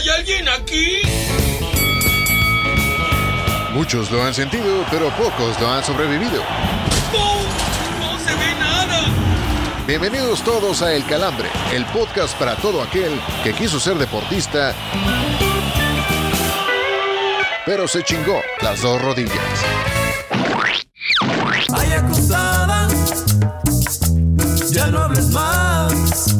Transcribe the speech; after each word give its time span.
¿Hay 0.00 0.08
alguien 0.08 0.48
aquí? 0.48 1.02
Muchos 3.74 4.10
lo 4.10 4.24
han 4.24 4.32
sentido, 4.32 4.82
pero 4.90 5.10
pocos 5.10 5.60
lo 5.60 5.68
han 5.68 5.84
sobrevivido. 5.84 6.42
¡No! 7.12 7.34
¡No 8.00 8.18
se 8.18 8.34
ve 8.34 8.54
nada! 8.58 9.02
Bienvenidos 9.86 10.42
todos 10.42 10.80
a 10.80 10.94
El 10.94 11.04
Calambre, 11.04 11.50
el 11.74 11.84
podcast 11.86 12.34
para 12.38 12.56
todo 12.56 12.82
aquel 12.82 13.20
que 13.44 13.52
quiso 13.52 13.78
ser 13.78 13.98
deportista, 13.98 14.74
pero 17.66 17.86
se 17.86 18.02
chingó 18.02 18.40
las 18.62 18.80
dos 18.80 19.02
rodillas. 19.02 19.36
Ay, 21.74 21.92
acusada, 21.92 22.88
ya 24.70 24.86
no 24.86 25.02
hables 25.02 25.28
más. 25.28 26.38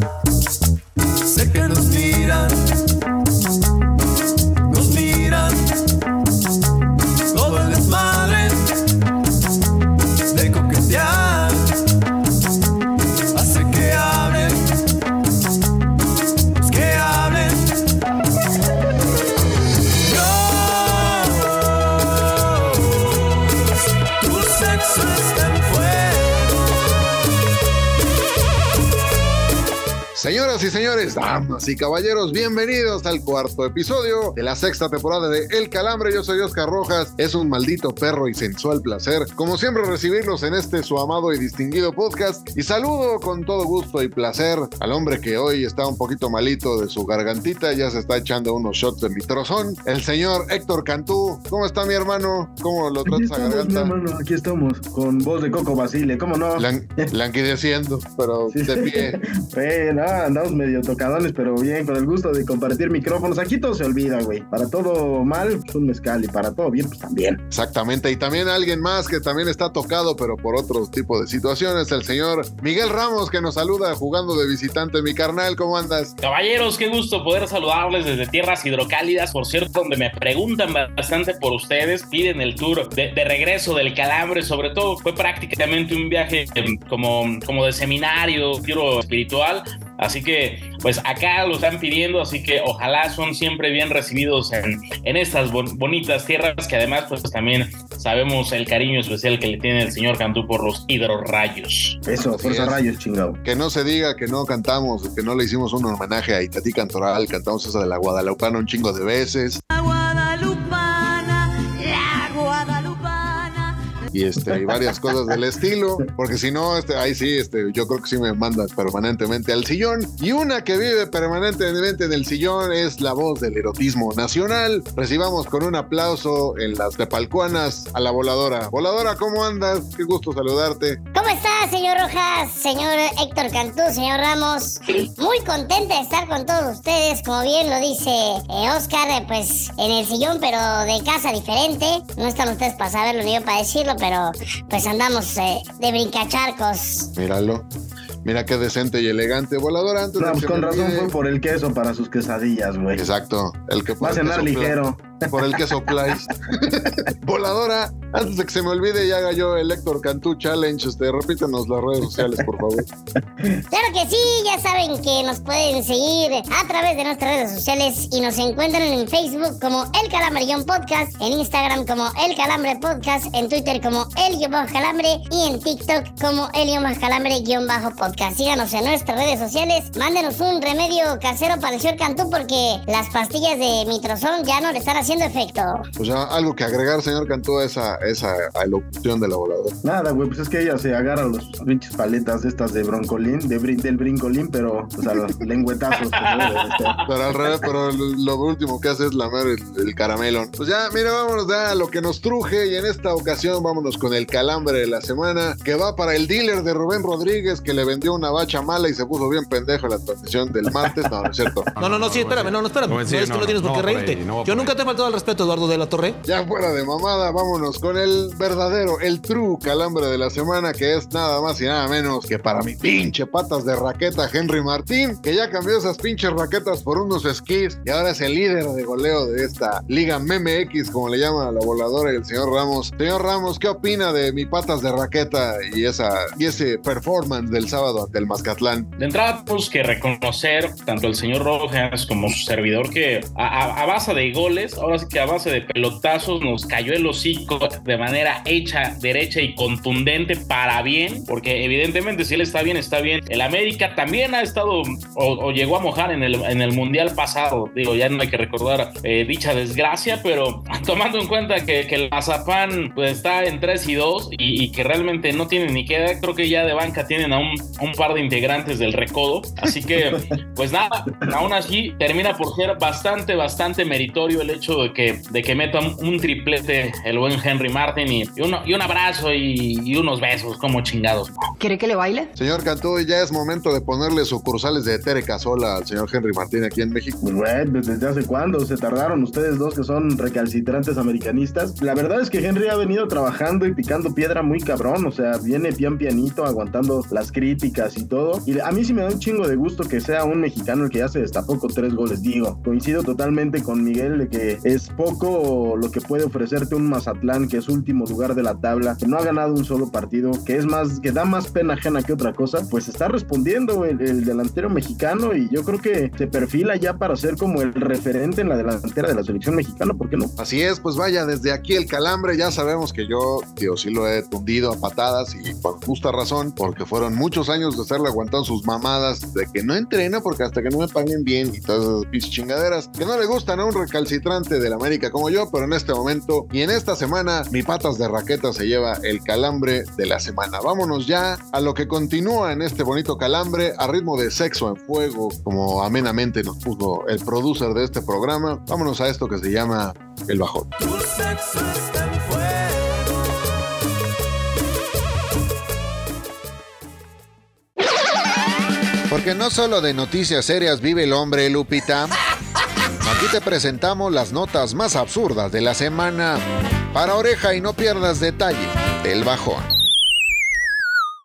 Señoras 31.11 31.43
y 31.43 31.47
señores, 31.47 31.50
damas 31.61 31.69
y 31.69 31.77
caballeros, 31.77 32.33
bienvenidos 32.33 33.05
al 33.07 33.23
cuarto 33.23 33.65
episodio 33.67 34.33
de 34.35 34.43
la 34.43 34.55
sexta 34.57 34.89
temporada 34.89 35.29
de 35.29 35.47
El 35.51 35.69
Calambre. 35.69 36.13
Yo 36.13 36.23
soy 36.23 36.41
Oscar 36.41 36.69
Rojas. 36.69 37.13
Es 37.19 37.35
un 37.35 37.49
maldito 37.49 37.95
perro 37.95 38.29
y 38.29 38.35
sensual 38.35 38.81
placer, 38.81 39.27
como 39.35 39.57
siempre, 39.59 39.83
recibirlos 39.85 40.43
en 40.43 40.55
este 40.55 40.83
su 40.83 40.99
amado 40.99 41.33
y 41.33 41.39
distinguido 41.39 41.93
podcast. 41.93 42.49
Y 42.57 42.63
saludo 42.63 43.21
con 43.21 43.45
todo 43.45 43.65
gusto 43.65 44.03
y 44.03 44.09
placer 44.09 44.59
al 44.81 44.93
hombre 44.93 45.21
que 45.21 45.37
hoy 45.39 45.65
está 45.65 45.87
un 45.87 45.97
poquito 45.97 46.31
malito 46.31 46.81
de 46.81 46.89
su 46.89 47.05
gargantita, 47.05 47.73
ya 47.73 47.91
se 47.91 47.99
está 48.01 48.17
echando 48.17 48.55
unos 48.55 48.77
shots 48.77 49.01
de 49.01 49.11
mitrozón, 49.11 49.75
el 49.87 50.03
señor 50.03 50.47
Héctor 50.51 50.85
Cantú. 50.85 51.41
¿Cómo 51.49 51.67
está 51.67 51.85
mi 51.85 51.95
hermano? 51.95 52.53
¿Cómo 52.63 52.91
lo 52.91 53.01
Aquí 53.01 53.11
tratas 53.11 53.31
a 53.31 53.35
estamos, 53.35 53.49
mi 53.49 53.55
garganta? 53.75 53.81
hermano, 53.81 54.19
aquí 54.21 54.35
estamos, 54.35 54.81
con 54.93 55.19
voz 55.19 55.43
de 55.43 55.51
Coco 55.51 55.75
Basile, 55.75 56.17
¿cómo 56.19 56.37
no? 56.37 56.57
Lan- 56.59 56.87
languideciendo, 57.13 57.99
pero 58.17 58.49
Sí. 58.51 58.63
de 58.63 58.77
pie. 58.79 59.21
Bueno, 59.55 60.03
andamos 60.05 60.53
medio 60.53 60.81
tocadones, 60.81 61.33
pero 61.35 61.50
bien, 61.57 61.87
con 61.87 61.97
el 61.97 62.07
gusto 62.07 62.33
de 62.33 62.45
compartir 62.45 62.91
micrófonos. 62.91 63.39
Aquí 63.39 63.59
todo 63.59 63.75
se 63.75 63.85
olvida, 63.85 64.23
güey. 64.23 64.43
Para 64.49 64.69
todo 64.69 65.25
mal, 65.25 65.61
pues 65.65 65.75
un 65.75 65.87
mezcal, 65.87 66.25
y 66.25 66.29
para 66.29 66.53
todo 66.53 66.71
bien, 66.71 66.87
pues 66.89 67.01
también. 67.01 67.41
Exactamente, 67.47 68.11
y 68.11 68.17
también 68.17 68.49
alguien 68.49 68.81
más 68.81 69.09
que 69.09 69.21
también 69.21 69.49
está 69.49 69.73
tocado, 69.73 70.17
pero 70.17 70.37
por 70.37 70.57
otro 70.57 70.87
tipo 70.87 71.21
de 71.21 71.27
situaciones, 71.27 71.91
el 71.93 72.03
señor 72.03 72.45
Miguel 72.63 72.89
Ramos, 72.91 73.31
que 73.31 73.41
nos 73.41 73.55
saluda 73.55 73.95
jugando 73.95 74.37
de 74.37 74.47
visitante. 74.47 75.03
Mi 75.03 75.15
carnal, 75.15 75.57
¿cómo 75.57 75.77
andas? 75.77 76.15
Caballeros, 76.21 76.77
qué 76.77 76.89
gusto 76.89 77.23
poder 77.25 77.49
saludarles 77.49 78.05
desde 78.05 78.27
tierras 78.27 78.65
hidrocálidas, 78.65 79.33
por 79.33 79.47
cierto, 79.47 79.81
donde 79.81 79.97
me 79.97 80.11
preguntan 80.11 80.73
bastante 80.73 81.35
por 81.35 81.53
ustedes, 81.53 82.05
piden 82.05 82.41
el 82.41 82.55
tour 82.55 82.89
de, 82.91 83.13
de 83.13 83.25
regreso 83.25 83.75
del 83.75 83.95
calambre, 83.95 84.43
sobre 84.43 84.71
todo 84.71 84.99
fue 84.99 85.15
prácticamente 85.15 85.95
un 85.95 86.09
viaje 86.09 86.47
em, 86.55 86.79
como, 86.89 87.39
como 87.45 87.65
de 87.65 87.73
seminario, 87.73 88.53
giro 88.63 89.01
espiritual, 89.01 89.63
así 90.01 90.23
que 90.23 90.59
pues 90.83 90.99
acá 91.05 91.47
lo 91.47 91.55
están 91.55 91.79
pidiendo, 91.79 92.21
así 92.21 92.43
que 92.43 92.61
ojalá 92.65 93.11
son 93.11 93.35
siempre 93.35 93.71
bien 93.71 93.91
recibidos 93.91 94.53
en, 94.53 94.81
en 95.05 95.17
estas 95.17 95.53
bon- 95.53 95.79
bonitas 95.79 96.27
tierras 96.27 96.67
que 96.67 96.77
además 96.77 97.05
pues 97.09 97.23
también 97.23 97.71
sabemos 97.99 98.53
el 98.53 98.67
cariño 98.67 99.01
especial 99.01 99.39
que 99.39 99.47
le 99.49 99.59
tiene 99.59 99.83
el 99.83 99.93
señor 99.93 100.19
Cantú 100.19 100.47
por 100.47 100.65
los 100.65 100.85
hidrorrayos. 100.89 101.99
Eso, 102.07 102.39
fuerza 102.39 102.65
es. 102.65 102.69
rayos, 102.71 102.99
chingado. 102.99 103.35
Que 103.45 103.55
no 103.55 103.71
se 103.71 103.85
diga 103.85 104.17
que 104.17 104.27
no 104.27 104.45
cantamos, 104.47 105.09
que 105.15 105.23
no 105.23 105.35
le 105.35 105.45
hicimos 105.45 105.73
un 105.73 105.85
homenaje 105.85 106.35
a 106.35 106.43
Itatí 106.43 106.73
Cantoral, 106.73 107.27
cantamos 107.29 107.67
esa 107.67 107.81
de 107.81 107.87
la 107.87 107.99
Guadalupana 107.99 108.59
un 108.59 108.67
chingo 108.67 108.93
de 108.93 109.05
veces, 109.05 109.61
y 114.21 114.25
este, 114.25 114.67
varias 114.67 115.01
cosas 115.01 115.27
del 115.27 115.45
estilo, 115.45 115.97
porque 116.15 116.37
si 116.37 116.51
no, 116.51 116.77
este, 116.77 116.95
ahí 116.95 117.15
sí, 117.15 117.39
este, 117.39 117.73
yo 117.73 117.87
creo 117.89 118.03
que 118.03 118.09
sí 118.09 118.19
me 118.19 118.35
manda 118.35 118.67
permanentemente 118.77 119.53
al 119.53 119.65
sillón. 119.65 120.07
Y 120.21 120.33
una 120.33 120.63
que 120.63 120.77
vive 120.77 121.07
permanentemente 121.07 122.05
en 122.05 122.13
el 122.13 122.27
sillón 122.27 122.71
es 122.73 123.01
la 123.01 123.15
voz 123.15 123.41
del 123.41 123.57
erotismo 123.57 124.13
nacional. 124.15 124.83
Recibamos 124.95 125.47
con 125.47 125.63
un 125.65 125.75
aplauso 125.75 126.59
en 126.59 126.75
las 126.75 126.97
tepalcuanas 126.97 127.87
a 127.95 128.01
la 128.01 128.11
voladora. 128.11 128.69
Voladora, 128.69 129.17
¿cómo 129.17 129.43
andas? 129.43 129.81
Qué 129.97 130.05
gusto 130.05 130.35
saludarte. 130.35 131.01
¿Cómo 131.15 131.29
está, 131.61 131.77
señor 131.77 131.97
Rojas, 131.99 132.53
señor 132.53 132.99
Héctor 133.21 133.51
Cantú, 133.53 133.83
señor 133.93 134.21
Ramos? 134.21 134.81
Muy 135.19 135.39
contenta 135.41 135.97
de 135.97 136.01
estar 136.03 136.29
con 136.29 136.47
todos 136.47 136.77
ustedes, 136.77 137.23
como 137.23 137.43
bien 137.43 137.71
lo 137.71 137.79
dice 137.81 138.11
eh, 138.11 138.71
Oscar, 138.77 139.09
eh, 139.11 139.25
pues 139.27 139.71
en 139.79 139.91
el 139.91 140.07
sillón, 140.07 140.39
pero 140.41 140.59
de 140.59 141.03
casa 141.05 141.33
diferente. 141.33 141.87
No 142.17 142.27
están 142.27 142.51
ustedes 142.51 142.75
para 142.75 142.91
saberlo 142.91 143.23
ni 143.23 143.35
yo 143.35 143.45
para 143.45 143.59
decirlo, 143.59 143.95
pero 143.99 144.33
pues 144.69 144.87
andamos 144.87 145.37
eh, 145.39 145.63
de 145.79 145.91
brincacharcos. 145.91 147.11
Míralo. 147.17 147.65
Mira 148.25 148.45
qué 148.45 148.59
decente 148.59 149.01
y 149.01 149.09
elegante. 149.09 149.57
Voladora, 149.57 150.05
antes 150.05 150.21
No, 150.21 150.33
con 150.47 150.63
razón 150.63 150.93
fue 150.93 151.09
por 151.09 151.27
el 151.27 151.41
queso 151.41 151.73
para 151.73 151.95
sus 151.95 152.11
quesadillas, 152.11 152.77
güey. 152.77 152.99
Exacto, 152.99 153.53
el 153.69 153.83
que 153.83 153.95
Va 153.95 154.11
a 154.11 154.13
cenar 154.13 154.43
ligero. 154.43 154.97
Por 155.29 155.45
el 155.45 155.55
que 155.55 155.67
sopláis. 155.67 156.27
Voladora, 157.23 157.93
antes 158.13 158.37
de 158.37 158.45
que 158.45 158.51
se 158.51 158.63
me 158.63 158.71
olvide 158.71 159.07
y 159.07 159.13
haga 159.13 159.33
yo 159.33 159.57
el 159.57 159.71
Héctor 159.71 160.01
Cantú 160.01 160.35
Challenge, 160.35 160.89
este, 160.89 161.13
repítanos 161.13 161.69
las 161.69 161.81
redes 161.83 162.05
sociales, 162.07 162.41
por 162.45 162.57
favor. 162.57 162.85
Claro 163.37 163.87
que 163.93 164.09
sí, 164.09 164.17
ya 164.45 164.59
saben 164.59 165.01
que 165.03 165.23
nos 165.23 165.41
pueden 165.41 165.85
seguir 165.85 166.33
a 166.33 166.67
través 166.67 166.97
de 166.97 167.05
nuestras 167.05 167.35
redes 167.35 167.53
sociales 167.53 168.09
y 168.11 168.21
nos 168.21 168.39
encuentran 168.39 168.83
en 168.83 169.07
Facebook 169.07 169.61
como 169.61 169.85
El 170.03 170.11
Calambre 170.11 170.47
Guión 170.47 170.65
Podcast, 170.65 171.15
en 171.21 171.35
Instagram 171.35 171.87
como 171.87 172.07
El 172.27 172.37
Calambre 172.37 172.77
Podcast, 172.81 173.27
en 173.35 173.49
Twitter 173.49 173.81
como 173.81 174.07
El 174.17 174.39
Guión 174.39 174.53
Bajo 174.53 174.73
Calambre 174.73 175.21
y 175.31 175.49
en 175.49 175.61
TikTok 175.61 176.21
como 176.21 176.49
El 176.55 176.69
Guión 176.69 176.83
Bajo 176.83 177.01
Calambre 177.01 177.41
Guión 177.41 177.67
Bajo 177.67 177.91
Podcast. 177.95 178.37
Síganos 178.39 178.73
en 178.73 178.85
nuestras 178.85 179.19
redes 179.19 179.39
sociales, 179.39 179.91
mándenos 179.97 180.41
un 180.41 180.63
remedio 180.63 181.19
casero 181.21 181.61
para 181.61 181.75
el 181.75 181.81
señor 181.81 181.99
Cantú 181.99 182.31
porque 182.31 182.81
las 182.87 183.09
pastillas 183.11 183.59
de 183.59 183.85
mitrozón 183.87 184.45
ya 184.45 184.61
no 184.61 184.73
le 184.73 184.79
están 184.79 184.97
haciendo 184.97 185.10
efecto. 185.23 185.63
Pues 185.97 186.09
ya, 186.09 186.25
algo 186.25 186.55
que 186.55 186.65
agregar, 186.65 187.03
señor 187.03 187.27
Cantú, 187.27 187.59
a 187.59 187.65
esa, 187.65 187.97
esa 187.97 188.35
alocución 188.55 189.21
de 189.21 189.29
la 189.29 189.37
voladora. 189.37 189.75
Nada, 189.83 190.11
güey, 190.13 190.29
pues 190.29 190.41
es 190.41 190.49
que 190.49 190.61
ella 190.63 190.79
se 190.79 190.95
agarra 190.95 191.25
los 191.25 191.45
pinches 191.65 191.95
paletas 191.97 192.45
estas 192.45 192.73
de 192.73 192.83
broncolín, 192.83 193.39
de 193.49 193.61
brin- 193.61 193.81
del 193.81 193.97
brincolín, 193.97 194.49
pero, 194.49 194.87
pues 194.95 195.07
a 195.07 195.15
los 195.15 195.39
lengüetazos. 195.41 196.09
ser. 196.09 196.87
Pero 197.09 197.25
al 197.25 197.35
revés, 197.35 197.61
pero 197.61 197.91
lo 197.93 198.37
último 198.37 198.81
que 198.81 198.89
hace 198.89 199.07
es 199.07 199.15
lamer 199.15 199.47
el, 199.49 199.87
el 199.89 199.95
caramelo. 199.95 200.45
Pues 200.57 200.69
ya, 200.69 200.89
mira, 200.95 201.13
vámonos 201.13 201.49
ya 201.49 201.71
a 201.71 201.75
lo 201.75 201.89
que 201.89 202.01
nos 202.01 202.21
truje 202.21 202.69
y 202.69 202.77
en 202.77 202.87
esta 202.87 203.15
ocasión 203.15 203.63
vámonos 203.63 203.99
con 203.99 204.15
el 204.15 204.27
calambre 204.27 204.79
de 204.81 204.87
la 204.87 205.01
semana 205.01 205.57
que 205.65 205.75
va 205.75 205.97
para 205.97 206.15
el 206.15 206.27
dealer 206.27 206.63
de 206.63 206.73
Rubén 206.75 207.03
Rodríguez 207.03 207.61
que 207.61 207.73
le 207.75 207.85
vendió 207.85 208.15
una 208.15 208.31
bacha 208.31 208.63
mala 208.63 208.89
y 208.89 208.95
se 208.95 209.07
puso 209.07 209.29
bien 209.29 209.45
pendejo 209.47 209.87
en 209.87 209.93
la 209.93 209.99
transmisión 209.99 210.53
del 210.53 210.71
martes. 210.73 211.05
No, 211.11 211.23
no 211.23 211.31
es 211.31 211.37
cierto. 211.37 211.65
No, 211.81 211.89
no, 211.89 211.99
no, 211.99 212.11
sí, 212.11 212.21
espérame, 212.21 212.51
no, 212.51 212.61
no, 212.61 212.67
espérame. 212.67 212.91
No, 212.91 213.01
es 213.01 213.11
que 213.11 213.27
no, 213.27 213.39
no 213.39 213.45
tienes 213.47 213.63
por 213.63 213.73
qué 213.77 213.83
reírte. 213.83 214.11
ahí, 214.13 214.25
no 214.27 214.39
va 214.39 214.45
Yo 214.45 214.55
nunca 214.55 214.73
ahí. 214.73 214.77
te 214.77 214.83
he 214.83 214.85
faltado 215.01 215.07
al 215.07 215.13
respeto, 215.15 215.45
Eduardo 215.45 215.69
de 215.69 215.79
la 215.79 215.87
Torre. 215.89 216.15
Ya 216.25 216.45
fuera 216.47 216.73
de 216.73 216.85
mamada, 216.85 217.31
vámonos 217.31 217.79
con 217.79 217.97
el 217.97 218.31
verdadero, 218.37 219.01
el 219.01 219.21
true 219.21 219.57
calambre 219.63 220.07
de 220.07 220.19
la 220.19 220.29
semana, 220.31 220.73
que 220.73 220.95
es 220.97 221.09
nada 221.13 221.41
más 221.41 221.61
y 221.61 221.65
nada 221.65 221.89
menos 221.89 222.27
que 222.27 222.39
para 222.39 222.63
mi 222.63 222.75
pinche 222.77 223.27
patas 223.27 223.65
de 223.65 223.75
raqueta 223.77 224.29
Henry 224.33 224.63
Martín, 224.63 225.19
que 225.23 225.35
ya 225.35 225.49
cambió 225.51 225.79
esas 225.79 225.97
pinches 225.99 226.31
raquetas 226.33 226.83
por 226.83 226.99
unos 226.99 227.25
esquís 227.25 227.79
y 227.85 227.91
ahora 227.91 228.11
es 228.11 228.21
el 228.21 228.35
líder 228.35 228.65
de 228.67 228.83
goleo 228.83 229.27
de 229.27 229.45
esta 229.45 229.83
Liga 229.89 230.19
MMX, 230.19 230.91
como 230.91 231.09
le 231.09 231.19
llama 231.19 231.51
la 231.51 231.61
voladora 231.61 232.13
y 232.13 232.17
el 232.17 232.25
señor 232.25 232.53
Ramos. 232.53 232.93
Señor 232.99 233.23
Ramos, 233.23 233.59
¿qué 233.59 233.69
opina 233.69 234.13
de 234.13 234.33
mi 234.33 234.45
patas 234.47 234.83
de 234.83 234.93
raqueta 234.93 235.55
y 235.75 235.85
esa 235.85 236.11
y 236.39 236.45
ese 236.47 236.79
performance 236.79 237.51
del 237.51 237.69
sábado 237.69 238.05
ante 238.05 238.19
el 238.19 238.27
Mazcatlán? 238.27 238.91
De 238.99 239.07
entrada, 239.07 239.43
tenemos 239.45 239.71
que 239.71 239.83
reconocer 239.83 240.75
tanto 240.85 241.07
el 241.07 241.15
señor 241.15 241.43
Rojas 241.45 242.05
como 242.07 242.29
su 242.29 242.45
servidor 242.45 242.91
que 242.91 243.21
a, 243.37 243.47
a- 243.47 243.83
a 243.83 243.87
base 243.87 244.13
de 244.15 244.33
goles, 244.33 244.75
ahora 244.91 245.03
sí 245.03 245.09
que 245.09 245.21
a 245.21 245.27
base 245.27 245.51
de 245.51 245.61
pelotazos, 245.63 246.41
nos 246.43 246.67
cayó 246.67 246.93
el 246.93 247.07
hocico 247.07 247.59
de 247.85 247.97
manera 247.97 248.43
hecha, 248.45 248.97
derecha 249.01 249.41
y 249.41 249.55
contundente 249.55 250.37
para 250.37 250.83
bien, 250.83 251.25
porque 251.27 251.65
evidentemente 251.65 252.25
si 252.25 252.35
él 252.35 252.41
está 252.41 252.63
bien, 252.63 252.77
está 252.77 253.01
bien. 253.01 253.21
El 253.29 253.41
América 253.41 253.95
también 253.95 254.35
ha 254.35 254.43
estado 254.43 254.83
o, 254.83 254.85
o 255.15 255.53
llegó 255.53 255.77
a 255.77 255.81
mojar 255.81 256.13
en 256.13 256.23
el, 256.23 256.35
en 256.45 256.61
el 256.61 256.73
Mundial 256.73 257.15
pasado, 257.15 257.71
digo, 257.75 257.95
ya 257.95 258.09
no 258.09 258.23
hay 258.23 258.29
que 258.29 258.37
recordar 258.37 258.93
eh, 259.03 259.25
dicha 259.27 259.55
desgracia, 259.55 260.21
pero 260.23 260.63
tomando 260.87 261.19
en 261.19 261.27
cuenta 261.27 261.65
que, 261.65 261.87
que 261.87 261.95
el 261.95 262.11
Mazapán 262.11 262.93
pues, 262.95 263.13
está 263.13 263.45
en 263.45 263.61
3 263.61 263.89
y 263.89 263.95
2 263.95 264.31
y, 264.33 264.65
y 264.65 264.73
que 264.73 264.85
realmente 264.85 265.33
no 265.33 265.47
tiene 265.47 265.73
ni 265.73 265.85
queda, 265.85 266.19
creo 266.21 266.35
que 266.35 266.49
ya 266.49 266.65
de 266.65 266.73
banca 266.73 267.07
tienen 267.07 267.33
a 267.33 267.39
un, 267.39 267.55
un 267.81 267.93
par 267.93 268.15
de 268.15 268.21
integrantes 268.21 268.79
del 268.79 268.93
recodo. 268.93 269.43
Así 269.59 269.83
que, 269.83 270.13
pues 270.55 270.73
nada, 270.73 271.05
aún 271.33 271.53
así 271.53 271.93
termina 271.99 272.37
por 272.37 272.55
ser 272.55 272.77
bastante, 272.79 273.35
bastante 273.35 273.85
meritorio 273.85 274.43
el 274.43 274.51
hecho 274.51 274.80
de 274.83 274.93
que, 274.93 275.21
de 275.31 275.43
que 275.43 275.55
meta 275.55 275.81
un, 275.81 276.21
triplete 276.21 276.93
el 277.05 277.19
buen 277.19 277.39
Henry 277.43 277.69
Martin 277.69 278.11
y, 278.11 278.23
y 278.37 278.41
uno, 278.43 278.61
y 278.67 278.75
un 278.75 278.83
abrazo 278.83 279.33
y, 279.33 279.79
y 279.83 279.97
unos 279.97 280.21
besos 280.21 280.59
como 280.59 280.83
chingados. 280.83 281.31
¿Quiere 281.59 281.79
que 281.79 281.87
le 281.87 281.95
baile? 281.95 282.29
Señor 282.35 282.63
Cantú, 282.63 282.99
ya 283.01 283.23
es 283.23 283.33
momento 283.33 283.73
de 283.73 283.81
ponerle 283.81 284.25
sucursales 284.25 284.85
de 284.85 284.99
Tere 284.99 285.23
Casola 285.23 285.77
al 285.77 285.87
señor 285.87 286.09
Henry 286.13 286.33
Martín 286.33 286.65
aquí 286.65 286.83
en 286.83 286.91
México. 286.91 287.19
Güey, 287.23 287.67
pues, 287.67 287.87
¿desde 287.87 288.09
hace 288.09 288.25
cuándo 288.25 288.65
se 288.65 288.77
tardaron 288.77 289.23
ustedes 289.23 289.59
dos 289.59 289.75
que 289.75 289.85
son 289.85 290.17
recalcitrantes 290.19 290.99
americanistas? 290.99 291.81
La 291.81 291.95
verdad 291.95 292.21
es 292.21 292.31
que 292.31 292.39
Henry 292.39 292.69
ha 292.69 292.77
venido 292.77 293.09
trabajando 293.09 293.67
y 293.67 293.75
picando 293.75 294.15
piedra 294.15 294.43
muy 294.43 294.61
cabrón, 294.61 295.07
o 295.07 295.13
sea, 295.13 295.39
viene 295.39 295.73
pian 295.73 295.99
pianito, 295.99 296.45
aguantando 296.45 297.05
las 297.11 297.33
críticas 297.33 297.97
y 297.97 298.05
todo. 298.07 298.41
Y 298.47 298.59
a 298.59 298.71
mí 298.71 298.85
sí 298.85 298.93
me 298.93 299.03
da 299.03 299.09
un 299.09 299.19
chingo 299.19 299.47
de 299.47 299.57
gusto 299.57 299.85
que 299.85 300.01
sea 300.01 300.25
un 300.25 300.41
mexicano 300.41 300.85
el 300.85 300.91
que 300.91 300.99
ya 300.99 301.09
se 301.09 301.21
destapó 301.21 301.59
con 301.59 301.73
tres 301.73 301.95
goles. 301.95 302.23
Digo, 302.23 302.61
coincido 302.63 303.03
totalmente 303.03 303.63
con 303.63 303.83
Miguel 303.83 304.19
de 304.19 304.29
que 304.29 304.59
es 304.65 304.89
poco 304.89 305.77
lo 305.77 305.91
que 305.91 306.01
puede 306.01 306.25
ofrecerte 306.25 306.75
un 306.75 306.89
Mazatlán, 306.89 307.49
que 307.49 307.59
es 307.59 307.69
último 307.69 308.07
lugar 308.07 308.35
de 308.35 308.43
la 308.43 308.55
tabla, 308.55 308.97
que 308.99 309.07
no 309.07 309.17
ha 309.17 309.25
ganado 309.25 309.55
un 309.55 309.65
solo 309.65 309.91
partido, 309.91 310.33
que 310.45 310.57
es 310.57 310.67
más, 310.67 311.01
que 311.01 311.13
da 311.13 311.25
más 311.25 311.49
pena 311.49 311.75
ajena 311.75 312.03
que 312.03 312.13
otra 312.13 312.33
cosa, 312.33 312.67
pues 312.71 312.89
está 312.89 313.09
respondiendo 313.09 313.85
el, 313.85 314.01
el 314.01 314.25
delantero 314.25 314.69
mexicano 314.69 315.35
y 315.35 315.49
yo 315.51 315.65
creo 315.65 315.81
que 315.81 316.11
se 316.17 316.27
perfila 316.27 316.77
ya 316.77 316.99
para 316.99 317.17
ser 317.17 317.37
como 317.37 317.63
el 317.63 317.73
referente 317.75 318.41
en 318.43 318.49
la 318.49 318.57
delantera 318.57 319.09
de 319.09 319.15
la 319.15 319.23
selección 319.23 319.55
mexicana, 319.55 319.95
¿por 319.95 320.11
qué 320.11 320.17
no? 320.17 320.27
Así 320.39 320.61
es, 320.61 320.81
pues 320.81 320.97
vaya, 320.97 321.27
desde 321.27 321.53
aquí 321.53 321.75
el 321.75 321.87
calambre, 321.87 322.37
ya 322.37 322.51
sabemos 322.51 322.93
que 322.93 323.07
yo, 323.07 323.41
tío, 323.55 323.77
sí 323.77 323.91
lo 323.91 324.09
he 324.09 324.23
tundido 324.23 324.73
a 324.73 324.81
patadas 324.81 325.35
y 325.35 325.55
por 325.55 325.85
justa 325.85 326.13
razón, 326.13 326.53
porque 326.53 326.85
fueron 326.85 327.15
muchos 327.15 327.49
años 327.49 327.77
de 327.77 327.83
estarle 327.83 328.09
aguantando 328.09 328.45
sus 328.45 328.65
mamadas 328.65 329.33
de 329.35 329.47
que 329.53 329.63
no 329.63 329.75
entrena 329.75 330.21
porque 330.21 330.43
hasta 330.43 330.63
que 330.63 330.71
no 330.71 330.79
me 330.79 330.89
paguen 330.89 331.25
bien 331.25 331.53
y 331.55 331.61
todas 331.61 332.07
esas 332.13 332.31
chingaderas 332.31 332.89
que 332.97 333.05
no 333.05 333.19
le 333.19 333.27
gustan 333.27 333.61
a 333.61 333.65
un 333.65 333.75
recalcitrante 333.75 334.50
del 334.59 334.73
América 334.73 335.11
como 335.11 335.31
yo, 335.31 335.51
pero 335.51 335.65
en 335.65 335.73
este 335.73 335.93
momento 335.93 336.47
y 336.51 336.63
en 336.63 336.71
esta 336.71 336.97
semana, 336.97 337.43
mi 337.51 337.63
patas 337.63 337.99
de 337.99 338.09
raqueta 338.09 338.53
se 338.53 338.67
lleva 338.67 338.95
el 339.03 339.23
calambre 339.23 339.85
de 339.97 340.07
la 340.07 340.19
semana. 340.19 340.61
Vámonos 340.61 341.07
ya 341.07 341.39
a 341.53 341.61
lo 341.61 341.75
que 341.75 341.87
continúa 341.87 342.53
en 342.53 342.63
este 342.63 342.83
bonito 342.83 343.17
calambre 343.17 343.73
a 343.79 343.87
ritmo 343.87 344.19
de 344.19 344.31
sexo 344.31 344.69
en 344.69 344.77
fuego, 344.77 345.29
como 345.45 345.83
amenamente 345.83 346.43
nos 346.43 346.59
puso 346.59 347.07
el 347.09 347.21
producer 347.21 347.75
de 347.75 347.85
este 347.85 348.03
programa. 348.03 348.65
Vámonos 348.67 349.01
a 349.01 349.09
esto 349.09 349.29
que 349.29 349.39
se 349.39 349.53
llama 349.53 349.95
el 350.29 350.39
bajón. 350.39 350.69
Porque 359.11 359.35
no 359.35 359.51
solo 359.51 359.81
de 359.81 359.93
noticias 359.93 360.45
serias 360.45 360.81
vive 360.81 361.05
el 361.05 361.13
hombre, 361.13 361.51
Lupita. 361.51 362.09
Aquí 363.21 363.29
te 363.33 363.43
presentamos 363.43 364.11
las 364.11 364.33
notas 364.33 364.73
más 364.73 364.97
absurdas 364.97 365.53
de 365.53 365.61
la 365.61 365.75
semana. 365.75 366.39
Para 366.95 367.17
oreja 367.17 367.55
y 367.55 367.61
no 367.61 367.75
pierdas 367.75 368.19
detalle 368.19 368.67
del 369.03 369.25
bajón. 369.25 369.63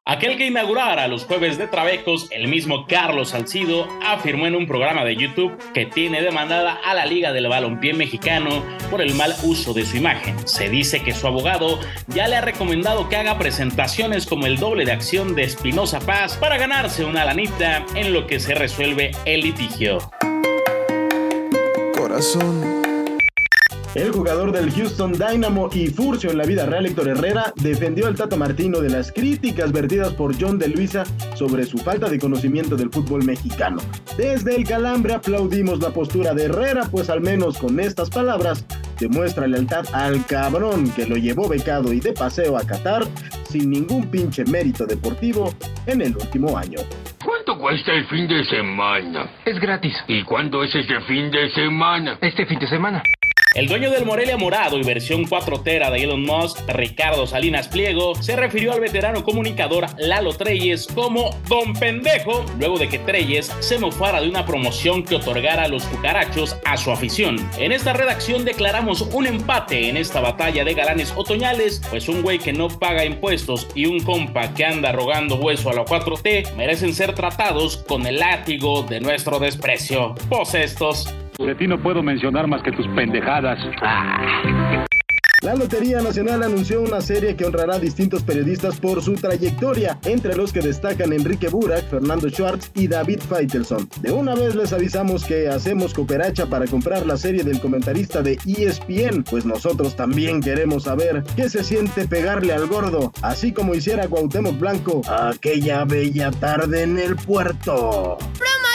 Aquel 0.04 0.38
que 0.38 0.46
inaugurara 0.46 1.08
los 1.08 1.24
jueves 1.24 1.58
de 1.58 1.68
Trabecos, 1.68 2.28
el 2.32 2.50
mismo 2.50 2.86
Carlos 2.86 3.30
Salcido, 3.30 3.88
afirmó 4.06 4.46
en 4.46 4.56
un 4.56 4.68
programa 4.68 5.06
de 5.06 5.16
YouTube 5.16 5.58
que 5.74 5.86
tiene 5.86 6.22
demandada 6.22 6.78
a 6.84 6.94
la 6.94 7.06
Liga 7.06 7.32
del 7.32 7.48
Balompié 7.48 7.94
Mexicano 7.94 8.62
por 8.92 9.02
el 9.02 9.14
mal 9.14 9.34
uso 9.44 9.74
de 9.74 9.86
su 9.86 9.96
imagen. 9.96 10.36
Se 10.46 10.70
dice 10.70 11.02
que 11.02 11.14
su 11.14 11.26
abogado 11.28 11.80
ya 12.08 12.28
le 12.28 12.36
ha 12.36 12.42
recomendado 12.42 13.08
que 13.08 13.16
haga 13.16 13.38
presentaciones 13.38 14.26
como 14.26 14.48
el 14.48 14.58
doble 14.58 14.84
de 14.84 14.92
acción 14.92 15.34
de 15.34 15.44
Espinosa 15.44 16.02
Paz 16.02 16.36
para 16.36 16.58
ganarse 16.58 17.06
una 17.06 17.24
lanita 17.24 17.86
en 17.96 18.12
lo 18.12 18.28
que 18.28 18.42
se 18.42 18.54
resuelve 18.54 19.12
el 19.24 19.40
litigio. 19.40 20.00
El 23.94 24.12
jugador 24.14 24.54
del 24.54 24.72
Houston 24.72 25.12
Dynamo 25.12 25.70
y 25.74 25.88
Furcio 25.88 26.32
en 26.32 26.38
la 26.38 26.46
vida 26.46 26.66
real, 26.66 26.86
Héctor 26.86 27.10
Herrera, 27.10 27.54
defendió 27.58 28.08
al 28.08 28.16
Tato 28.16 28.38
Martino 28.38 28.80
de 28.80 28.90
las 28.90 29.12
críticas 29.12 29.74
vertidas 29.74 30.14
por 30.14 30.34
John 30.40 30.58
de 30.58 30.70
Luisa 30.70 31.04
sobre 31.36 31.66
su 31.66 31.78
falta 31.78 32.08
de 32.08 32.18
conocimiento 32.18 32.78
del 32.78 32.90
fútbol 32.90 33.26
mexicano. 33.26 33.82
Desde 34.18 34.56
el 34.56 34.66
calambre 34.66 35.14
aplaudimos 35.14 35.82
la 35.82 35.90
postura 35.90 36.34
de 36.34 36.46
Herrera, 36.46 36.88
pues 36.90 37.10
al 37.10 37.20
menos 37.20 37.58
con 37.58 37.82
estas 37.82 38.10
palabras 38.10 38.64
demuestra 38.98 39.46
lealtad 39.46 39.86
al 39.92 40.26
cabrón 40.26 40.90
que 40.92 41.06
lo 41.06 41.18
llevó 41.18 41.50
becado 41.50 41.92
y 41.92 42.00
de 42.00 42.14
paseo 42.14 42.58
a 42.58 42.62
Qatar 42.62 43.06
sin 43.50 43.70
ningún 43.70 44.10
pinche 44.10 44.46
mérito 44.46 44.86
deportivo 44.86 45.54
en 45.86 46.02
el 46.02 46.16
último 46.16 46.58
año. 46.58 46.80
¿Cuánto 47.46 47.62
cuesta 47.62 47.94
el 47.94 48.06
fin 48.06 48.28
de 48.28 48.44
semana? 48.44 49.28
Es 49.46 49.60
gratis. 49.60 50.04
¿Y 50.08 50.24
cuándo 50.24 50.64
es 50.64 50.74
ese 50.74 51.00
fin 51.02 51.30
de 51.30 51.48
semana? 51.52 52.18
Este 52.20 52.44
fin 52.44 52.58
de 52.58 52.66
semana. 52.66 53.04
El 53.56 53.68
dueño 53.68 53.90
del 53.90 54.06
Morelia 54.06 54.36
Morado 54.36 54.78
y 54.78 54.84
versión 54.84 55.24
4 55.24 55.62
tera 55.62 55.90
de 55.90 56.04
Elon 56.04 56.26
Musk, 56.26 56.60
Ricardo 56.68 57.26
Salinas 57.26 57.70
Pliego, 57.70 58.14
se 58.16 58.36
refirió 58.36 58.74
al 58.74 58.82
veterano 58.82 59.24
comunicador 59.24 59.88
Lalo 59.98 60.34
Treyes 60.34 60.88
como 60.94 61.30
Don 61.48 61.72
Pendejo, 61.72 62.44
luego 62.60 62.78
de 62.78 62.90
que 62.90 63.00
Treyes 63.00 63.56
se 63.62 63.80
mofara 63.80 64.20
de 64.20 64.28
una 64.28 64.46
promoción 64.46 65.06
que 65.06 65.16
otorgara 65.16 65.64
a 65.64 65.68
los 65.70 65.86
cucarachos 65.86 66.58
a 66.66 66.76
su 66.76 66.92
afición. 66.92 67.50
En 67.58 67.72
esta 67.72 67.94
redacción 67.94 68.44
declaramos 68.44 69.04
un 69.14 69.26
empate 69.26 69.88
en 69.88 69.96
esta 69.96 70.20
batalla 70.20 70.66
de 70.66 70.74
galanes 70.74 71.14
otoñales, 71.16 71.82
pues 71.90 72.10
un 72.10 72.24
güey 72.24 72.40
que 72.40 72.52
no 72.52 72.68
paga 72.68 73.06
impuestos 73.06 73.70
y 73.74 73.86
un 73.86 74.02
compa 74.02 74.54
que 74.54 74.66
anda 74.66 74.92
rogando 74.92 75.38
hueso 75.38 75.70
a 75.70 75.76
la 75.76 75.86
4T 75.86 76.56
merecen 76.56 76.94
ser 76.94 77.16
tratados 77.16 77.78
con 77.78 78.06
el 78.06 78.20
látigo 78.20 78.84
de 78.84 79.00
nuestro 79.00 79.40
desprecio. 79.40 80.14
Pues 80.28 80.54
estos. 80.56 81.08
De 81.38 81.56
ti 81.56 81.68
no 81.68 81.82
puedo 81.82 82.02
mencionar 82.02 82.48
más 82.48 82.62
que 82.64 82.72
tus 82.72 82.88
pendejadas. 82.90 83.60
La 85.42 85.54
Lotería 85.54 86.02
Nacional 86.02 86.42
anunció 86.42 86.82
una 86.82 87.02
serie 87.02 87.36
que 87.36 87.46
honrará 87.46 87.76
a 87.76 87.80
distintos 87.80 88.24
periodistas 88.24 88.80
por 88.80 89.04
su 89.04 89.14
trayectoria, 89.14 90.00
entre 90.06 90.36
los 90.36 90.52
que 90.52 90.62
destacan 90.62 91.14
Enrique 91.14 91.50
Burak, 91.50 91.88
Fernando 91.88 92.30
Schwartz 92.30 92.72
y 92.74 92.88
David 92.88 93.20
Feitelson. 93.20 93.88
De 94.02 94.12
una 94.12 94.34
vez 94.34 94.56
les 94.56 94.74
avisamos 94.74 95.24
que 95.24 95.48
hacemos 95.48 95.94
cooperacha 95.94 96.48
para 96.48 96.66
comprar 96.66 97.06
la 97.06 97.16
serie 97.16 97.44
del 97.44 97.60
comentarista 97.60 98.24
de 98.24 98.40
ESPN, 98.44 99.24
pues 99.24 99.46
nosotros 99.46 99.96
también 99.96 100.42
queremos 100.42 100.86
saber 100.86 101.24
qué 101.36 101.48
se 101.48 101.64
siente 101.64 102.08
pegarle 102.08 102.52
al 102.52 102.66
gordo, 102.66 103.12
así 103.22 103.52
como 103.52 103.76
hiciera 103.76 104.08
Cuauhtémoc 104.08 104.58
Blanco 104.58 105.02
aquella 105.08 105.86
bella 105.86 106.32
tarde 106.32 106.82
en 106.82 106.98
el 106.98 107.16
puerto. 107.18 108.18
¡Broma. 108.40 108.75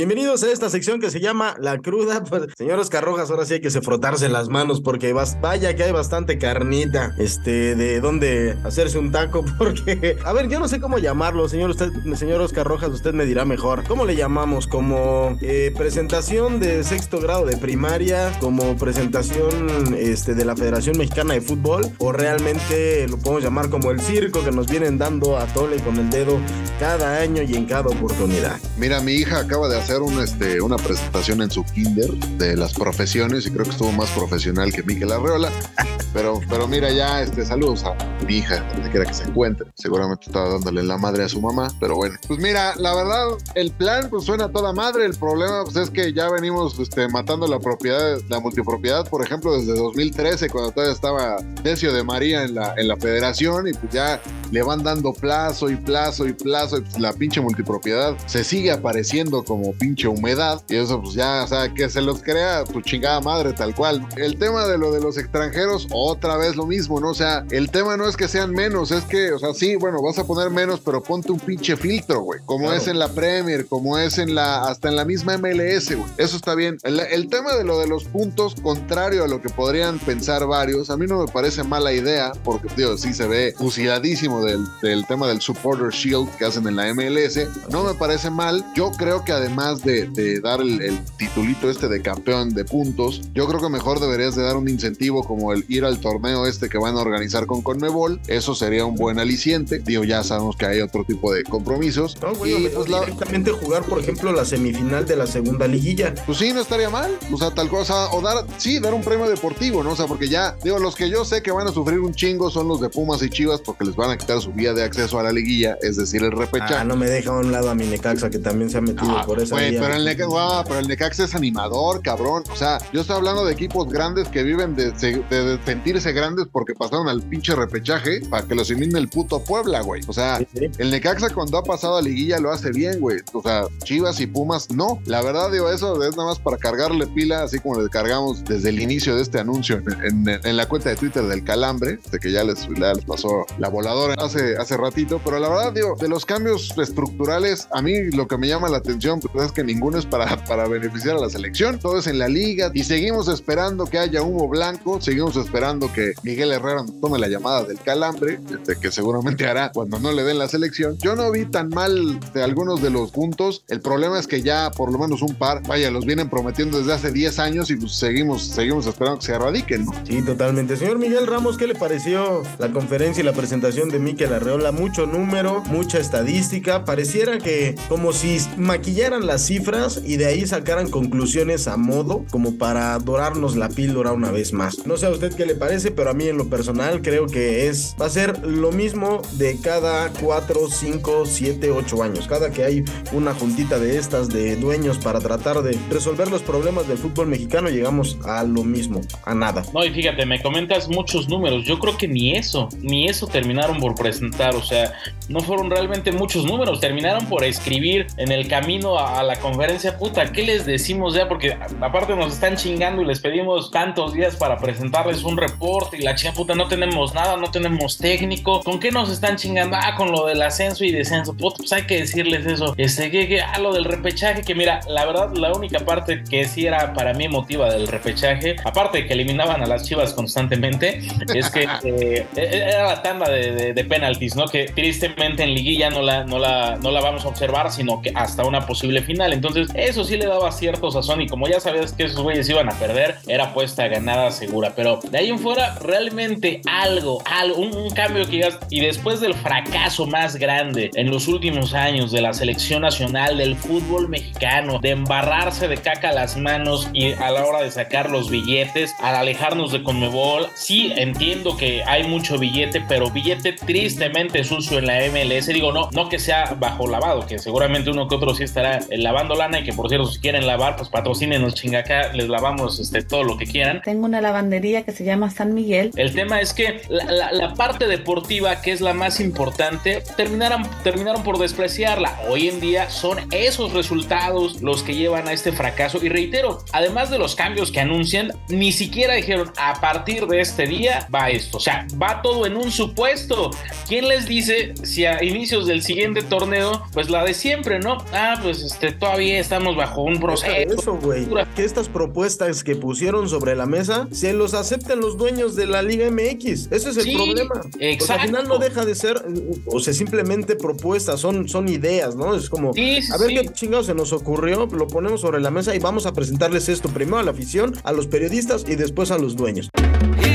Bienvenidos 0.00 0.42
a 0.44 0.50
esta 0.50 0.70
sección 0.70 0.98
que 0.98 1.10
se 1.10 1.20
llama 1.20 1.56
La 1.58 1.76
Cruda. 1.76 2.24
Pues, 2.30 2.44
señor 2.56 2.78
Oscar 2.78 3.04
Rojas, 3.04 3.30
ahora 3.30 3.44
sí 3.44 3.54
hay 3.54 3.60
que 3.60 3.70
se 3.70 3.82
frotarse 3.82 4.28
las 4.28 4.48
manos 4.48 4.80
porque 4.80 5.12
vaya 5.12 5.74
que 5.74 5.82
hay 5.82 5.92
bastante 5.92 6.38
carnita. 6.38 7.12
Este, 7.18 7.74
de 7.74 8.00
dónde 8.00 8.56
hacerse 8.64 8.98
un 8.98 9.10
taco 9.10 9.44
porque... 9.58 10.16
A 10.24 10.32
ver, 10.32 10.48
yo 10.48 10.58
no 10.58 10.68
sé 10.68 10.80
cómo 10.80 10.98
llamarlo, 10.98 11.48
señor 11.48 11.70
usted, 11.70 11.90
señor 12.14 12.40
Oscar 12.40 12.66
Rojas, 12.66 12.90
usted 12.90 13.12
me 13.12 13.26
dirá 13.26 13.44
mejor. 13.44 13.84
¿Cómo 13.86 14.06
le 14.06 14.16
llamamos? 14.16 14.66
¿Como 14.68 15.36
eh, 15.42 15.74
presentación 15.76 16.60
de 16.60 16.82
sexto 16.84 17.20
grado 17.20 17.44
de 17.44 17.58
primaria? 17.58 18.32
¿Como 18.40 18.76
presentación 18.76 19.94
este, 19.98 20.34
de 20.34 20.44
la 20.46 20.56
Federación 20.56 20.96
Mexicana 20.96 21.34
de 21.34 21.42
Fútbol? 21.42 21.90
¿O 21.98 22.12
realmente 22.12 23.06
lo 23.08 23.18
podemos 23.18 23.42
llamar 23.42 23.68
como 23.68 23.90
el 23.90 24.00
circo 24.00 24.44
que 24.44 24.52
nos 24.52 24.66
vienen 24.66 24.96
dando 24.96 25.36
a 25.36 25.44
tole 25.46 25.76
con 25.82 25.96
el 25.98 26.08
dedo 26.08 26.38
cada 26.78 27.18
año 27.18 27.42
y 27.42 27.54
en 27.54 27.66
cada 27.66 27.88
oportunidad? 27.88 28.58
Mira, 28.78 29.00
mi 29.00 29.12
hija 29.12 29.40
acaba 29.40 29.68
de 29.68 29.76
hacer 29.76 29.89
un, 29.98 30.22
este, 30.22 30.60
una 30.60 30.76
presentación 30.76 31.42
en 31.42 31.50
su 31.50 31.64
kinder 31.64 32.10
de 32.38 32.56
las 32.56 32.72
profesiones 32.72 33.46
y 33.46 33.50
creo 33.50 33.64
que 33.64 33.72
estuvo 33.72 33.90
más 33.92 34.10
profesional 34.10 34.72
que 34.72 34.82
Miguel 34.82 35.12
Arreola. 35.12 35.50
Pero, 36.12 36.40
pero 36.48 36.66
mira, 36.66 36.90
ya 36.90 37.22
este, 37.22 37.44
saludos 37.44 37.84
a 37.84 37.94
mi 38.26 38.38
hija, 38.38 38.68
donde 38.74 38.90
quiera 38.90 39.06
que 39.06 39.14
se 39.14 39.22
encuentre. 39.22 39.68
Seguramente 39.76 40.26
estaba 40.26 40.48
dándole 40.48 40.82
la 40.82 40.98
madre 40.98 41.22
a 41.22 41.28
su 41.28 41.40
mamá, 41.40 41.68
pero 41.78 41.94
bueno. 41.94 42.16
Pues 42.26 42.40
mira, 42.40 42.74
la 42.78 42.92
verdad, 42.96 43.28
el 43.54 43.70
plan 43.70 44.08
pues 44.10 44.24
suena 44.24 44.46
a 44.46 44.48
toda 44.48 44.72
madre. 44.72 45.04
El 45.06 45.14
problema 45.14 45.62
pues, 45.62 45.76
es 45.76 45.88
que 45.88 46.12
ya 46.12 46.28
venimos 46.28 46.76
este, 46.80 47.06
matando 47.06 47.46
la 47.46 47.60
propiedad, 47.60 48.18
la 48.28 48.40
multipropiedad, 48.40 49.08
por 49.08 49.24
ejemplo, 49.24 49.56
desde 49.56 49.74
2013, 49.74 50.50
cuando 50.50 50.72
todavía 50.72 50.94
estaba 50.94 51.36
Decio 51.62 51.92
de 51.92 52.02
María 52.02 52.42
en 52.42 52.56
la, 52.56 52.74
en 52.76 52.88
la 52.88 52.96
federación 52.96 53.68
y 53.68 53.72
pues 53.72 53.92
ya 53.92 54.20
le 54.50 54.62
van 54.62 54.82
dando 54.82 55.12
plazo 55.12 55.70
y 55.70 55.76
plazo 55.76 56.26
y 56.26 56.32
plazo 56.32 56.78
y 56.78 56.80
pues, 56.80 56.98
la 56.98 57.12
pinche 57.12 57.40
multipropiedad 57.40 58.16
se 58.26 58.42
sigue 58.42 58.72
apareciendo 58.72 59.44
como 59.44 59.69
como 59.70 59.78
pinche 59.78 60.08
humedad. 60.08 60.62
Y 60.68 60.76
eso, 60.76 61.00
pues 61.00 61.14
ya, 61.14 61.44
o 61.44 61.46
sea, 61.46 61.72
que 61.72 61.88
se 61.88 62.00
los 62.00 62.22
crea 62.22 62.64
tu 62.64 62.80
chingada 62.80 63.20
madre, 63.20 63.52
tal 63.52 63.74
cual. 63.74 64.06
El 64.16 64.38
tema 64.38 64.66
de 64.66 64.78
lo 64.78 64.92
de 64.92 65.00
los 65.00 65.18
extranjeros, 65.18 65.86
otra 65.92 66.36
vez 66.36 66.56
lo 66.56 66.66
mismo, 66.66 67.00
¿no? 67.00 67.10
O 67.10 67.14
sea, 67.14 67.44
el 67.50 67.70
tema 67.70 67.96
no 67.96 68.08
es 68.08 68.16
que 68.16 68.28
sean 68.28 68.52
menos, 68.52 68.90
es 68.90 69.04
que, 69.04 69.32
o 69.32 69.38
sea, 69.38 69.52
sí, 69.54 69.76
bueno, 69.76 70.02
vas 70.02 70.18
a 70.18 70.26
poner 70.26 70.50
menos, 70.50 70.80
pero 70.80 71.02
ponte 71.02 71.32
un 71.32 71.40
pinche 71.40 71.76
filtro, 71.76 72.20
güey. 72.20 72.40
Como 72.46 72.72
es 72.72 72.88
en 72.88 72.98
la 72.98 73.08
Premier, 73.08 73.66
como 73.66 73.98
es 73.98 74.18
en 74.18 74.34
la, 74.34 74.62
hasta 74.62 74.88
en 74.88 74.96
la 74.96 75.04
misma 75.04 75.36
MLS, 75.36 75.94
güey. 75.94 76.10
Eso 76.16 76.36
está 76.36 76.54
bien. 76.54 76.78
El, 76.82 77.00
el 77.00 77.28
tema 77.28 77.54
de 77.54 77.64
lo 77.64 77.78
de 77.78 77.86
los 77.86 78.04
puntos, 78.04 78.54
contrario 78.62 79.24
a 79.24 79.28
lo 79.28 79.40
que 79.40 79.50
podrían 79.50 79.98
pensar 79.98 80.46
varios, 80.46 80.90
a 80.90 80.96
mí 80.96 81.06
no 81.06 81.24
me 81.24 81.30
parece 81.30 81.62
mala 81.62 81.92
idea, 81.92 82.32
porque, 82.44 82.68
tío, 82.68 82.96
sí 82.96 83.12
se 83.12 83.26
ve 83.26 83.54
fusiladísimo 83.56 84.42
del, 84.44 84.64
del 84.82 85.06
tema 85.06 85.28
del 85.28 85.40
Supporter 85.40 85.90
Shield 85.90 86.30
que 86.36 86.44
hacen 86.44 86.66
en 86.66 86.76
la 86.76 86.92
MLS. 86.94 87.38
No 87.70 87.84
me 87.84 87.94
parece 87.94 88.30
mal. 88.30 88.64
Yo 88.74 88.90
creo 88.92 89.24
que 89.24 89.32
además 89.32 89.59
de, 89.82 90.08
de 90.08 90.40
dar 90.40 90.60
el, 90.60 90.80
el 90.80 90.98
titulito 91.16 91.68
este 91.70 91.88
de 91.88 92.00
campeón 92.02 92.54
de 92.54 92.64
puntos, 92.64 93.20
yo 93.34 93.46
creo 93.46 93.60
que 93.60 93.68
mejor 93.68 94.00
deberías 94.00 94.34
de 94.34 94.42
dar 94.42 94.56
un 94.56 94.68
incentivo 94.68 95.22
como 95.22 95.52
el 95.52 95.64
ir 95.68 95.84
al 95.84 96.00
torneo 96.00 96.46
este 96.46 96.68
que 96.68 96.78
van 96.78 96.96
a 96.96 97.00
organizar 97.00 97.46
con 97.46 97.62
Conmebol. 97.62 98.20
Eso 98.26 98.54
sería 98.54 98.84
un 98.84 98.94
buen 98.94 99.18
aliciente. 99.18 99.78
Digo, 99.78 100.04
ya 100.04 100.22
sabemos 100.24 100.56
que 100.56 100.66
hay 100.66 100.80
otro 100.80 101.04
tipo 101.04 101.32
de 101.32 101.44
compromisos. 101.44 102.16
No, 102.22 102.34
güey, 102.34 102.66
y 102.66 102.68
pues 102.68 102.88
la, 102.88 103.00
directamente 103.00 103.50
jugar, 103.52 103.84
por 103.84 103.98
ejemplo, 103.98 104.32
la 104.32 104.44
semifinal 104.44 105.06
de 105.06 105.16
la 105.16 105.26
segunda 105.26 105.66
liguilla. 105.66 106.14
pues 106.26 106.38
sí, 106.38 106.52
no 106.52 106.60
estaría 106.60 106.90
mal. 106.90 107.10
O 107.32 107.36
sea, 107.36 107.50
tal 107.50 107.68
cosa. 107.68 108.10
O 108.12 108.20
dar, 108.22 108.44
sí, 108.56 108.78
dar 108.78 108.94
un 108.94 109.02
premio 109.02 109.28
deportivo, 109.28 109.82
¿no? 109.84 109.92
O 109.92 109.96
sea, 109.96 110.06
porque 110.06 110.28
ya, 110.28 110.56
digo, 110.64 110.78
los 110.78 110.96
que 110.96 111.10
yo 111.10 111.24
sé 111.24 111.42
que 111.42 111.50
van 111.52 111.66
a 111.68 111.72
sufrir 111.72 112.00
un 112.00 112.14
chingo 112.14 112.50
son 112.50 112.68
los 112.68 112.80
de 112.80 112.88
Pumas 112.88 113.22
y 113.22 113.28
Chivas 113.30 113.60
porque 113.60 113.84
les 113.84 113.94
van 113.96 114.10
a 114.10 114.16
quitar 114.16 114.40
su 114.40 114.52
vía 114.52 114.72
de 114.72 114.82
acceso 114.82 115.18
a 115.18 115.22
la 115.22 115.32
liguilla, 115.32 115.76
es 115.82 115.96
decir, 115.96 116.22
el 116.22 116.32
repechaje. 116.32 116.74
Ah, 116.74 116.84
no 116.84 116.96
me 116.96 117.08
deja 117.08 117.30
a 117.30 117.38
un 117.38 117.52
lado 117.52 117.70
a 117.70 117.74
mi 117.74 117.86
Necaxa, 117.86 118.30
que 118.30 118.38
también 118.38 118.70
se 118.70 118.78
ha 118.78 118.80
metido 118.80 119.10
Ah, 119.18 119.24
por 119.26 119.40
esa 119.40 119.49
güey, 119.50 119.78
pero 119.78 119.94
el, 119.94 120.04
Neca- 120.06 120.26
guau, 120.26 120.64
pero 120.64 120.78
el 120.80 120.88
Necaxa 120.88 121.24
es 121.24 121.34
animador, 121.34 122.02
cabrón. 122.02 122.42
O 122.52 122.56
sea, 122.56 122.78
yo 122.92 123.00
estoy 123.02 123.16
hablando 123.16 123.44
de 123.44 123.52
equipos 123.52 123.88
grandes 123.88 124.28
que 124.28 124.42
viven 124.42 124.74
de, 124.76 124.92
de- 124.92 125.22
de 125.30 125.58
sentirse 125.64 126.12
grandes 126.12 126.46
porque 126.50 126.74
pasaron 126.74 127.08
al 127.08 127.22
pinche 127.22 127.54
repechaje 127.54 128.20
para 128.30 128.46
que 128.46 128.54
los 128.54 128.70
elimine 128.70 128.98
el 128.98 129.08
puto 129.08 129.42
Puebla, 129.44 129.80
güey. 129.82 130.02
O 130.08 130.12
sea, 130.12 130.38
Sí, 130.38 130.46
sí. 130.54 130.70
el 130.78 130.90
Necaxa 130.90 131.30
cuando 131.30 131.58
ha 131.58 131.62
pasado 131.64 131.96
a 131.96 132.02
liguilla 132.02 132.38
lo 132.38 132.50
hace 132.50 132.70
bien, 132.70 133.00
güey. 133.00 133.18
O 133.32 133.42
sea, 133.42 133.64
Chivas 133.84 134.20
y 134.20 134.26
Pumas 134.26 134.70
no. 134.70 135.00
La 135.06 135.22
verdad, 135.22 135.50
digo, 135.50 135.70
eso 135.70 136.02
es 136.02 136.16
nada 136.16 136.28
más 136.30 136.38
para 136.38 136.56
cargarle 136.56 137.06
pila, 137.08 137.42
así 137.42 137.58
como 137.58 137.80
le 137.80 137.88
cargamos 137.88 138.44
desde 138.44 138.68
el 138.70 138.80
inicio 138.80 139.16
de 139.16 139.22
este 139.22 139.38
anuncio 139.40 139.76
en, 140.02 140.28
en- 140.28 140.40
en 140.46 140.56
la 140.56 140.66
cuenta 140.68 140.88
de 140.90 140.96
Twitter 140.96 141.22
del 141.24 141.44
Calambre, 141.44 141.98
de 142.10 142.18
que 142.18 142.30
ya 142.32 142.44
les, 142.44 142.66
ya 142.78 142.92
les 142.94 143.04
pasó 143.04 143.44
la 143.58 143.68
voladora 143.68 144.14
hace, 144.18 144.56
hace 144.56 144.76
ratito. 144.76 145.20
Pero 145.24 145.38
la 145.38 145.48
verdad, 145.48 145.72
digo, 145.72 145.96
de 145.98 146.08
los 146.08 146.24
cambios 146.24 146.72
estructurales, 146.78 147.68
a 147.72 147.82
mí 147.82 148.10
lo 148.12 148.28
que 148.28 148.36
me 148.36 148.46
llama 148.48 148.68
la 148.68 148.78
atención 148.78 149.20
pues, 149.20 149.32
es 149.44 149.52
que 149.52 149.64
ninguno 149.64 149.98
es 149.98 150.06
para, 150.06 150.44
para 150.46 150.66
beneficiar 150.68 151.16
a 151.16 151.20
la 151.20 151.30
selección. 151.30 151.78
Todo 151.78 151.98
es 151.98 152.06
en 152.06 152.18
la 152.18 152.28
liga 152.28 152.70
y 152.74 152.84
seguimos 152.84 153.28
esperando 153.28 153.86
que 153.86 153.98
haya 153.98 154.22
humo 154.22 154.48
blanco. 154.48 155.00
Seguimos 155.00 155.36
esperando 155.36 155.92
que 155.92 156.12
Miguel 156.22 156.52
Herrera 156.52 156.84
tome 157.00 157.18
la 157.18 157.28
llamada 157.28 157.64
del 157.64 157.78
Calambre, 157.78 158.40
este, 158.52 158.76
que 158.76 158.90
seguramente 158.90 159.46
hará 159.46 159.72
cuando 159.72 159.98
no 159.98 160.12
le 160.12 160.22
den 160.22 160.38
la 160.38 160.48
selección. 160.48 160.96
Yo 160.98 161.16
no 161.16 161.30
vi 161.30 161.46
tan 161.46 161.68
mal 161.68 162.18
de 162.32 162.42
algunos 162.42 162.82
de 162.82 162.90
los 162.90 163.10
puntos. 163.10 163.64
El 163.68 163.80
problema 163.80 164.18
es 164.18 164.26
que 164.26 164.42
ya 164.42 164.70
por 164.70 164.92
lo 164.92 164.98
menos 164.98 165.22
un 165.22 165.34
par, 165.34 165.62
vaya, 165.66 165.90
los 165.90 166.04
vienen 166.04 166.28
prometiendo 166.28 166.78
desde 166.78 166.92
hace 166.92 167.12
10 167.12 167.38
años 167.38 167.70
y 167.70 167.76
pues 167.76 167.92
seguimos, 167.92 168.46
seguimos 168.46 168.86
esperando 168.86 169.18
que 169.18 169.26
se 169.26 169.32
erradiquen, 169.32 169.86
¿no? 169.86 169.92
Sí, 170.06 170.22
totalmente. 170.22 170.76
Señor 170.76 170.98
Miguel 170.98 171.26
Ramos, 171.26 171.56
¿qué 171.56 171.66
le 171.66 171.74
pareció 171.74 172.42
la 172.58 172.72
conferencia 172.72 173.22
y 173.22 173.24
la 173.24 173.32
presentación 173.32 173.88
de 173.88 173.98
Miquel 173.98 174.32
Arreola? 174.32 174.72
Mucho 174.72 175.06
número, 175.06 175.62
mucha 175.66 175.98
estadística. 175.98 176.84
Pareciera 176.84 177.38
que 177.38 177.74
como 177.88 178.12
si 178.12 178.38
maquillaran 178.56 179.26
las 179.30 179.46
cifras 179.46 180.02
y 180.04 180.16
de 180.16 180.26
ahí 180.26 180.44
sacaran 180.44 180.90
conclusiones 180.90 181.68
a 181.68 181.76
modo, 181.76 182.24
como 182.32 182.58
para 182.58 182.98
dorarnos 182.98 183.54
la 183.54 183.68
píldora 183.68 184.12
una 184.12 184.32
vez 184.32 184.52
más. 184.52 184.84
No 184.88 184.96
sé 184.96 185.06
a 185.06 185.10
usted 185.10 185.32
qué 185.32 185.46
le 185.46 185.54
parece, 185.54 185.92
pero 185.92 186.10
a 186.10 186.14
mí 186.14 186.26
en 186.26 186.36
lo 186.36 186.48
personal 186.48 187.00
creo 187.00 187.26
que 187.26 187.68
es 187.68 187.94
va 188.00 188.06
a 188.06 188.10
ser 188.10 188.44
lo 188.44 188.72
mismo 188.72 189.22
de 189.34 189.60
cada 189.60 190.08
4, 190.20 190.68
5, 190.68 191.26
7, 191.26 191.70
8 191.70 192.02
años. 192.02 192.26
Cada 192.26 192.50
que 192.50 192.64
hay 192.64 192.84
una 193.12 193.32
juntita 193.32 193.78
de 193.78 193.98
estas 193.98 194.30
de 194.30 194.56
dueños 194.56 194.98
para 194.98 195.20
tratar 195.20 195.62
de 195.62 195.78
resolver 195.90 196.28
los 196.28 196.42
problemas 196.42 196.88
del 196.88 196.98
fútbol 196.98 197.28
mexicano, 197.28 197.68
llegamos 197.68 198.18
a 198.24 198.42
lo 198.42 198.64
mismo, 198.64 199.00
a 199.24 199.32
nada. 199.32 199.62
No, 199.72 199.84
y 199.84 199.90
fíjate, 199.90 200.26
me 200.26 200.42
comentas 200.42 200.88
muchos 200.88 201.28
números. 201.28 201.64
Yo 201.66 201.78
creo 201.78 201.96
que 201.96 202.08
ni 202.08 202.34
eso, 202.34 202.68
ni 202.80 203.06
eso 203.06 203.28
terminaron 203.28 203.78
por 203.78 203.94
presentar. 203.94 204.56
O 204.56 204.62
sea, 204.64 204.92
no 205.28 205.38
fueron 205.38 205.70
realmente 205.70 206.10
muchos 206.10 206.44
números. 206.44 206.80
Terminaron 206.80 207.26
por 207.26 207.44
escribir 207.44 208.08
en 208.16 208.32
el 208.32 208.48
camino 208.48 208.98
a, 208.98 209.19
a 209.20 209.22
la 209.22 209.36
conferencia. 209.36 209.96
Puta, 209.96 210.32
¿qué 210.32 210.42
les 210.42 210.66
decimos 210.66 211.14
ya? 211.14 211.28
Porque 211.28 211.56
aparte 211.80 212.16
nos 212.16 212.32
están 212.32 212.56
chingando 212.56 213.02
y 213.02 213.04
les 213.04 213.20
pedimos 213.20 213.70
tantos 213.70 214.12
días 214.14 214.36
para 214.36 214.58
presentarles 214.58 215.22
un 215.22 215.36
reporte. 215.36 215.98
Y 215.98 216.02
la 216.02 216.14
chica 216.14 216.32
puta, 216.32 216.54
no 216.54 216.68
tenemos 216.68 217.14
nada, 217.14 217.36
no 217.36 217.50
tenemos 217.50 217.98
técnico. 217.98 218.60
¿Con 218.62 218.80
qué 218.80 218.90
nos 218.90 219.10
están 219.10 219.36
chingando? 219.36 219.76
Ah, 219.80 219.94
con 219.96 220.10
lo 220.10 220.26
del 220.26 220.42
ascenso 220.42 220.84
y 220.84 220.92
descenso. 220.92 221.34
Puta, 221.34 221.58
pues 221.58 221.72
hay 221.72 221.82
que 221.86 222.00
decirles 222.00 222.46
eso. 222.46 222.74
Este, 222.76 223.10
que, 223.10 223.28
que, 223.28 223.40
ah, 223.40 223.58
lo 223.58 223.72
del 223.72 223.84
repechaje. 223.84 224.42
Que 224.42 224.54
mira, 224.54 224.80
la 224.88 225.04
verdad, 225.04 225.32
la 225.34 225.52
única 225.52 225.80
parte 225.80 226.24
que 226.28 226.44
sí 226.46 226.66
era 226.66 226.92
para 226.94 227.14
mí 227.14 227.24
emotiva 227.26 227.70
del 227.70 227.86
repechaje, 227.86 228.56
aparte 228.64 228.98
de 228.98 229.06
que 229.06 229.12
eliminaban 229.12 229.62
a 229.62 229.66
las 229.66 229.86
chivas 229.86 230.14
constantemente, 230.14 231.00
es 231.34 231.50
que 231.50 231.68
eh, 231.84 232.26
era 232.34 232.86
la 232.86 233.02
tanda 233.02 233.30
de, 233.30 233.52
de, 233.52 233.74
de 233.74 233.84
penaltis, 233.84 234.34
¿no? 234.34 234.46
Que 234.46 234.66
tristemente 234.66 235.42
en 235.42 235.54
liguilla 235.54 235.90
no 235.90 236.02
la, 236.02 236.24
no, 236.24 236.38
la, 236.38 236.76
no 236.76 236.90
la 236.90 237.00
vamos 237.00 237.24
a 237.24 237.28
observar, 237.28 237.70
sino 237.70 238.00
que 238.00 238.12
hasta 238.14 238.44
una 238.44 238.66
posible 238.66 239.02
final. 239.10 239.32
Entonces, 239.32 239.68
eso 239.74 240.04
sí 240.04 240.16
le 240.16 240.26
daba 240.26 240.52
cierto 240.52 240.90
sazón 240.90 241.20
y 241.20 241.26
como 241.26 241.48
ya 241.48 241.58
sabías 241.58 241.92
que 241.92 242.04
esos 242.04 242.20
güeyes 242.20 242.48
iban 242.48 242.68
a 242.68 242.78
perder, 242.78 243.16
era 243.26 243.52
puesta 243.52 243.88
ganada 243.88 244.30
segura. 244.30 244.72
Pero 244.76 245.00
de 245.10 245.18
ahí 245.18 245.28
en 245.30 245.38
fuera, 245.38 245.74
realmente 245.80 246.60
algo, 246.70 247.22
algo, 247.24 247.60
un, 247.60 247.90
cambio 247.90 248.24
que 248.26 248.30
digas, 248.32 248.58
y 248.70 248.80
después 248.80 249.20
del 249.20 249.34
fracaso 249.34 250.06
más 250.06 250.36
grande 250.36 250.90
en 250.94 251.10
los 251.10 251.26
últimos 251.26 251.74
años 251.74 252.12
de 252.12 252.20
la 252.20 252.32
selección 252.32 252.82
nacional 252.82 253.38
del 253.38 253.56
fútbol 253.56 254.08
mexicano, 254.08 254.78
de 254.80 254.90
embarrarse 254.90 255.66
de 255.66 255.78
caca 255.78 256.12
las 256.12 256.36
manos 256.36 256.88
y 256.92 257.12
a 257.14 257.32
la 257.32 257.44
hora 257.44 257.62
de 257.62 257.70
sacar 257.70 258.10
los 258.10 258.30
billetes, 258.30 258.94
al 259.00 259.16
alejarnos 259.16 259.72
de 259.72 259.82
Conmebol, 259.82 260.46
sí 260.54 260.92
entiendo 260.96 261.56
que 261.56 261.82
hay 261.82 262.04
mucho 262.04 262.38
billete, 262.38 262.80
pero 262.88 263.10
billete 263.10 263.54
tristemente 263.54 264.44
sucio 264.44 264.78
en 264.78 264.86
la 264.86 265.00
MLS. 265.10 265.46
Digo, 265.46 265.72
no, 265.72 265.88
no 265.92 266.08
que 266.08 266.20
sea 266.20 266.54
bajo 266.58 266.86
lavado, 266.86 267.26
que 267.26 267.40
seguramente 267.40 267.90
uno 267.90 268.06
que 268.06 268.14
otro 268.14 268.34
sí 268.34 268.44
estará 268.44 268.80
lavando 269.02 269.34
lana 269.34 269.60
y 269.60 269.64
que 269.64 269.72
por 269.72 269.88
cierto, 269.88 270.06
si 270.06 270.20
quieren 270.20 270.46
lavar, 270.46 270.76
pues 270.76 270.88
patrocínenos 270.88 271.54
chingacá, 271.54 272.12
les 272.12 272.28
lavamos 272.28 272.78
este, 272.80 273.02
todo 273.02 273.24
lo 273.24 273.36
que 273.36 273.46
quieran. 273.46 273.82
Tengo 273.84 274.06
una 274.06 274.20
lavandería 274.20 274.82
que 274.82 274.92
se 274.92 275.04
llama 275.04 275.30
San 275.30 275.54
Miguel. 275.54 275.90
El 275.96 276.12
tema 276.14 276.40
es 276.40 276.52
que 276.52 276.82
la, 276.88 277.04
la- 277.04 277.32
la 277.32 277.54
parte 277.54 277.86
deportiva, 277.86 278.60
que 278.60 278.72
es 278.72 278.80
la 278.80 278.92
más 278.94 279.20
importante, 279.20 280.02
terminaron, 280.16 280.62
terminaron 280.82 281.22
por 281.22 281.38
despreciarla. 281.38 282.20
Hoy 282.28 282.48
en 282.48 282.60
día 282.60 282.90
son 282.90 283.18
esos 283.32 283.72
resultados 283.72 284.60
los 284.62 284.82
que 284.82 284.94
llevan 284.94 285.28
a 285.28 285.32
este 285.32 285.52
fracaso. 285.52 285.98
Y 286.02 286.08
reitero, 286.08 286.58
además 286.72 287.10
de 287.10 287.18
los 287.18 287.34
cambios 287.34 287.70
que 287.70 287.80
anuncian, 287.80 288.32
ni 288.48 288.72
siquiera 288.72 289.14
dijeron 289.14 289.52
a 289.56 289.80
partir 289.80 290.26
de 290.26 290.40
este 290.40 290.66
día 290.66 291.06
va 291.14 291.30
esto. 291.30 291.56
O 291.58 291.60
sea, 291.60 291.86
va 292.00 292.22
todo 292.22 292.46
en 292.46 292.56
un 292.56 292.70
supuesto. 292.70 293.50
¿Quién 293.88 294.08
les 294.08 294.26
dice 294.26 294.74
si 294.82 295.04
a 295.06 295.22
inicios 295.22 295.66
del 295.66 295.82
siguiente 295.82 296.22
torneo, 296.22 296.82
pues 296.92 297.08
la 297.10 297.24
de 297.24 297.34
siempre, 297.34 297.78
¿no? 297.78 297.98
Ah, 298.12 298.38
pues 298.42 298.62
este, 298.80 298.92
todavía 298.98 299.38
estamos 299.38 299.76
bajo 299.76 300.02
un 300.02 300.18
proceso. 300.20 300.54
Eso, 300.80 300.94
güey. 300.96 301.26
Que 301.54 301.64
estas 301.64 301.88
propuestas 301.88 302.64
que 302.64 302.76
pusieron 302.76 303.28
sobre 303.28 303.54
la 303.54 303.66
mesa 303.66 304.08
se 304.10 304.32
los 304.32 304.54
acepten 304.54 305.00
los 305.00 305.16
dueños 305.16 305.54
de 305.54 305.66
la 305.66 305.82
Liga 305.82 306.10
MX. 306.10 306.68
Ese 306.70 306.90
es 306.90 306.96
el 306.96 307.02
Sí, 307.04 307.14
problema. 307.14 307.60
Exacto. 307.78 308.12
al 308.22 308.26
final 308.28 308.48
no 308.48 308.58
deja 308.58 308.84
de 308.84 308.94
ser, 308.94 309.22
o 309.66 309.80
sea, 309.80 309.92
simplemente 309.92 310.56
propuestas, 310.56 311.20
son, 311.20 311.48
son 311.48 311.68
ideas, 311.68 312.16
¿no? 312.16 312.34
Es 312.34 312.48
como, 312.48 312.72
Sí, 312.72 313.02
sí, 313.02 313.12
a 313.12 313.18
ver 313.18 313.28
qué 313.30 313.52
chingados 313.52 313.86
se 313.86 313.94
nos 313.94 314.12
ocurrió, 314.12 314.66
lo 314.66 314.86
ponemos 314.86 315.20
sobre 315.20 315.40
la 315.40 315.50
mesa 315.50 315.74
y 315.74 315.78
vamos 315.78 316.06
a 316.06 316.12
presentarles 316.12 316.68
esto 316.68 316.88
primero 316.88 317.18
a 317.18 317.22
la 317.22 317.30
afición, 317.32 317.74
a 317.84 317.92
los 317.92 318.06
periodistas 318.06 318.64
y 318.66 318.76
después 318.76 319.10
a 319.10 319.18
los 319.18 319.36
dueños. 319.36 319.68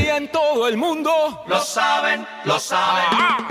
Y 0.05 0.07
en 0.07 0.27
todo 0.27 0.67
el 0.67 0.77
mundo 0.77 1.09
lo 1.47 1.59
saben, 1.61 2.27
lo 2.43 2.59
saben. 2.59 3.05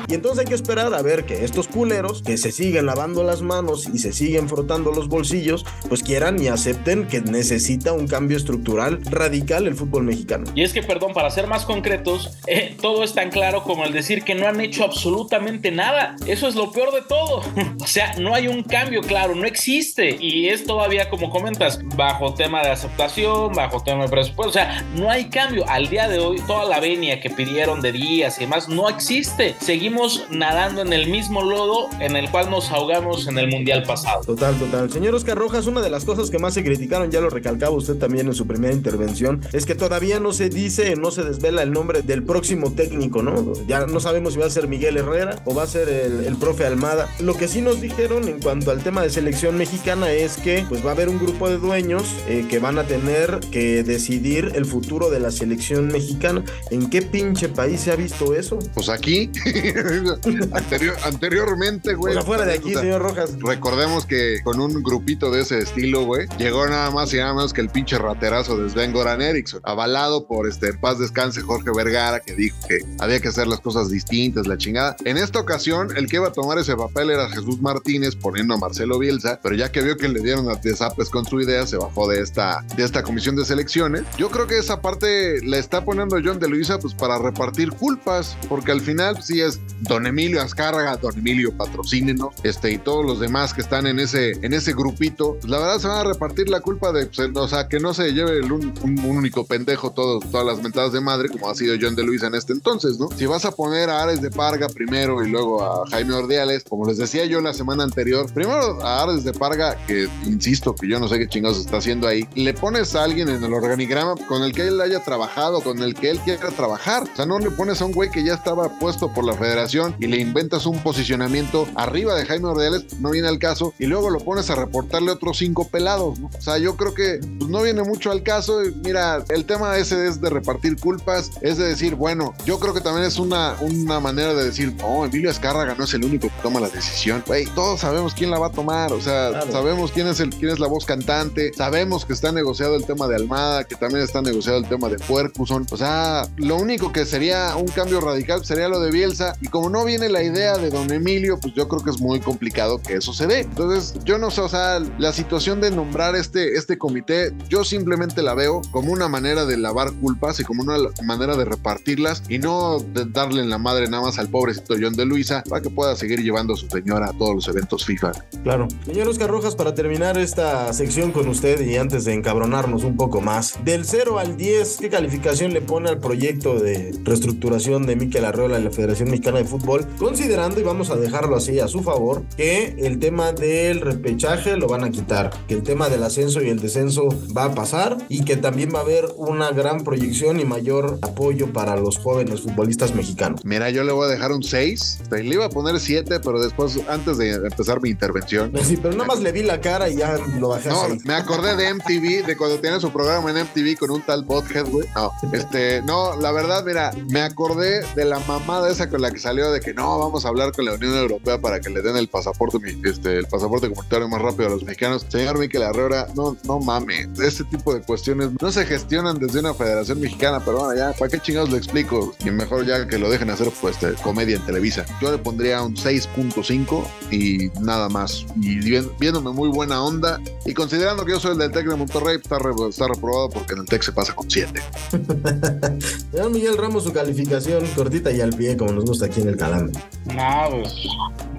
Y 0.07 0.15
entonces 0.15 0.41
hay 0.41 0.45
que 0.45 0.55
esperar 0.55 0.95
a 0.95 1.03
ver 1.03 1.25
que 1.25 1.45
estos 1.45 1.67
culeros 1.67 2.23
que 2.23 2.37
se 2.37 2.53
siguen 2.53 2.87
lavando 2.87 3.25
las 3.25 3.43
manos 3.43 3.89
y 3.93 3.99
se 3.99 4.13
siguen 4.13 4.49
frotando 4.49 4.93
los 4.93 5.09
bolsillos, 5.09 5.65
pues 5.89 6.05
quieran 6.05 6.41
y 6.41 6.47
acepten 6.47 7.09
que 7.09 7.21
necesita 7.21 7.93
un 7.93 8.07
cambio 8.07 8.37
estructural 8.37 9.01
radical 9.07 9.67
el 9.67 9.75
fútbol 9.75 10.05
mexicano. 10.05 10.45
Y 10.55 10.63
es 10.63 10.73
que, 10.73 10.85
perdón, 10.85 11.13
para 11.13 11.29
ser 11.29 11.49
más 11.49 11.65
concretos, 11.65 12.39
eh, 12.47 12.77
todo 12.81 13.03
es 13.03 13.15
tan 13.15 13.31
claro 13.31 13.65
como 13.65 13.85
el 13.85 13.93
decir 13.93 14.23
que 14.23 14.37
no 14.37 14.47
han 14.47 14.61
hecho 14.61 14.85
absolutamente 14.85 15.73
nada. 15.73 16.15
Eso 16.27 16.47
es 16.47 16.55
lo 16.55 16.71
peor 16.71 16.93
de 16.93 17.03
todo. 17.03 17.43
o 17.83 17.87
sea, 17.89 18.15
no 18.21 18.33
hay 18.33 18.47
un 18.47 18.63
cambio 18.63 19.01
claro, 19.01 19.35
no 19.35 19.45
existe. 19.45 20.17
Y 20.21 20.51
es 20.51 20.65
todavía, 20.65 21.11
como 21.11 21.31
comentas, 21.31 21.81
bajo 21.97 22.35
tema 22.35 22.63
de 22.63 22.71
aceptación, 22.71 23.53
bajo 23.55 23.83
tema 23.83 24.05
de 24.05 24.11
presupuesto. 24.11 24.51
O 24.51 24.53
sea, 24.53 24.85
no 24.95 25.11
hay 25.11 25.25
cambio. 25.31 25.65
Al 25.69 25.89
día 25.89 26.09
de 26.09 26.21
hoy, 26.21 26.44
toda 26.47 26.69
la 26.69 26.81
venia 26.81 27.21
que 27.21 27.31
pidieron 27.31 27.81
de 27.81 27.93
días 27.93 28.37
y 28.39 28.41
demás 28.43 28.69
no 28.69 28.89
existe. 28.89 29.55
Seguimos 29.61 30.27
nadando 30.31 30.83
en 30.83 30.93
el 30.93 31.09
mismo 31.09 31.43
lodo 31.43 31.89
en 32.01 32.17
el 32.17 32.31
cual 32.31 32.51
nos 32.51 32.71
ahogamos 32.71 33.27
en 33.27 33.39
el 33.39 33.49
mundial 33.49 33.83
pasado. 33.85 34.23
Total, 34.25 34.55
total. 34.59 34.91
Señor 34.91 35.15
Oscar 35.15 35.37
Rojas, 35.37 35.67
una 35.67 35.81
de 35.81 35.91
las 35.91 36.05
cosas 36.05 36.31
que 36.31 36.39
más 36.39 36.55
se 36.55 36.65
criticaron, 36.65 37.11
ya 37.11 37.21
lo 37.21 37.31
recalcaba 37.31 37.75
usted 37.75 37.97
también 37.97 38.27
en 38.27 38.35
su 38.35 38.47
primera 38.47 38.75
intervención, 38.75 39.41
es 39.53 39.67
que 39.67 39.75
todavía 39.75 40.21
no 40.21 40.33
se 40.33 40.49
dice, 40.49 40.97
no 40.97 41.11
se 41.11 41.23
desvela 41.23 41.63
el 41.63 41.73
nombre 41.73 42.03
del 42.03 42.23
próximo 42.23 42.73
técnico, 42.73 43.23
¿no? 43.23 43.53
Ya 43.67 43.87
no 43.87 44.01
sabemos 44.01 44.35
si 44.35 44.39
va 44.39 44.47
a 44.47 44.51
ser 44.51 44.69
Miguel 44.69 44.97
Herrera 44.97 45.41
o 45.45 45.55
va 45.55 45.63
a 45.63 45.67
ser 45.67 45.89
el, 45.89 46.37
profe 46.37 46.67
Almada. 46.67 47.09
Lo 47.21 47.35
que 47.35 47.49
sí 47.49 47.61
nos 47.61 47.81
dijeron 47.81 48.29
en 48.29 48.41
cuanto 48.41 48.71
al 48.71 48.83
tema 48.83 49.03
de 49.03 49.11
selección 49.11 49.57
mexicana 49.57 50.11
es 50.11 50.37
que 50.37 50.65
pues 50.69 50.85
va 50.85 50.91
a 50.91 50.93
haber 50.93 51.09
un 51.09 51.19
grupo 51.19 51.49
de 51.49 51.59
dueños 51.59 52.05
eh, 52.29 52.47
que 52.49 52.59
van 52.59 52.79
a 52.79 52.85
tener 52.85 53.41
que 53.51 53.83
decidir 53.83 54.53
el 54.55 54.65
futuro 54.65 55.11
de 55.11 55.21
la 55.21 55.31
selección 55.31 55.89
mexicana. 55.89 56.34
¿En 56.71 56.89
qué 56.91 57.03
pinche 57.03 57.49
país 57.49 57.81
se 57.83 57.93
ha 57.93 57.97
visto 57.97 58.35
eso? 58.35 58.59
Pues 58.75 58.89
aquí, 58.89 59.31
Anterior- 60.53 60.97
anteriormente, 61.05 61.95
güey. 61.95 62.15
Pues 62.15 62.25
afuera 62.25 62.45
de 62.45 62.55
aquí, 62.55 62.75
señor 62.75 63.03
Rojas. 63.03 63.31
Recordemos 63.41 64.07
que 64.07 64.39
con 64.43 64.61
un 64.61 64.83
grupito 64.83 65.31
de 65.31 65.43
ese 65.43 65.59
estilo, 65.59 66.05
güey, 66.05 66.27
llegó 66.39 66.67
nada 66.67 66.91
más 66.91 67.13
y 67.15 67.19
nada 67.19 67.35
menos 67.35 67.53
que 67.53 67.61
el 67.61 67.69
pinche 67.69 67.99
raterazo 67.99 68.57
de 68.57 68.71
Sven 68.71 68.93
Goran 68.93 69.21
Eriksson, 69.23 69.61
avalado 69.65 70.27
por 70.27 70.49
este 70.49 70.69
en 70.69 70.81
paz 70.81 70.99
descanse 70.99 71.41
Jorge 71.43 71.71
Vergara, 71.75 72.21
que 72.21 72.35
dijo 72.35 72.57
que 72.69 72.79
había 72.99 73.21
que 73.21 73.29
hacer 73.29 73.47
las 73.47 73.61
cosas 73.61 73.91
distintas, 73.91 74.47
la 74.47 74.57
chingada. 74.57 74.97
En 75.05 75.17
esta 75.17 75.39
ocasión, 75.41 75.89
el 75.97 76.07
que 76.09 76.17
iba 76.17 76.29
a 76.29 76.33
tomar 76.33 76.59
ese 76.59 76.75
papel 76.77 77.11
era 77.11 77.29
Jesús 77.29 77.61
Martínez, 77.61 78.17
poniendo 78.17 78.55
a 78.55 78.59
Marcelo 78.59 78.99
Bielsa, 78.99 79.39
pero 79.43 79.55
ya 79.55 79.71
que 79.71 79.83
vio 79.83 79.97
que 79.97 80.09
le 80.09 80.21
dieron 80.21 80.49
a 80.51 80.55
desapes 80.55 81.11
con 81.11 81.27
su 81.27 81.41
idea, 81.41 81.67
se 81.67 81.77
bajó 81.77 82.09
de 82.09 82.21
esta, 82.21 82.65
de 82.77 82.85
esta 82.85 83.03
comisión 83.03 83.37
de 83.37 83.45
selecciones. 83.45 84.03
Yo 84.17 84.31
creo 84.31 84.47
que 84.47 84.59
esa 84.59 84.81
parte 84.81 85.43
la 85.45 85.59
está 85.59 85.85
poniendo 85.85 86.19
John 86.25 86.39
de 86.39 86.49
Luisa 86.49 86.79
pues 86.79 86.95
para 86.95 87.19
repartir 87.19 87.71
culpas, 87.73 88.37
porque 88.49 88.73
al 88.73 88.81
final 88.81 89.23
sí 89.23 89.41
es 89.41 89.61
Don 89.83 90.07
Emilio 90.07 90.41
Azcárraga, 90.41 90.97
Don 90.97 91.17
Emilio 91.17 91.57
patrocínenos, 91.57 92.35
este 92.43 92.73
y 92.73 92.79
todos 92.79 93.05
los 93.05 93.21
demás 93.21 93.53
que 93.53 93.61
están 93.61 93.87
en 93.87 93.99
ese 93.99 94.33
en 94.43 94.53
ese 94.53 94.73
grupito, 94.73 95.35
pues 95.41 95.51
la 95.51 95.59
verdad 95.59 95.79
se 95.79 95.89
van 95.89 95.99
a 95.99 96.05
repartir 96.05 96.49
la 96.49 96.61
culpa 96.61 96.93
de, 96.93 97.07
pues, 97.07 97.31
o 97.35 97.49
sea, 97.49 97.69
que 97.69 97.81
no 97.81 97.95
se 97.95 98.13
lleve 98.13 98.41
un, 98.41 98.73
único 99.05 99.47
pendejo 99.47 99.93
todas 99.93 100.45
las 100.45 100.63
mentadas 100.63 100.93
de 100.93 101.01
madre 101.01 101.29
como 101.29 101.49
ha 101.49 101.55
sido 101.55 101.77
John 101.81 101.95
de 101.95 102.03
Luisa 102.03 102.27
en 102.27 102.35
este 102.35 102.53
entonces, 102.53 102.99
¿no? 102.99 103.09
Si 103.17 103.27
vas 103.27 103.45
a 103.45 103.53
poner 103.53 103.91
a 103.91 104.03
Ares 104.03 104.21
de 104.23 104.31
Parga 104.31 104.69
primero 104.69 105.25
y 105.25 105.31
luego 105.31 105.63
a 105.63 105.89
Jaime 105.91 106.15
Ordiales, 106.15 106.65
como 106.65 106.87
les 106.87 106.99
decía 106.99 107.25
yo 107.27 107.41
la 107.41 107.53
semana 107.53 107.85
anterior, 107.85 108.33
primero 108.33 108.83
a 108.83 109.03
Ares 109.03 109.25
de 109.25 109.33
Parga, 109.33 109.77
que 109.87 110.09
insisto 110.25 110.75
que 110.75 110.89
yo 110.89 110.99
no 110.99 111.09
sé 111.09 111.19
qué 111.19 111.29
chingados 111.29 111.59
está 111.59 111.79
haciendo 111.79 112.09
ahí, 112.09 112.29
le 112.35 112.55
pones 112.55 112.95
a 112.95 113.05
alguien 113.05 113.29
en 113.29 113.43
el 113.43 113.53
organigrama 113.53 114.15
con 114.29 114.43
el 114.43 114.53
que 114.53 114.69
él 114.69 114.81
haya 114.81 115.03
trabajado, 115.03 115.61
con 115.61 115.81
el 115.83 115.95
que 115.95 116.11
él 116.11 116.14
quiera 116.19 116.49
trabajar. 116.51 117.05
O 117.13 117.17
sea, 117.17 117.27
no 117.27 117.39
le 117.39 117.51
pones 117.51 117.81
a 117.81 117.85
un 117.85 117.93
güey 117.93 118.11
que 118.11 118.25
ya 118.25 118.35
estaba 118.35 118.69
puesto 118.79 119.13
por 119.13 119.25
la 119.25 119.35
federación 119.35 119.95
y 119.99 120.07
le 120.07 120.19
inventas 120.19 120.67
un 120.67 120.79
posicionamiento 120.83 121.67
arriba 121.75 122.15
de 122.15 122.27
Jaime 122.27 122.49
Ordiales, 122.49 122.99
no 123.01 123.11
viene 123.11 123.29
al 123.29 123.39
caso, 123.39 123.75
y 123.79 123.87
luego 123.87 124.11
lo 124.11 124.19
pones 124.21 124.51
a 124.51 124.55
reportarle 124.55 125.11
otros 125.11 125.39
cinco 125.39 125.69
pelados, 125.69 126.19
¿no? 126.19 126.31
O 126.37 126.41
sea, 126.41 126.59
yo 126.59 126.77
creo 126.77 126.95
que 126.95 127.19
pues, 127.39 127.51
no 127.51 127.63
viene 127.63 127.83
mucho 127.83 128.11
al 128.11 128.23
caso. 128.23 128.61
Mira, 128.85 129.25
el 129.29 129.45
tema 129.45 129.77
ese 129.77 130.07
es 130.09 130.21
de 130.21 130.31
repartir 130.31 130.77
culpas, 130.79 131.31
es 131.41 131.59
de 131.59 131.67
decir, 131.69 131.95
bueno, 131.95 132.35
yo 132.45 132.59
creo 132.59 132.75
que 132.75 132.81
también 132.81 133.07
es 133.07 133.19
una, 133.19 133.55
una 133.61 134.01
manera 134.01 134.35
de 134.35 134.45
decir, 134.45 134.75
no, 134.77 135.05
Emilio 135.05 135.31
Azcárraga 135.31 135.75
no 135.77 135.85
es 135.85 135.95
el 135.95 136.05
único 136.05 136.29
que 136.29 136.35
toma 136.43 136.61
la 136.61 136.69
decisión. 136.69 137.23
Güey, 137.27 137.47
todos 137.55 137.81
sabemos 137.81 138.15
quién 138.15 138.31
la 138.31 138.39
va 138.39 138.49
a 138.49 138.53
tomar, 138.53 138.93
o 138.93 139.01
sea, 139.01 139.31
Claro. 139.31 139.53
sabemos 139.53 139.91
quién 139.93 140.07
es, 140.07 140.21
el, 140.21 140.31
quién 140.31 140.51
es 140.51 140.59
la 140.61 140.67
voz 140.67 140.85
cantante, 140.85 141.53
sabemos 141.57 142.05
que 142.05 142.13
está 142.13 142.31
negociado 142.33 142.77
el 142.77 142.85
tema 142.85 143.07
de 143.09 143.17
Almada, 143.17 143.65
que 143.65 143.75
también 143.75 144.03
está 144.03 144.23
negociado 144.23 144.59
el 144.59 144.69
tema 144.69 144.89
de 144.89 144.99
Ferguson. 144.99 145.67
O 145.71 145.77
sea, 145.77 146.04
lo 146.37 146.57
único 146.57 146.93
que 146.93 147.05
sería 147.05 147.57
un 147.57 147.69
cambio 147.69 148.01
radical 148.01 148.45
sería 148.45 148.69
lo 148.69 148.81
de 148.81 148.91
Bielsa. 148.91 149.35
Y 149.41 149.49
como 149.49 149.71
no 149.71 149.85
viene 149.85 150.09
la 150.09 150.23
idea 150.23 150.57
de 150.57 150.71
don 150.71 150.93
Emilio, 150.93 151.39
pues 151.41 151.55
yo 151.55 151.69
creo 151.69 151.83
que 151.83 151.91
es 151.91 152.01
muy 152.01 152.21
complicado 152.21 152.81
que 152.81 152.95
eso 152.95 153.13
se 153.13 153.27
dé. 153.27 153.41
Entonces, 153.41 153.95
yo 154.05 154.19
no 154.19 154.31
sé, 154.31 154.41
o 154.41 154.49
sea, 154.49 154.81
la 154.99 155.13
situación 155.13 155.61
de 155.61 155.71
nombrar 155.71 156.17
este, 156.17 156.57
este 156.57 156.79
comité, 156.79 157.33
yo 157.49 157.65
simplemente 157.65 158.23
la 158.23 158.35
veo 158.35 158.63
como 158.71 158.93
una 158.93 159.09
manera 159.09 159.45
de 159.45 159.57
lavar 159.57 159.93
culpas 159.93 160.41
y 160.41 160.45
como 160.45 160.63
una 160.63 160.77
manera 161.03 161.37
de 161.37 161.45
repartirlas 161.45 162.23
y 162.29 162.39
no 162.39 162.79
de 162.79 163.05
darle 163.07 163.43
en 163.43 163.51
la 163.51 163.59
madre 163.59 163.89
nada 163.89 164.05
más 164.05 164.19
al 164.19 164.29
pobrecito 164.29 164.75
John 164.81 164.95
de 164.95 165.05
Luisa 165.05 165.43
para 165.49 165.63
que 165.63 165.71
pueda 165.71 165.97
seguir 165.97 166.23
llevando 166.23 166.55
a 166.55 166.57
su 166.57 166.69
señora 166.69 167.07
a 167.07 167.13
todos 167.13 167.35
los 167.35 167.49
eventos 167.49 167.85
FIFA. 167.85 168.13
Claro. 168.43 168.69
Señor 168.85 169.09
Oscar 169.09 169.31
Rojas, 169.31 169.57
para 169.57 169.75
terminar 169.75 170.19
esta 170.19 170.73
sección 170.73 171.13
con 171.13 171.29
usted 171.29 171.61
y 171.61 171.77
antes 171.77 172.05
de 172.05 172.15
encabronarnos 172.15 172.85
un 172.85 172.97
poco 172.97 173.21
más, 173.21 173.59
del 173.65 173.85
0 173.85 174.19
al 174.19 174.37
10, 174.37 174.77
¿qué 174.79 174.91
calificación 174.91 175.53
le 175.53 175.61
pone 175.61 175.84
al 175.87 175.99
proyecto 175.99 176.59
de 176.59 176.95
reestructuración 177.05 177.87
de 177.87 177.97
Miquel 177.97 178.25
Arreola 178.25 178.57
en 178.57 178.65
la 178.65 178.71
Federación 178.71 179.11
Mexicana 179.11 179.39
de 179.39 179.45
Fútbol? 179.45 179.87
Considerando, 179.99 180.61
y 180.61 180.63
vamos 180.63 180.91
a 180.91 180.97
dejarlo 180.97 181.37
así 181.37 181.61
a 181.61 181.69
su 181.69 181.83
favor, 181.83 182.23
que 182.37 182.75
el 182.79 182.99
tema 182.99 183.33
del 183.33 183.81
repechaje 183.81 184.57
lo 184.57 184.67
van 184.69 184.85
a 184.85 184.91
quitar, 184.91 185.31
que 185.49 185.55
el 185.55 185.63
tema 185.63 185.89
del 185.89 186.03
ascenso 186.03 186.43
y 186.43 186.49
el 186.49 186.61
descenso 186.61 187.09
va 187.37 187.45
a 187.45 187.55
pasar 187.55 187.99
y 188.09 188.25
que 188.25 188.37
también 188.37 188.71
va 188.75 188.79
a 188.81 188.83
haber 188.83 189.07
una 189.17 189.51
gran 189.51 189.85
proyección 189.85 190.41
y 190.41 190.45
mayor 190.45 190.99
apoyo 191.03 191.53
para 191.53 191.77
los 191.77 191.99
jóvenes 191.99 192.41
futbolistas 192.41 192.95
mexicanos. 192.95 193.41
Mira, 193.45 193.71
yo 193.71 193.85
le 193.85 193.93
voy 193.93 194.07
a 194.07 194.11
dejar 194.11 194.33
un 194.33 194.43
6. 194.43 195.01
Le 195.11 195.35
iba 195.35 195.47
a 195.47 195.51
poner 195.51 195.79
7, 195.79 196.21
pero 196.21 196.41
después, 196.41 196.79
antes 196.89 197.19
de 197.19 197.33
empezar 197.35 197.81
mi 197.81 197.91
intervención, 197.91 198.53
Sí, 198.65 198.77
pero 198.77 198.95
nada 198.95 199.07
más 199.07 199.21
le 199.21 199.33
vi 199.33 199.43
la 199.43 199.61
cara 199.61 199.89
y 199.89 199.97
ya 199.97 200.17
lo 200.39 200.49
bajé 200.49 200.69
No, 200.69 200.87
me 201.05 201.15
acordé 201.15 201.57
de 201.57 201.75
MTV, 201.75 202.27
de 202.27 202.37
cuando 202.37 202.59
tenía 202.59 202.81
su 202.81 202.91
programa 202.91 203.31
en 203.31 203.39
MTV 203.45 203.79
con 203.79 203.91
un 203.91 204.03
tal 204.03 204.25
Bothead, 204.25 204.67
güey. 204.69 204.89
No, 204.95 205.11
este, 205.33 205.74
no, 205.83 206.17
la 206.21 206.33
verdad, 206.33 206.65
mira, 206.65 206.93
me 207.11 207.21
acordé 207.23 207.85
de 207.95 208.05
la 208.05 208.19
mamada 208.21 208.71
esa 208.71 208.89
con 208.89 209.01
la 209.03 209.11
que 209.11 209.19
salió 209.19 209.51
de 209.51 209.61
que 209.61 209.75
no, 209.75 209.99
vamos 209.99 210.25
a 210.25 210.29
hablar 210.29 210.53
con 210.53 210.65
la 210.65 210.75
Unión 210.75 210.95
Europea 210.95 211.39
para 211.39 211.61
que 211.61 211.71
le 211.71 211.83
den 211.83 211.97
el 211.97 212.09
pasaporte, 212.09 212.59
este, 212.85 213.19
el 213.19 213.27
pasaporte 213.27 213.69
comunitario 213.69 214.09
más 214.09 214.21
rápido 214.21 214.47
a 214.49 214.51
los 214.51 214.63
mexicanos. 214.65 215.07
Señor 215.09 215.39
Miquel 215.39 215.63
Arreora, 215.63 216.07
no, 216.15 216.37
no 216.45 216.59
mames, 216.61 217.09
este 217.21 217.45
tipo 217.45 217.75
de 217.75 217.81
cuestiones 217.83 218.31
no 218.41 218.51
se 218.53 218.65
gestionan 218.67 219.19
desde 219.19 219.41
una 219.41 219.55
federación 219.55 220.01
mexicana, 220.01 220.41
pero 220.45 220.59
bueno, 220.61 220.75
ya, 220.77 220.93
¿para 220.93 221.11
qué 221.11 221.19
chingados 221.21 221.51
le 221.51 221.59
explico? 221.59 222.15
Y 222.25 222.31
mejor 222.31 222.65
ya 222.67 222.87
que 222.87 222.99
lo 222.99 223.11
dejen 223.11 223.31
hacer, 223.31 223.51
pues, 223.61 223.75
este, 223.83 223.95
comedia 224.03 224.37
en 224.37 224.45
Televisa. 224.47 224.85
Yo 225.01 225.11
le 225.11 225.19
pondría 225.19 225.63
un 225.63 225.75
6.5 225.77 226.85
y 227.11 227.51
nada 227.61 227.89
más. 227.89 228.25
Y 228.41 228.57
vi- 228.61 228.89
viéndome 228.99 229.31
muy 229.33 229.49
buena 229.49 229.83
onda 229.83 230.21
y 230.47 230.55
considerando 230.55 231.05
que 231.05 231.13
yo 231.13 231.21
soy 231.21 231.33
el 231.33 231.39
del 231.39 231.51
Tec 231.53 231.67
de 231.67 231.77
Monterrey, 231.77 232.17
está, 232.23 232.39
re- 232.39 232.53
está 232.69 232.89
reprobado 232.89 233.29
porque 233.31 233.55
en 233.55 233.61
el 233.61 233.65
Tec 233.67 233.83
se 233.83 233.93
pasa 233.93 234.15
con 234.15 234.31
7. 234.31 234.61
Señor 236.11 236.31
Miguel 236.31 236.57
Ramos, 236.57 236.85
su 236.85 236.93
calificación 236.93 237.65
cortita 237.77 238.11
y 238.13 238.21
al 238.21 238.31
pie, 238.31 238.57
como 238.57 238.73
nos 238.73 238.85
gusta 238.85 239.07
aquí 239.07 239.21
en 239.21 239.29
el 239.29 239.37
calambre. 239.37 239.79
No, 240.15 240.49
pues 240.51 240.75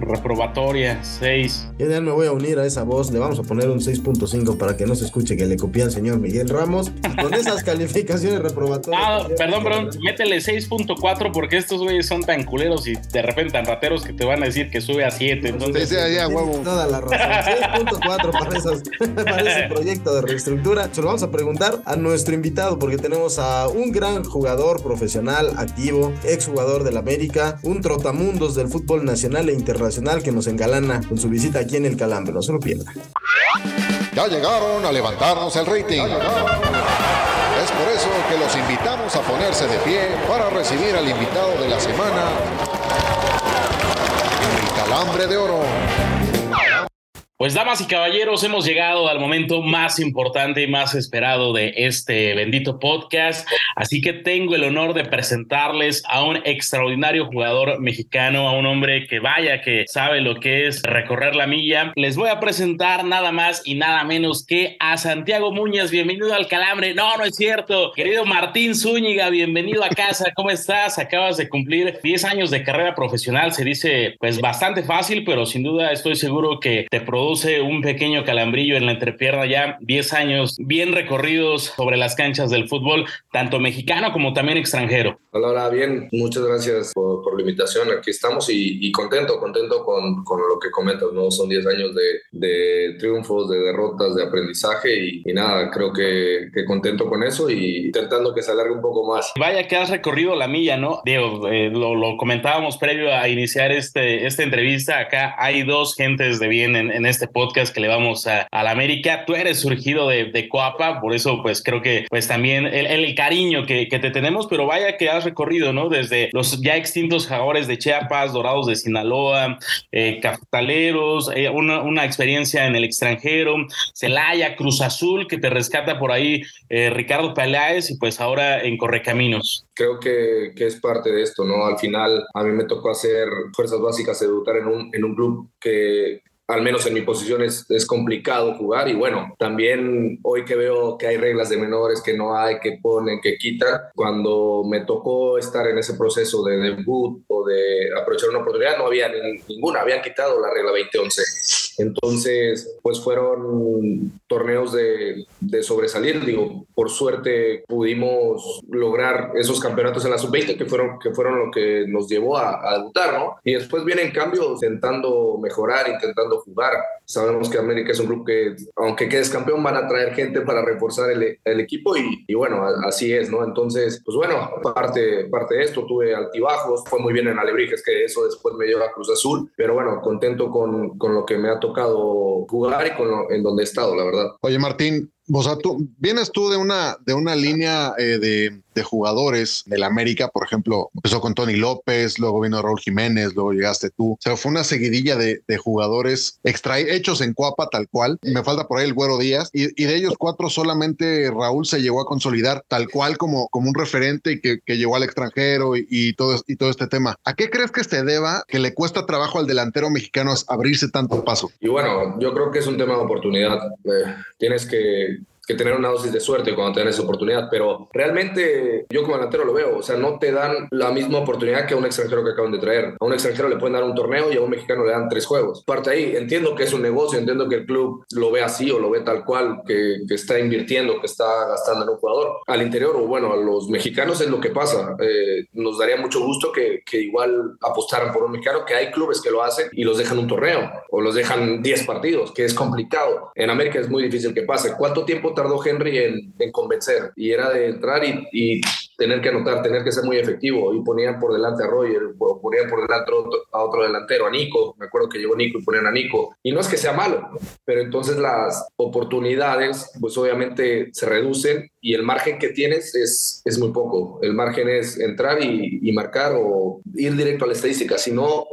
reprobatoria, 0.00 0.98
6. 1.02 1.68
Yo 1.78 1.88
ya 1.88 2.00
me 2.00 2.10
voy 2.12 2.26
a 2.26 2.32
unir 2.32 2.58
a 2.58 2.66
esa 2.66 2.82
voz, 2.82 3.10
le 3.10 3.18
vamos 3.18 3.38
a 3.38 3.42
poner 3.42 3.68
un 3.70 3.80
6.5 3.80 4.56
para 4.58 4.76
que 4.76 4.86
no 4.86 4.94
se 4.94 5.04
escuche 5.04 5.36
que 5.36 5.46
le 5.46 5.56
copié 5.56 5.84
al 5.84 5.90
señor 5.90 6.18
Miguel 6.18 6.48
Ramos. 6.48 6.90
Y 7.10 7.22
con 7.22 7.34
esas 7.34 7.62
calificaciones 7.64 8.40
reprobatorias. 8.40 9.02
Ah, 9.04 9.26
perdón, 9.36 9.62
perdón, 9.64 9.90
métele 10.02 10.38
6.4 10.38 11.30
porque 11.32 11.56
estos 11.56 11.80
güeyes 11.82 12.06
son 12.06 12.22
tan 12.22 12.44
culeros 12.44 12.86
y 12.86 12.94
de 12.94 13.22
repente 13.22 13.52
tan 13.52 13.64
rateros 13.66 14.04
que 14.04 14.12
te 14.12 14.24
van 14.24 14.42
a 14.42 14.46
decir 14.46 14.70
que 14.70 14.80
sube 14.80 15.04
a 15.04 15.10
7. 15.10 15.48
Entonces, 15.48 15.88
Sí, 15.88 15.94
sí, 15.94 16.14
ya, 16.14 16.28
huevo. 16.28 16.60
Toda 16.64 16.86
la 16.86 17.00
razón. 17.00 17.18
6.4 17.18 18.32
para, 18.32 18.58
esas- 18.58 18.82
para 19.14 19.40
ese 19.40 19.68
proyecto 19.74 20.14
de 20.14 20.22
reestructura. 20.22 20.88
Se 20.92 21.00
lo 21.00 21.08
vamos 21.08 21.22
a 21.22 21.30
preguntar 21.30 21.80
a 21.84 21.96
nuestro 21.96 22.34
invitado 22.34 22.78
porque 22.78 22.98
tenemos 22.98 23.38
a 23.38 23.68
un 23.68 23.92
gran 23.92 24.15
jugador 24.24 24.82
profesional, 24.82 25.52
activo, 25.56 26.12
exjugador 26.24 26.84
del 26.84 26.96
América, 26.96 27.58
un 27.62 27.80
trotamundos 27.80 28.54
del 28.54 28.68
fútbol 28.68 29.04
nacional 29.04 29.48
e 29.48 29.52
internacional 29.52 30.22
que 30.22 30.32
nos 30.32 30.46
engalana 30.46 31.00
con 31.08 31.18
su 31.18 31.28
visita 31.28 31.60
aquí 31.60 31.76
en 31.76 31.86
el 31.86 31.96
Calambre. 31.96 32.32
No 32.32 32.42
se 32.42 32.52
lo 32.52 32.60
pierda. 32.60 32.92
Ya 34.14 34.26
llegaron 34.28 34.84
a 34.84 34.92
levantarnos 34.92 35.54
el 35.56 35.66
rating. 35.66 36.02
Es 37.62 37.70
por 37.72 37.88
eso 37.92 38.08
que 38.28 38.38
los 38.38 38.56
invitamos 38.56 39.14
a 39.14 39.20
ponerse 39.20 39.66
de 39.66 39.78
pie 39.78 40.00
para 40.28 40.48
recibir 40.50 40.94
al 40.94 41.08
invitado 41.08 41.50
de 41.60 41.68
la 41.68 41.80
semana, 41.80 42.30
el 44.62 44.82
calambre 44.82 45.26
de 45.26 45.36
oro. 45.36 46.15
Pues 47.38 47.52
damas 47.52 47.82
y 47.82 47.86
caballeros, 47.86 48.42
hemos 48.44 48.64
llegado 48.64 49.10
al 49.10 49.20
momento 49.20 49.60
más 49.60 50.00
importante 50.00 50.62
y 50.62 50.68
más 50.68 50.94
esperado 50.94 51.52
de 51.52 51.74
este 51.76 52.34
bendito 52.34 52.78
podcast. 52.78 53.46
Así 53.74 54.00
que 54.00 54.14
tengo 54.14 54.54
el 54.54 54.64
honor 54.64 54.94
de 54.94 55.04
presentarles 55.04 56.02
a 56.08 56.24
un 56.24 56.38
extraordinario 56.46 57.26
jugador 57.26 57.78
mexicano, 57.78 58.48
a 58.48 58.52
un 58.52 58.64
hombre 58.64 59.06
que 59.06 59.20
vaya 59.20 59.60
que 59.60 59.84
sabe 59.86 60.22
lo 60.22 60.40
que 60.40 60.66
es 60.66 60.82
recorrer 60.82 61.36
la 61.36 61.46
milla. 61.46 61.92
Les 61.94 62.16
voy 62.16 62.30
a 62.30 62.40
presentar 62.40 63.04
nada 63.04 63.32
más 63.32 63.60
y 63.66 63.74
nada 63.74 64.02
menos 64.04 64.46
que 64.46 64.78
a 64.80 64.96
Santiago 64.96 65.52
Muñez. 65.52 65.90
Bienvenido 65.90 66.32
al 66.32 66.48
Calambre. 66.48 66.94
No, 66.94 67.18
no 67.18 67.24
es 67.24 67.36
cierto. 67.36 67.92
Querido 67.94 68.24
Martín 68.24 68.74
Zúñiga, 68.74 69.28
bienvenido 69.28 69.84
a 69.84 69.90
casa. 69.90 70.32
¿Cómo 70.34 70.48
estás? 70.48 70.98
Acabas 70.98 71.36
de 71.36 71.50
cumplir 71.50 72.00
10 72.02 72.24
años 72.24 72.50
de 72.50 72.64
carrera 72.64 72.94
profesional. 72.94 73.52
Se 73.52 73.62
dice 73.62 74.16
pues 74.18 74.40
bastante 74.40 74.82
fácil, 74.84 75.22
pero 75.22 75.44
sin 75.44 75.62
duda 75.64 75.92
estoy 75.92 76.16
seguro 76.16 76.60
que 76.60 76.86
te 76.90 77.02
produjo 77.02 77.25
produce 77.26 77.60
un 77.60 77.82
pequeño 77.82 78.24
calambrillo 78.24 78.76
en 78.76 78.86
la 78.86 78.92
entrepierna 78.92 79.46
ya 79.46 79.78
10 79.80 80.12
años 80.12 80.56
bien 80.60 80.92
recorridos 80.92 81.72
sobre 81.76 81.96
las 81.96 82.14
canchas 82.14 82.50
del 82.50 82.68
fútbol, 82.68 83.04
tanto 83.32 83.58
mexicano 83.58 84.12
como 84.12 84.32
también 84.32 84.58
extranjero. 84.58 85.18
Hola, 85.32 85.48
hola, 85.48 85.68
bien, 85.68 86.08
muchas 86.12 86.44
gracias 86.44 86.92
por, 86.94 87.24
por 87.24 87.34
la 87.34 87.40
invitación, 87.40 87.88
aquí 87.90 88.10
estamos 88.10 88.48
y, 88.48 88.78
y 88.80 88.92
contento, 88.92 89.40
contento 89.40 89.84
con, 89.84 90.22
con, 90.22 90.38
lo 90.38 90.60
que 90.60 90.70
comentas, 90.70 91.08
¿no? 91.12 91.32
Son 91.32 91.48
10 91.48 91.66
años 91.66 91.94
de, 91.96 92.20
de, 92.30 92.94
triunfos, 92.98 93.50
de 93.50 93.58
derrotas, 93.58 94.14
de 94.14 94.22
aprendizaje 94.22 94.94
y, 94.96 95.22
y 95.26 95.32
nada, 95.34 95.68
creo 95.72 95.92
que, 95.92 96.48
que, 96.54 96.64
contento 96.64 97.06
con 97.08 97.24
eso 97.24 97.50
y 97.50 97.86
intentando 97.86 98.32
que 98.32 98.42
se 98.42 98.52
alargue 98.52 98.72
un 98.72 98.80
poco 98.80 99.04
más. 99.12 99.32
Vaya 99.38 99.66
que 99.66 99.76
has 99.76 99.90
recorrido 99.90 100.36
la 100.36 100.46
milla, 100.46 100.76
¿no? 100.76 101.02
Diego, 101.04 101.48
eh, 101.48 101.70
lo, 101.70 101.96
lo, 101.96 102.16
comentábamos 102.16 102.78
previo 102.78 103.12
a 103.12 103.28
iniciar 103.28 103.72
este, 103.72 104.26
esta 104.26 104.44
entrevista, 104.44 105.00
acá 105.00 105.34
hay 105.36 105.64
dos 105.64 105.96
gentes 105.96 106.38
de 106.38 106.46
bien 106.48 106.76
en, 106.76 106.92
en 106.92 107.04
este 107.04 107.15
podcast 107.26 107.74
que 107.74 107.80
le 107.80 107.88
vamos 107.88 108.26
a, 108.26 108.46
a, 108.50 108.62
la 108.62 108.70
América, 108.70 109.24
tú 109.26 109.34
eres 109.34 109.60
surgido 109.60 110.08
de, 110.08 110.26
de 110.26 110.48
Coapa, 110.48 111.00
por 111.00 111.14
eso 111.14 111.40
pues 111.42 111.62
creo 111.62 111.80
que 111.80 112.06
pues 112.10 112.28
también 112.28 112.66
el, 112.66 112.86
el 112.86 113.14
cariño 113.14 113.64
que, 113.64 113.88
que 113.88 113.98
te 113.98 114.10
tenemos, 114.10 114.46
pero 114.46 114.66
vaya 114.66 114.96
que 114.96 115.08
has 115.08 115.24
recorrido, 115.24 115.72
¿no? 115.72 115.88
Desde 115.88 116.30
los 116.32 116.60
ya 116.60 116.76
extintos 116.76 117.26
jaguares 117.26 117.66
de 117.66 117.78
Chiapas, 117.78 118.32
Dorados 118.32 118.66
de 118.66 118.76
Sinaloa, 118.76 119.58
eh, 119.92 120.20
Cafetaleros, 120.20 121.30
eh, 121.34 121.48
una, 121.48 121.82
una, 121.82 122.04
experiencia 122.04 122.66
en 122.66 122.76
el 122.76 122.84
extranjero, 122.84 123.56
Celaya, 123.94 124.56
Cruz 124.56 124.80
Azul, 124.80 125.26
que 125.26 125.38
te 125.38 125.50
rescata 125.50 125.98
por 125.98 126.12
ahí 126.12 126.42
eh, 126.68 126.90
Ricardo 126.90 127.34
Peláez 127.34 127.90
y 127.90 127.98
pues 127.98 128.20
ahora 128.20 128.62
en 128.62 128.76
Correcaminos. 128.76 129.66
Creo 129.74 130.00
que, 130.00 130.52
que, 130.56 130.66
es 130.66 130.76
parte 130.80 131.10
de 131.10 131.22
esto, 131.22 131.44
¿no? 131.44 131.66
Al 131.66 131.78
final 131.78 132.24
a 132.34 132.44
mí 132.44 132.52
me 132.52 132.64
tocó 132.64 132.90
hacer 132.90 133.28
fuerzas 133.54 133.80
básicas, 133.80 134.20
debutar 134.20 134.56
en 134.56 134.66
un, 134.66 134.90
en 134.92 135.04
un 135.04 135.14
club 135.14 135.50
que 135.60 136.22
al 136.48 136.62
menos 136.62 136.86
en 136.86 136.94
mi 136.94 137.02
posición 137.02 137.42
es, 137.42 137.66
es, 137.68 137.86
complicado 137.86 138.54
jugar 138.54 138.88
y 138.88 138.94
bueno, 138.94 139.34
también 139.38 140.20
hoy 140.22 140.44
que 140.44 140.54
veo 140.54 140.96
que 140.96 141.08
hay 141.08 141.16
reglas 141.16 141.48
de 141.48 141.56
menores 141.56 142.00
que 142.00 142.14
no 142.14 142.36
hay, 142.36 142.60
que 142.60 142.78
ponen, 142.80 143.20
que 143.20 143.36
quitan, 143.36 143.80
cuando 143.94 144.62
me 144.64 144.80
tocó 144.84 145.38
estar 145.38 145.66
en 145.66 145.78
ese 145.78 145.94
proceso 145.94 146.44
de 146.44 146.56
debut 146.56 147.24
o 147.26 147.44
de 147.46 147.90
aprovechar 148.00 148.30
una 148.30 148.40
oportunidad, 148.40 148.78
no 148.78 148.86
había 148.86 149.10
ninguna, 149.48 149.80
habían 149.80 150.02
quitado 150.02 150.40
la 150.40 150.52
regla 150.52 150.70
2011. 150.70 151.65
Entonces, 151.78 152.76
pues 152.82 153.00
fueron 153.00 154.20
torneos 154.26 154.72
de, 154.72 155.26
de 155.40 155.62
sobresalir, 155.62 156.24
digo, 156.24 156.66
por 156.74 156.90
suerte 156.90 157.64
pudimos 157.66 158.60
lograr 158.68 159.32
esos 159.34 159.60
campeonatos 159.60 160.04
en 160.04 160.10
la 160.10 160.18
sub-20 160.18 160.56
que 160.56 160.66
fueron, 160.66 160.98
que 160.98 161.10
fueron 161.10 161.38
lo 161.38 161.50
que 161.50 161.84
nos 161.86 162.08
llevó 162.08 162.36
a, 162.36 162.68
a 162.68 162.78
debutar, 162.78 163.18
¿no? 163.18 163.36
Y 163.44 163.54
después 163.54 163.84
vienen 163.84 164.10
cambios 164.10 164.62
intentando 164.62 165.38
mejorar, 165.40 165.88
intentando 165.88 166.38
jugar. 166.38 166.72
Sabemos 167.04 167.48
que 167.48 167.58
América 167.58 167.92
es 167.92 168.00
un 168.00 168.06
club 168.06 168.26
que, 168.26 168.56
aunque 168.76 169.08
quedes 169.08 169.30
campeón, 169.30 169.62
van 169.62 169.76
a 169.76 169.86
traer 169.86 170.14
gente 170.14 170.40
para 170.40 170.64
reforzar 170.64 171.10
el, 171.10 171.38
el 171.44 171.60
equipo 171.60 171.96
y, 171.96 172.24
y, 172.26 172.34
bueno, 172.34 172.64
así 172.84 173.12
es, 173.12 173.30
¿no? 173.30 173.44
Entonces, 173.44 174.02
pues 174.04 174.16
bueno, 174.16 174.50
parte, 174.62 175.26
parte 175.26 175.56
de 175.56 175.64
esto, 175.64 175.84
tuve 175.86 176.14
altibajos, 176.14 176.84
fue 176.86 176.98
muy 176.98 177.12
bien 177.12 177.28
en 177.28 177.38
Alebrijes, 177.38 177.82
que 177.82 178.04
eso 178.04 178.24
después 178.24 178.54
me 178.56 178.66
lleva 178.66 178.86
a 178.86 178.92
Cruz 178.92 179.10
Azul, 179.10 179.50
pero 179.56 179.74
bueno, 179.74 180.00
contento 180.00 180.50
con, 180.50 180.98
con 180.98 181.14
lo 181.14 181.24
que 181.24 181.38
me 181.38 181.48
ha 181.48 181.60
tocado 181.60 181.65
jugar 182.48 182.86
y 182.86 182.96
con 182.96 183.10
lo, 183.10 183.30
en 183.30 183.42
donde 183.42 183.62
he 183.62 183.64
estado, 183.64 183.94
la 183.96 184.04
verdad. 184.04 184.26
Oye, 184.40 184.58
Martín, 184.58 185.12
o 185.32 185.42
sea, 185.42 185.56
tú 185.56 185.88
vienes 185.98 186.30
tú 186.30 186.50
de 186.50 186.56
una, 186.56 186.96
de 187.04 187.14
una 187.14 187.34
línea 187.34 187.94
eh, 187.98 188.18
de, 188.18 188.60
de, 188.74 188.82
jugadores 188.82 189.64
del 189.66 189.82
América, 189.82 190.28
por 190.28 190.44
ejemplo, 190.44 190.90
empezó 190.94 191.20
con 191.20 191.34
Tony 191.34 191.56
López, 191.56 192.18
luego 192.18 192.40
vino 192.40 192.62
Raúl 192.62 192.78
Jiménez, 192.78 193.34
luego 193.34 193.52
llegaste 193.52 193.90
tú. 193.90 194.12
O 194.12 194.18
sea, 194.20 194.36
fue 194.36 194.52
una 194.52 194.62
seguidilla 194.62 195.16
de, 195.16 195.42
de 195.46 195.56
jugadores 195.56 196.38
extra, 196.44 196.78
hechos 196.78 197.20
en 197.20 197.34
Cuapa 197.34 197.68
tal 197.70 197.88
cual. 197.88 198.18
Me 198.22 198.44
falta 198.44 198.68
por 198.68 198.78
ahí 198.78 198.86
el 198.86 198.94
Güero 198.94 199.18
Díaz. 199.18 199.50
Y, 199.52 199.82
y, 199.82 199.86
de 199.86 199.96
ellos 199.96 200.14
cuatro 200.18 200.48
solamente 200.48 201.30
Raúl 201.30 201.66
se 201.66 201.82
llegó 201.82 202.00
a 202.00 202.06
consolidar 202.06 202.64
tal 202.68 202.88
cual 202.88 203.18
como, 203.18 203.48
como 203.48 203.68
un 203.68 203.74
referente 203.74 204.32
y 204.32 204.40
que, 204.40 204.60
que 204.64 204.76
llegó 204.76 204.94
al 204.94 205.02
extranjero 205.02 205.76
y, 205.76 205.86
y, 205.90 206.12
todo, 206.14 206.40
y 206.46 206.56
todo 206.56 206.70
este 206.70 206.86
tema. 206.86 207.16
¿A 207.24 207.34
qué 207.34 207.50
crees 207.50 207.72
que 207.72 207.82
se 207.82 208.04
deba 208.04 208.44
que 208.46 208.58
le 208.58 208.74
cuesta 208.74 209.06
trabajo 209.06 209.38
al 209.38 209.46
delantero 209.46 209.90
mexicano 209.90 210.34
abrirse 210.48 210.88
tanto 210.88 211.24
paso? 211.24 211.50
Y 211.60 211.68
bueno, 211.68 212.18
yo 212.20 212.32
creo 212.32 212.50
que 212.50 212.60
es 212.60 212.66
un 212.66 212.76
tema 212.76 212.94
de 212.94 213.00
oportunidad. 213.00 213.58
Eh, 213.84 214.14
tienes 214.38 214.66
que 214.66 215.15
que 215.46 215.54
tener 215.54 215.74
una 215.74 215.88
dosis 215.88 216.12
de 216.12 216.20
suerte 216.20 216.54
cuando 216.54 216.74
tienes 216.74 216.94
esa 216.94 217.04
oportunidad, 217.04 217.48
pero 217.50 217.88
realmente 217.92 218.86
yo 218.90 219.02
como 219.02 219.16
delantero 219.16 219.44
lo 219.44 219.52
veo, 219.52 219.78
o 219.78 219.82
sea, 219.82 219.96
no 219.96 220.18
te 220.18 220.32
dan 220.32 220.68
la 220.70 220.90
misma 220.90 221.18
oportunidad 221.18 221.66
que 221.66 221.74
a 221.74 221.76
un 221.76 221.84
extranjero 221.84 222.24
que 222.24 222.30
acaban 222.30 222.52
de 222.52 222.58
traer. 222.58 222.96
A 222.98 223.04
un 223.04 223.12
extranjero 223.12 223.48
le 223.48 223.56
pueden 223.56 223.74
dar 223.74 223.84
un 223.84 223.94
torneo 223.94 224.32
y 224.32 224.36
a 224.36 224.40
un 224.40 224.50
mexicano 224.50 224.84
le 224.84 224.92
dan 224.92 225.08
tres 225.08 225.26
juegos. 225.26 225.62
Parte 225.64 225.90
ahí, 225.90 226.16
entiendo 226.16 226.54
que 226.54 226.64
es 226.64 226.72
un 226.72 226.82
negocio, 226.82 227.18
entiendo 227.18 227.48
que 227.48 227.56
el 227.56 227.66
club 227.66 228.04
lo 228.12 228.30
ve 228.30 228.42
así 228.42 228.70
o 228.70 228.78
lo 228.78 228.90
ve 228.90 229.00
tal 229.00 229.24
cual, 229.24 229.62
que, 229.66 229.98
que 230.08 230.14
está 230.14 230.38
invirtiendo, 230.38 231.00
que 231.00 231.06
está 231.06 231.48
gastando 231.48 231.84
en 231.84 231.90
un 231.90 231.96
jugador. 231.96 232.38
Al 232.46 232.62
interior, 232.62 232.96
o 232.96 233.06
bueno, 233.06 233.32
a 233.32 233.36
los 233.36 233.68
mexicanos 233.68 234.20
es 234.20 234.28
lo 234.28 234.40
que 234.40 234.50
pasa. 234.50 234.96
Eh, 235.00 235.46
nos 235.52 235.78
daría 235.78 235.96
mucho 235.96 236.20
gusto 236.20 236.50
que, 236.50 236.82
que 236.84 237.00
igual 237.00 237.56
apostaran 237.60 238.12
por 238.12 238.24
un 238.24 238.32
mexicano, 238.32 238.64
que 238.66 238.74
hay 238.74 238.90
clubes 238.90 239.20
que 239.20 239.30
lo 239.30 239.42
hacen 239.42 239.68
y 239.72 239.84
los 239.84 239.98
dejan 239.98 240.18
un 240.18 240.26
torneo 240.26 240.70
o 240.90 241.00
los 241.00 241.14
dejan 241.14 241.62
10 241.62 241.86
partidos, 241.86 242.32
que 242.32 242.44
es 242.44 242.54
complicado. 242.54 243.30
En 243.34 243.50
América 243.50 243.78
es 243.78 243.88
muy 243.88 244.02
difícil 244.02 244.34
que 244.34 244.42
pase. 244.42 244.74
¿Cuánto 244.76 245.04
tiempo 245.04 245.34
tardó 245.36 245.64
Henry 245.64 245.98
en, 245.98 246.34
en, 246.38 246.50
convencer 246.50 247.12
y 247.14 247.30
era 247.30 247.50
de 247.50 247.68
entrar 247.68 248.02
y, 248.04 248.26
y, 248.32 248.60
tener 248.96 249.20
que 249.20 249.28
anotar, 249.28 249.62
tener 249.62 249.84
que 249.84 249.92
ser 249.92 250.04
muy 250.04 250.16
efectivo 250.16 250.74
y 250.74 250.82
ponían 250.82 251.20
por 251.20 251.32
delante 251.32 251.62
a 251.62 251.66
Roger 251.66 252.02
ponían 252.18 252.68
por 252.68 252.80
delante 252.80 253.12
a 253.52 253.62
otro, 253.62 253.82
delantero, 253.82 254.26
a 254.26 254.30
Nico, 254.30 254.74
me 254.78 254.86
acuerdo 254.86 255.08
que 255.08 255.18
llegó 255.18 255.36
Nico 255.36 255.58
y 255.58 255.62
ponían 255.62 255.86
a 255.86 255.90
Nico. 255.90 256.34
Y 256.42 256.52
no 256.52 256.60
es 256.60 256.68
que 256.68 256.76
sea 256.76 256.92
malo, 256.92 257.28
pero 257.64 257.82
entonces 257.82 258.16
las 258.16 258.66
oportunidades 258.76 259.90
pues 260.00 260.16
obviamente 260.16 260.88
se 260.92 261.06
reducen 261.06 261.70
y 261.80 261.94
el 261.94 262.02
margen 262.02 262.38
que 262.38 262.48
tienes 262.48 262.94
es, 262.94 263.42
es 263.44 263.58
muy 263.58 263.70
poco, 263.70 264.18
el 264.22 264.32
margen 264.32 264.68
es 264.68 264.98
entrar 264.98 265.42
y, 265.42 265.80
y 265.82 265.92
marcar 265.92 266.32
o 266.34 266.80
ir 266.94 267.14
directo 267.14 267.44
a 267.44 267.48
la 267.48 267.54
estadística, 267.54 267.98
si 267.98 268.12
no 268.12 268.46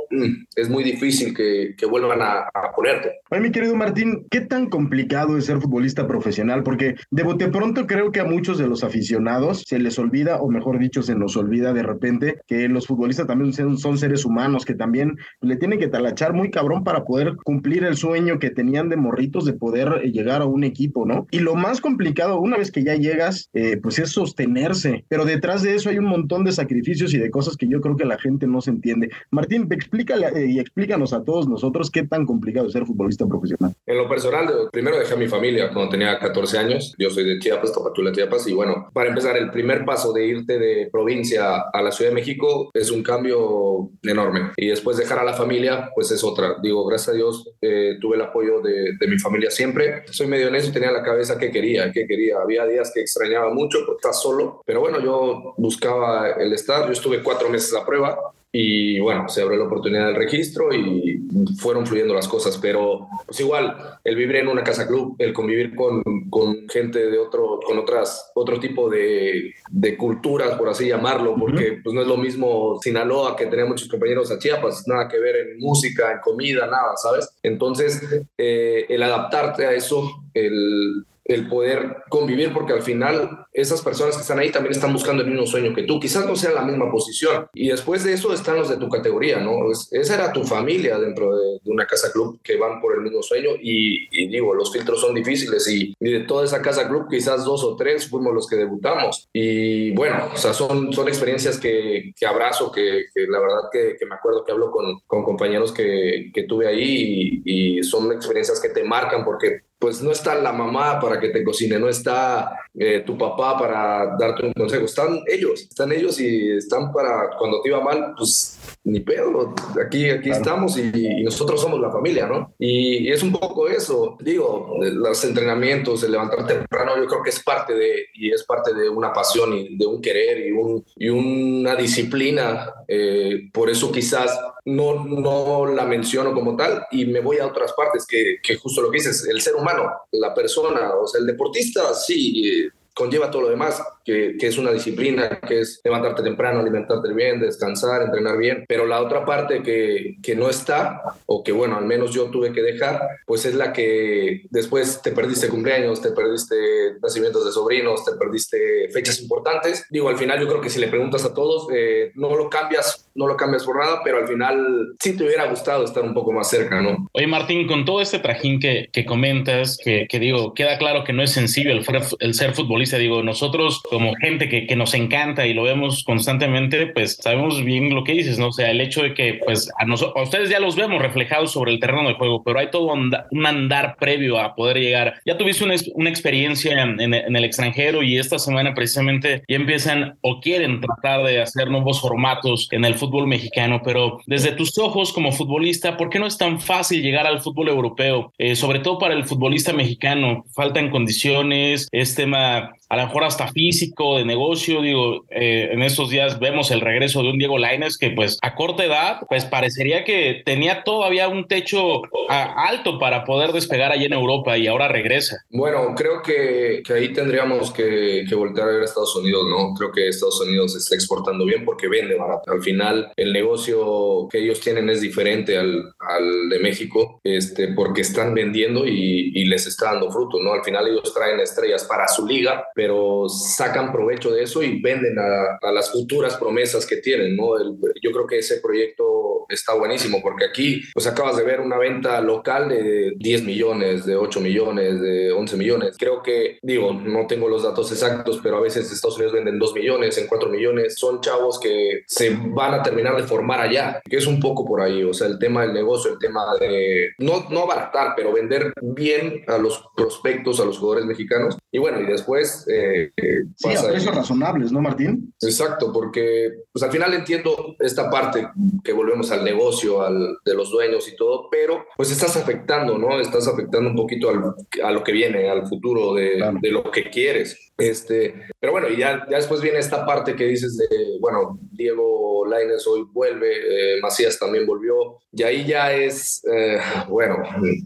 es 0.55 0.69
muy 0.69 0.83
difícil 0.83 1.33
que, 1.33 1.75
que 1.77 1.85
vuelvan 1.85 2.21
a, 2.21 2.49
a 2.53 2.71
ponerte. 2.75 3.19
Oye 3.29 3.41
mi 3.41 3.51
querido 3.51 3.75
Martín, 3.75 4.25
¿qué 4.29 4.41
tan 4.41 4.69
complicado 4.69 5.37
es 5.37 5.45
ser 5.45 5.59
futbolista 5.59 6.07
profesional? 6.07 6.63
Porque 6.63 6.95
de 7.11 7.23
bote 7.23 7.47
pronto 7.47 7.87
creo 7.87 8.11
que 8.11 8.19
a 8.19 8.25
muchos 8.25 8.57
de 8.57 8.67
los 8.67 8.83
aficionados 8.83 9.63
se 9.67 9.79
les 9.79 9.97
olvida, 9.99 10.37
o 10.37 10.49
mejor 10.49 10.79
dicho, 10.79 11.01
se 11.01 11.15
nos 11.15 11.35
olvida 11.37 11.73
de 11.73 11.83
repente 11.83 12.37
que 12.47 12.67
los 12.69 12.87
futbolistas 12.87 13.27
también 13.27 13.53
son, 13.53 13.77
son 13.77 13.97
seres 13.97 14.25
humanos, 14.25 14.65
que 14.65 14.75
también 14.75 15.17
le 15.41 15.55
tienen 15.55 15.79
que 15.79 15.87
talachar 15.87 16.33
muy 16.33 16.51
cabrón 16.51 16.83
para 16.83 17.03
poder 17.03 17.35
cumplir 17.43 17.83
el 17.83 17.97
sueño 17.97 18.39
que 18.39 18.49
tenían 18.49 18.89
de 18.89 18.97
morritos 18.97 19.45
de 19.45 19.53
poder 19.53 20.01
llegar 20.11 20.41
a 20.41 20.45
un 20.45 20.63
equipo, 20.63 21.05
¿no? 21.05 21.27
Y 21.31 21.39
lo 21.39 21.55
más 21.55 21.81
complicado, 21.81 22.39
una 22.39 22.57
vez 22.57 22.71
que 22.71 22.83
ya 22.83 22.95
llegas, 22.95 23.49
eh, 23.53 23.77
pues 23.81 23.99
es 23.99 24.09
sostenerse, 24.11 25.05
pero 25.07 25.25
detrás 25.25 25.63
de 25.63 25.75
eso 25.75 25.89
hay 25.89 25.97
un 25.97 26.05
montón 26.05 26.43
de 26.43 26.51
sacrificios 26.51 27.13
y 27.13 27.17
de 27.17 27.31
cosas 27.31 27.57
que 27.57 27.67
yo 27.67 27.81
creo 27.81 27.97
que 27.97 28.05
la 28.05 28.19
gente 28.19 28.47
no 28.47 28.61
se 28.61 28.71
entiende. 28.71 29.09
Martín, 29.31 29.67
explícale 30.03 30.39
eh, 30.39 30.47
y 30.47 30.59
explícanos 30.59 31.13
a 31.13 31.23
todos 31.23 31.47
nosotros 31.47 31.89
qué 31.89 32.03
tan 32.03 32.25
complicado 32.25 32.67
es 32.67 32.73
ser 32.73 32.85
futbolista 32.85 33.25
profesional. 33.25 33.73
En 33.85 33.97
lo 33.97 34.07
personal, 34.07 34.69
primero 34.71 34.97
dejé 34.97 35.13
a 35.13 35.17
mi 35.17 35.27
familia 35.27 35.71
cuando 35.73 35.91
tenía 35.91 36.19
14 36.19 36.57
años, 36.57 36.93
yo 36.97 37.09
soy 37.09 37.23
de 37.23 37.39
Chiapas, 37.39 37.73
Tapachula, 37.73 38.11
Chiapas, 38.11 38.47
y 38.47 38.53
bueno, 38.53 38.89
para 38.93 39.09
empezar, 39.09 39.37
el 39.37 39.51
primer 39.51 39.85
paso 39.85 40.13
de 40.13 40.25
irte 40.25 40.59
de 40.59 40.89
provincia 40.91 41.63
a 41.73 41.81
la 41.81 41.91
Ciudad 41.91 42.11
de 42.11 42.15
México 42.15 42.69
es 42.73 42.91
un 42.91 43.03
cambio 43.03 43.91
enorme. 44.03 44.51
Y 44.57 44.67
después 44.67 44.97
dejar 44.97 45.19
a 45.19 45.23
la 45.23 45.33
familia, 45.33 45.89
pues 45.95 46.11
es 46.11 46.23
otra. 46.23 46.57
Digo, 46.61 46.85
gracias 46.85 47.09
a 47.09 47.17
Dios 47.17 47.49
eh, 47.61 47.97
tuve 47.99 48.15
el 48.15 48.21
apoyo 48.21 48.61
de, 48.61 48.93
de, 48.99 49.07
mi 49.07 49.17
familia 49.17 49.49
siempre. 49.49 50.03
Soy 50.11 50.27
medio 50.27 50.47
honesto 50.47 50.69
y 50.69 50.73
tenía 50.73 50.89
en 50.89 50.95
la 50.95 51.03
cabeza 51.03 51.37
qué 51.37 51.51
quería, 51.51 51.91
qué 51.91 52.05
quería. 52.05 52.37
Había 52.41 52.65
días 52.65 52.91
que 52.93 53.01
extrañaba 53.01 53.53
mucho 53.53 53.79
porque 53.85 53.99
estás 54.01 54.21
solo, 54.21 54.61
pero 54.65 54.79
bueno, 54.79 54.99
yo 54.99 55.53
buscaba 55.57 56.31
el 56.31 56.53
estar. 56.53 56.85
Yo 56.85 56.91
estuve 56.91 57.21
cuatro 57.21 57.49
meses 57.49 57.73
a 57.75 57.85
prueba 57.85 58.17
y 58.55 58.99
bueno, 58.99 59.27
se 59.27 59.41
abrió 59.41 59.57
la 59.57 59.65
oportunidad 59.65 60.05
del 60.05 60.15
registro 60.15 60.71
y 60.71 61.19
fueron 61.57 61.87
fluyendo 61.87 62.13
las 62.13 62.27
cosas, 62.27 62.59
pero 62.59 63.07
pues 63.25 63.39
igual, 63.39 63.75
el 64.03 64.15
vivir 64.15 64.35
en 64.35 64.47
una 64.47 64.63
casa 64.63 64.87
club, 64.87 65.15
el 65.17 65.33
convivir 65.33 65.75
con, 65.75 66.03
con 66.29 66.69
gente 66.69 67.09
de 67.09 67.17
otro, 67.17 67.59
con 67.65 67.79
otras, 67.79 68.31
otro 68.35 68.59
tipo 68.59 68.91
de, 68.91 69.55
de 69.71 69.97
culturas, 69.97 70.55
por 70.55 70.69
así 70.69 70.87
llamarlo, 70.87 71.35
porque 71.35 71.71
uh 71.71 71.73
-huh. 71.73 71.83
pues 71.83 71.95
no 71.95 72.01
es 72.01 72.07
lo 72.07 72.17
mismo 72.17 72.79
Sinaloa 72.79 73.35
que 73.35 73.47
tenía 73.47 73.65
muchos 73.65 73.89
compañeros 73.89 74.29
a 74.29 74.37
Chiapas, 74.37 74.87
nada 74.87 75.07
que 75.07 75.19
ver 75.19 75.35
en 75.35 75.57
música, 75.57 76.11
en 76.11 76.19
comida, 76.19 76.67
nada, 76.67 76.95
¿sabes? 76.95 77.35
Entonces, 77.41 78.03
eh, 78.37 78.85
el 78.87 79.01
adaptarte 79.01 79.65
a 79.65 79.73
eso, 79.73 80.07
el 80.35 81.03
el 81.25 81.47
poder 81.47 82.03
convivir, 82.09 82.53
porque 82.53 82.73
al 82.73 82.81
final 82.81 83.45
esas 83.53 83.81
personas 83.81 84.15
que 84.15 84.21
están 84.21 84.39
ahí 84.39 84.51
también 84.51 84.73
están 84.73 84.91
buscando 84.91 85.23
el 85.23 85.29
mismo 85.29 85.45
sueño 85.45 85.73
que 85.73 85.83
tú, 85.83 85.99
quizás 85.99 86.25
no 86.25 86.35
sea 86.35 86.51
la 86.51 86.63
misma 86.63 86.91
posición. 86.91 87.47
Y 87.53 87.69
después 87.69 88.03
de 88.03 88.13
eso 88.13 88.33
están 88.33 88.57
los 88.57 88.69
de 88.69 88.77
tu 88.77 88.89
categoría, 88.89 89.39
¿no? 89.39 89.71
esa 89.71 90.15
era 90.15 90.33
tu 90.33 90.43
familia 90.43 90.97
dentro 90.97 91.35
de, 91.35 91.59
una 91.65 91.87
casa 91.87 92.11
club 92.11 92.39
que 92.43 92.57
van 92.57 92.81
por 92.81 92.93
el 92.95 93.01
mismo 93.01 93.23
sueño 93.23 93.51
y, 93.59 94.27
digo, 94.27 94.53
los 94.53 94.71
filtros 94.71 94.99
son 94.99 95.13
difíciles 95.15 95.67
y, 95.67 95.95
de 95.99 96.21
toda 96.21 96.45
esa 96.45 96.61
casa 96.61 96.87
club 96.87 97.07
quizás 97.09 97.45
dos 97.45 97.63
o 97.63 97.75
tres 97.75 98.09
fuimos 98.09 98.33
los 98.33 98.47
que 98.47 98.57
debutamos. 98.57 99.27
Y 99.33 99.91
bueno, 99.91 100.29
o 100.33 100.37
sea, 100.37 100.53
son, 100.53 100.91
son 100.93 101.07
experiencias 101.07 101.57
que, 101.57 102.13
que 102.15 102.25
abrazo, 102.25 102.71
que, 102.71 103.05
la 103.15 103.39
verdad 103.39 103.69
que, 103.71 104.05
me 104.05 104.15
acuerdo 104.15 104.43
que 104.43 104.51
hablo 104.51 104.71
con, 104.71 105.23
compañeros 105.23 105.71
que, 105.71 106.31
que 106.33 106.43
tuve 106.43 106.67
ahí 106.67 107.41
y 107.45 107.83
son 107.83 108.11
experiencias 108.11 108.59
que 108.59 108.69
te 108.69 108.83
marcan 108.83 109.23
porque 109.23 109.61
pues 109.83 110.01
no 110.01 110.11
está 110.13 110.33
la 110.35 110.53
mamá 110.53 110.97
para 110.97 111.19
que 111.19 111.27
te 111.27 111.43
cocine, 111.43 111.77
no 111.77 111.89
está 111.89 112.57
eh, 112.73 113.03
tu 113.05 113.17
papá 113.17 113.57
para 113.59 114.15
darte 114.17 114.45
un 114.45 114.53
consejo, 114.53 114.85
están 114.85 115.19
ellos, 115.27 115.63
están 115.63 115.91
ellos 115.91 116.21
y 116.21 116.51
están 116.51 116.93
para 116.93 117.31
cuando 117.37 117.61
te 117.61 117.67
iba 117.67 117.81
mal, 117.81 118.13
pues 118.17 118.57
ni 118.85 118.99
pedo, 118.99 119.55
aquí, 119.83 120.09
aquí 120.09 120.29
estamos 120.29 120.77
y, 120.77 121.23
nosotros 121.23 121.61
somos 121.61 121.79
la 121.79 121.91
familia, 121.91 122.27
¿no? 122.27 122.53
Y, 122.59 123.09
es 123.11 123.23
un 123.23 123.31
poco 123.31 123.67
eso, 123.67 124.17
digo, 124.21 124.77
los 124.81 125.23
entrenamientos, 125.23 126.03
el 126.03 126.11
levantar 126.11 126.45
temprano, 126.45 126.97
yo 126.97 127.07
creo 127.07 127.23
que 127.23 127.29
es 127.29 127.41
parte 127.41 127.73
de, 127.73 128.07
y 128.13 128.31
es 128.31 128.43
parte 128.43 128.73
de 128.73 128.89
una 128.89 129.13
pasión 129.13 129.53
y 129.53 129.77
de 129.77 129.85
un 129.85 130.01
querer 130.01 130.45
y, 130.47 130.51
un, 130.51 130.85
y 130.97 131.09
una 131.09 131.75
disciplina, 131.75 132.73
eh, 132.87 133.49
por 133.53 133.69
eso 133.69 133.91
quizás 133.91 134.37
no, 134.65 135.05
no 135.05 135.65
la 135.65 135.85
menciono 135.85 136.33
como 136.33 136.55
tal 136.55 136.85
y 136.91 137.05
me 137.05 137.19
voy 137.19 137.37
a 137.37 137.47
otras 137.47 137.73
partes 137.73 138.05
que, 138.05 138.37
que 138.41 138.55
justo 138.55 138.81
lo 138.81 138.91
que 138.91 138.97
dices, 138.97 139.27
el 139.27 139.41
ser 139.41 139.55
humano 139.55 139.91
la 140.11 140.33
persona, 140.33 140.93
o 140.95 141.07
sea, 141.07 141.19
el 141.19 141.27
deportista 141.27 141.93
sí 141.93 142.69
conlleva 142.93 143.31
todo 143.31 143.43
lo 143.43 143.49
demás, 143.49 143.81
que, 144.05 144.35
es 144.39 144.57
una 144.57 144.71
disciplina, 144.71 145.39
que 145.39 145.61
es 145.61 145.81
levantarte 145.83 146.21
temprano, 146.21 146.59
alimentarte 146.59 147.13
bien, 147.13 147.39
descansar, 147.39 148.03
entrenar 148.03 148.37
bien, 148.37 148.65
pero 148.67 148.85
la 148.85 149.01
otra 149.01 149.25
parte 149.25 149.63
que, 149.63 150.17
que 150.21 150.35
no 150.35 150.49
está, 150.49 151.01
o 151.25 151.43
que 151.43 151.51
bueno, 151.51 151.77
al 151.77 151.85
menos 151.85 152.11
yo 152.11 152.25
tuve 152.25 152.51
que 152.51 152.61
dejar, 152.61 153.01
pues 153.25 153.45
es 153.45 153.55
la 153.55 153.73
que 153.73 154.43
después 154.49 155.01
te 155.01 155.11
perdiste 155.11 155.47
cumpleaños, 155.47 156.01
te 156.01 156.11
perdiste 156.11 156.55
nacimientos 157.01 157.45
de 157.45 157.51
sobrinos, 157.51 158.05
te 158.05 158.13
perdiste 158.13 158.89
fechas 158.91 159.19
importantes. 159.21 159.85
Digo, 159.89 160.09
al 160.09 160.17
final 160.17 160.39
yo 160.39 160.47
creo 160.47 160.61
que 160.61 160.69
si 160.69 160.79
le 160.79 160.87
preguntas 160.87 161.25
a 161.25 161.33
todos, 161.33 161.67
eh, 161.73 162.11
no 162.15 162.35
lo 162.35 162.49
cambias, 162.49 163.02
no 163.15 163.27
lo 163.27 163.37
cambias 163.37 163.63
por 163.63 163.77
nada, 163.77 164.01
pero 164.03 164.17
al 164.17 164.27
final 164.27 164.95
sí 164.99 165.15
te 165.15 165.23
hubiera 165.23 165.45
gustado 165.45 165.83
estar 165.83 166.03
un 166.03 166.13
poco 166.13 166.31
más 166.31 166.49
cerca, 166.49 166.81
¿no? 166.81 167.09
Oye, 167.13 167.27
Martín, 167.27 167.67
con 167.67 167.85
todo 167.85 168.01
este 168.01 168.19
trajín 168.19 168.59
que, 168.59 168.89
que 168.91 169.05
comentas, 169.05 169.77
que, 169.77 170.07
que, 170.09 170.19
digo, 170.19 170.53
queda 170.53 170.77
claro 170.77 171.03
que 171.03 171.13
no 171.13 171.23
es 171.23 171.31
sencillo 171.31 171.71
el, 171.71 172.33
ser 172.33 172.53
futbolista 172.53 172.97
Digo, 172.97 173.23
nosotros 173.23 173.81
como 173.83 174.13
gente 174.15 174.49
que, 174.49 174.67
que, 174.67 174.75
nos 174.75 174.93
encanta 174.93 175.45
y 175.45 175.53
lo 175.53 175.63
vemos 175.63 176.03
constantemente, 176.03 176.87
pues 176.87 177.17
sabemos 177.21 177.63
bien 177.63 177.93
lo 177.93 178.03
que 178.03 178.13
dices, 178.13 178.39
¿no? 178.39 178.47
O 178.47 178.51
sea, 178.51 178.71
el 178.71 178.81
hecho 178.81 179.03
de 179.03 179.13
que, 179.13 179.39
pues, 179.45 179.69
a, 179.77 179.85
nosotros, 179.85 180.15
a 180.17 180.23
ustedes 180.23 180.49
ya 180.49 180.59
los 180.59 180.75
vemos 180.75 181.01
reflejados 181.01 181.51
sobre 181.51 181.71
el 181.71 181.79
terreno 181.79 182.07
de 182.07 182.15
juego, 182.15 182.43
pero 182.43 182.59
hay 182.59 182.69
todo 182.69 182.93
un 182.93 183.45
andar 183.45 183.95
previo 183.99 184.39
a 184.39 184.55
poder 184.55 184.77
llegar. 184.77 185.21
Ya 185.25 185.37
tuviste 185.37 185.63
una, 185.63 185.75
una 185.95 186.09
experiencia 186.09 186.81
en, 186.81 186.99
en, 186.99 187.35
el 187.35 187.43
extranjero 187.43 188.03
y 188.03 188.17
esta 188.17 188.39
semana 188.39 188.73
precisamente 188.73 189.43
ya 189.47 189.55
empiezan 189.55 190.17
o 190.21 190.39
quieren 190.39 190.81
tratar 190.81 191.23
de 191.23 191.41
hacer 191.41 191.69
nuevos 191.69 192.01
formatos 192.01 192.67
en 192.71 192.85
el 192.85 192.95
fútbol 193.03 193.27
mexicano, 193.27 193.81
pero 193.83 194.19
desde 194.25 194.51
tus 194.51 194.77
ojos 194.77 195.11
como 195.11 195.31
futbolista, 195.31 195.97
¿por 195.97 196.09
qué 196.09 196.19
no 196.19 196.27
es 196.27 196.37
tan 196.37 196.59
fácil 196.59 197.01
llegar 197.01 197.27
al 197.27 197.41
fútbol 197.41 197.67
europeo? 197.69 198.31
Eh, 198.37 198.55
sobre 198.55 198.79
todo 198.79 198.97
para 198.97 199.13
el 199.13 199.25
futbolista 199.25 199.73
mexicano, 199.73 200.45
faltan 200.53 200.89
condiciones, 200.89 201.87
es 201.91 202.15
tema 202.15 202.71
a 202.93 202.97
lo 202.97 203.05
mejor 203.07 203.23
hasta 203.23 203.47
físico, 203.47 204.17
de 204.17 204.25
negocio, 204.25 204.81
digo, 204.81 205.25
eh, 205.31 205.69
en 205.71 205.81
estos 205.81 206.11
días 206.11 206.39
vemos 206.39 206.69
el 206.69 206.79
regreso 206.79 207.23
de 207.23 207.31
un 207.31 207.39
Diego 207.39 207.57
Laines 207.57 207.97
que 207.97 208.11
pues 208.11 208.37
a 208.43 208.53
corta 208.53 208.85
edad, 208.85 209.21
pues 209.27 209.45
parecería 209.45 210.03
que 210.03 210.43
tenía 210.45 210.83
todavía 210.83 211.27
un 211.27 211.47
techo 211.47 212.03
alto 212.29 212.99
para 212.99 213.25
poder 213.25 213.51
despegar 213.51 213.91
allí 213.91 214.05
en 214.05 214.13
Europa 214.13 214.59
y 214.59 214.67
ahora 214.67 214.87
regresa. 214.87 215.37
Bueno, 215.49 215.95
creo 215.95 216.21
que, 216.21 216.83
que 216.85 216.93
ahí 216.93 217.11
tendríamos 217.13 217.71
que, 217.71 218.25
que, 218.29 218.35
voltear 218.35 218.69
a 218.69 218.71
ver 218.73 218.81
a 218.81 218.85
Estados 218.85 219.15
Unidos, 219.15 219.43
¿no? 219.49 219.73
Creo 219.73 219.91
que 219.91 220.07
Estados 220.07 220.39
Unidos 220.41 220.75
está 220.75 220.93
exportando 220.93 221.45
bien 221.45 221.65
porque 221.65 221.87
vende 221.87 222.13
barato. 222.15 222.51
Al 222.51 222.61
final, 222.61 223.11
el 223.15 223.33
negocio 223.33 224.27
que 224.31 224.37
ellos 224.37 224.59
tienen 224.59 224.89
es 224.91 225.01
diferente 225.01 225.57
al, 225.57 225.93
al 225.99 226.49
de 226.49 226.59
México, 226.59 227.19
este, 227.23 227.69
porque 227.69 228.01
están 228.01 228.35
vendiendo 228.35 228.85
y, 228.85 229.31
y 229.33 229.45
les 229.45 229.65
está 229.65 229.93
dando 229.93 230.11
fruto, 230.11 230.37
¿no? 230.43 230.53
Al 230.53 230.63
final 230.63 230.87
ellos 230.87 231.11
traen 231.11 231.39
estrellas 231.39 231.85
para 231.85 232.07
su 232.07 232.27
liga, 232.27 232.67
pero 232.75 232.82
sacan 233.29 233.91
provecho 233.91 234.31
de 234.31 234.43
eso 234.43 234.61
y 234.63 234.81
venden 234.81 235.17
a, 235.19 235.71
las 235.71 235.91
futuras 235.91 236.37
promesas 236.37 236.85
que 236.85 236.97
tienen, 236.97 237.35
¿no? 237.35 237.53
yo 238.01 238.11
creo 238.11 238.27
que 238.27 238.39
ese 238.39 238.59
proyecto 238.59 239.45
está 239.49 239.73
buenísimo 239.73 240.21
porque 240.21 240.45
aquí, 240.45 240.81
pues 240.93 241.07
acabas 241.07 241.37
de 241.37 241.43
ver 241.43 241.61
una 241.61 241.77
venta 241.77 242.19
local 242.21 242.69
de 242.69 243.13
10 243.17 243.43
millones, 243.43 244.05
de 244.05 244.15
8 244.15 244.39
millones, 244.39 245.01
de 245.01 245.31
11 245.31 245.57
millones. 245.57 245.95
Creo 245.97 246.21
que, 246.21 246.57
digo, 246.61 246.93
no 246.93 247.27
tengo 247.27 247.47
los 247.47 247.63
datos 247.63 247.91
exactos, 247.91 248.39
pero 248.41 248.57
a 248.57 248.61
veces 248.61 248.91
Estados 248.91 249.17
Unidos 249.17 249.33
venden 249.33 249.59
2 249.59 249.73
millones, 249.73 250.17
en 250.17 250.27
4 250.27 250.49
millones. 250.49 250.95
Son 250.97 251.21
chavos 251.21 251.59
que 251.59 252.03
se 252.07 252.35
van 252.35 252.73
a 252.73 252.83
terminar 252.83 253.15
de 253.15 253.23
formar 253.23 253.61
allá, 253.61 254.01
que 254.09 254.17
es 254.17 254.27
un 254.27 254.39
poco 254.39 254.65
por 254.65 254.81
ahí, 254.81 255.03
o 255.03 255.13
sea, 255.13 255.27
el 255.27 255.39
tema 255.39 255.61
del 255.61 255.73
negocio, 255.73 256.11
el 256.11 256.19
tema 256.19 256.41
de, 256.59 257.11
no, 257.19 257.47
no 257.49 257.63
abaratar, 257.63 258.13
pero 258.15 258.33
vender 258.33 258.73
bien 258.81 259.43
a 259.47 259.57
los 259.57 259.83
prospectos, 259.95 260.59
a 260.59 260.65
los 260.65 260.77
jugadores 260.77 261.05
mexicanos. 261.05 261.57
Y 261.71 261.79
bueno, 261.79 261.99
y 262.01 262.05
después 262.05 262.62
eh, 262.67 263.11
sí, 263.55 263.75
a 263.75 263.87
precios 263.87 264.15
razonables, 264.15 264.71
¿no, 264.71 264.81
Martín? 264.81 265.33
Exacto, 265.41 265.91
porque 265.91 266.51
pues 266.71 266.83
al 266.83 266.91
final 266.91 267.13
entiendo 267.13 267.75
esta 267.79 268.09
parte 268.09 268.47
que 268.83 268.93
volvemos 268.93 269.31
al 269.31 269.43
negocio, 269.43 270.01
al, 270.01 270.37
de 270.43 270.53
los 270.53 270.71
dueños 270.71 271.07
y 271.07 271.15
todo, 271.15 271.47
pero 271.49 271.85
pues 271.95 272.11
estás 272.11 272.35
afectando, 272.35 272.97
¿no? 272.97 273.19
Estás 273.19 273.47
afectando 273.47 273.89
un 273.89 273.95
poquito 273.95 274.29
al, 274.29 274.55
a 274.83 274.91
lo 274.91 275.03
que 275.03 275.11
viene, 275.11 275.49
al 275.49 275.67
futuro 275.67 276.13
de, 276.13 276.43
de 276.61 276.71
lo 276.71 276.89
que 276.91 277.09
quieres. 277.09 277.72
Este, 277.77 278.47
pero 278.59 278.71
bueno, 278.71 278.87
y 278.89 278.97
ya, 278.97 279.25
ya 279.29 279.37
después 279.37 279.61
viene 279.61 279.79
esta 279.79 280.05
parte 280.05 280.35
que 280.35 280.45
dices 280.45 280.77
de, 280.77 281.17
bueno, 281.19 281.59
Diego 281.71 282.45
Lainez 282.45 282.85
hoy 282.87 283.05
vuelve, 283.11 283.95
eh, 283.95 284.01
Macías 284.01 284.37
también 284.37 284.65
volvió, 284.65 285.19
y 285.35 285.41
ahí 285.41 285.65
ya 285.65 285.91
es, 285.91 286.43
eh, 286.45 286.79
bueno, 287.07 287.37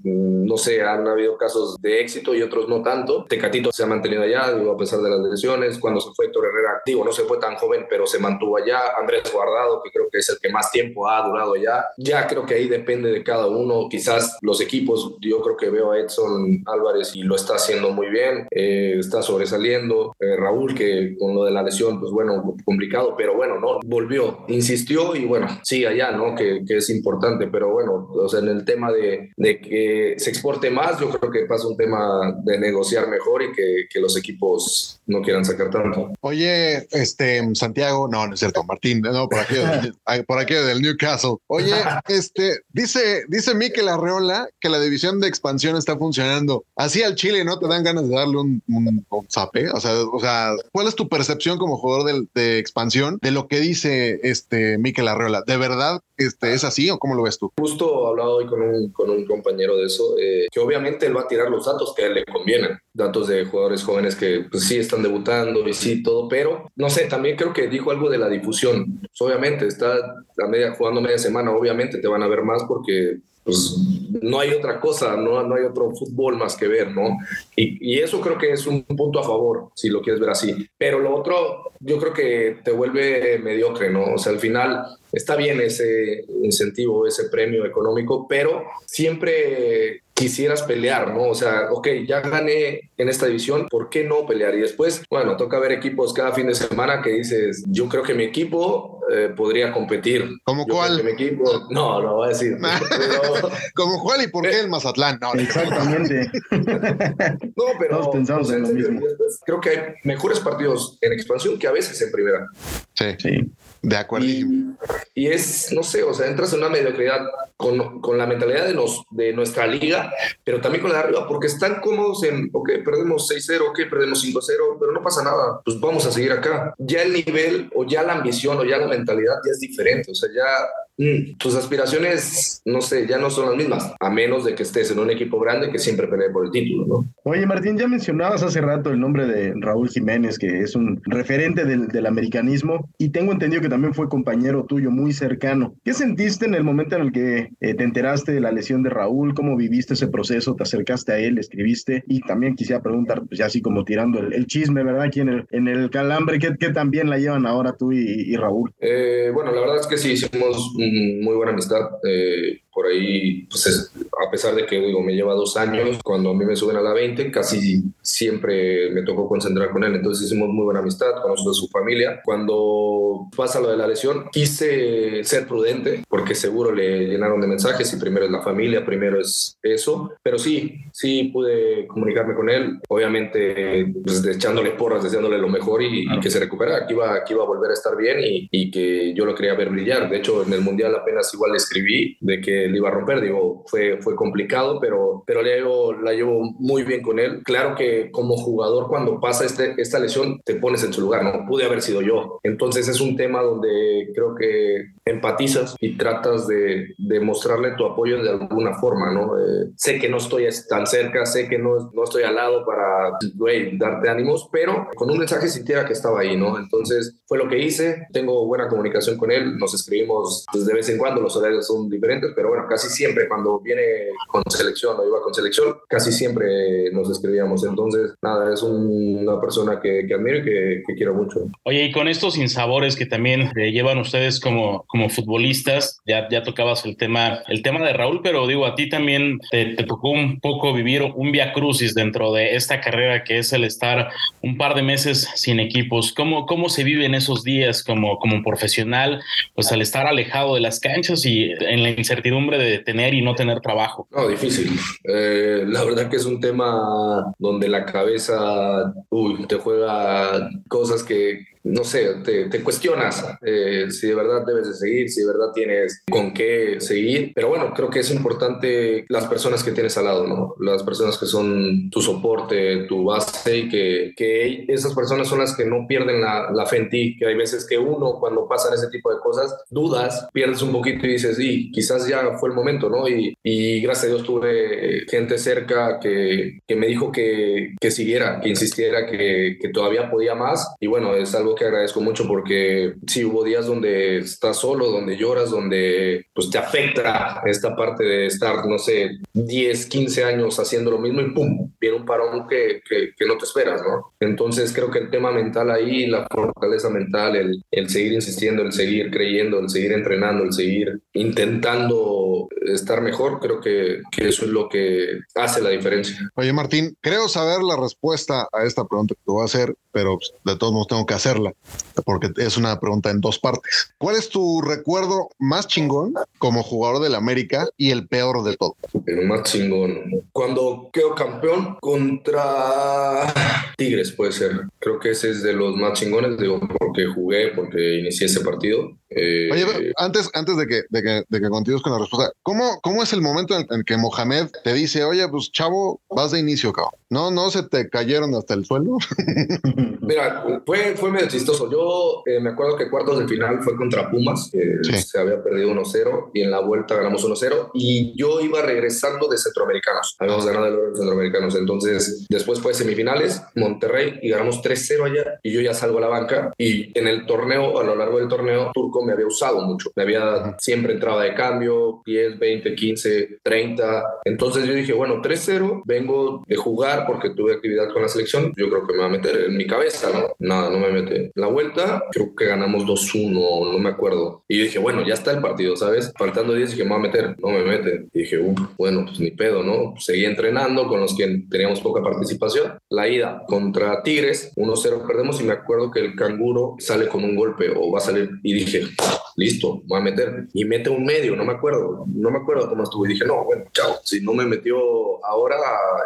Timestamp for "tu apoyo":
207.77-208.21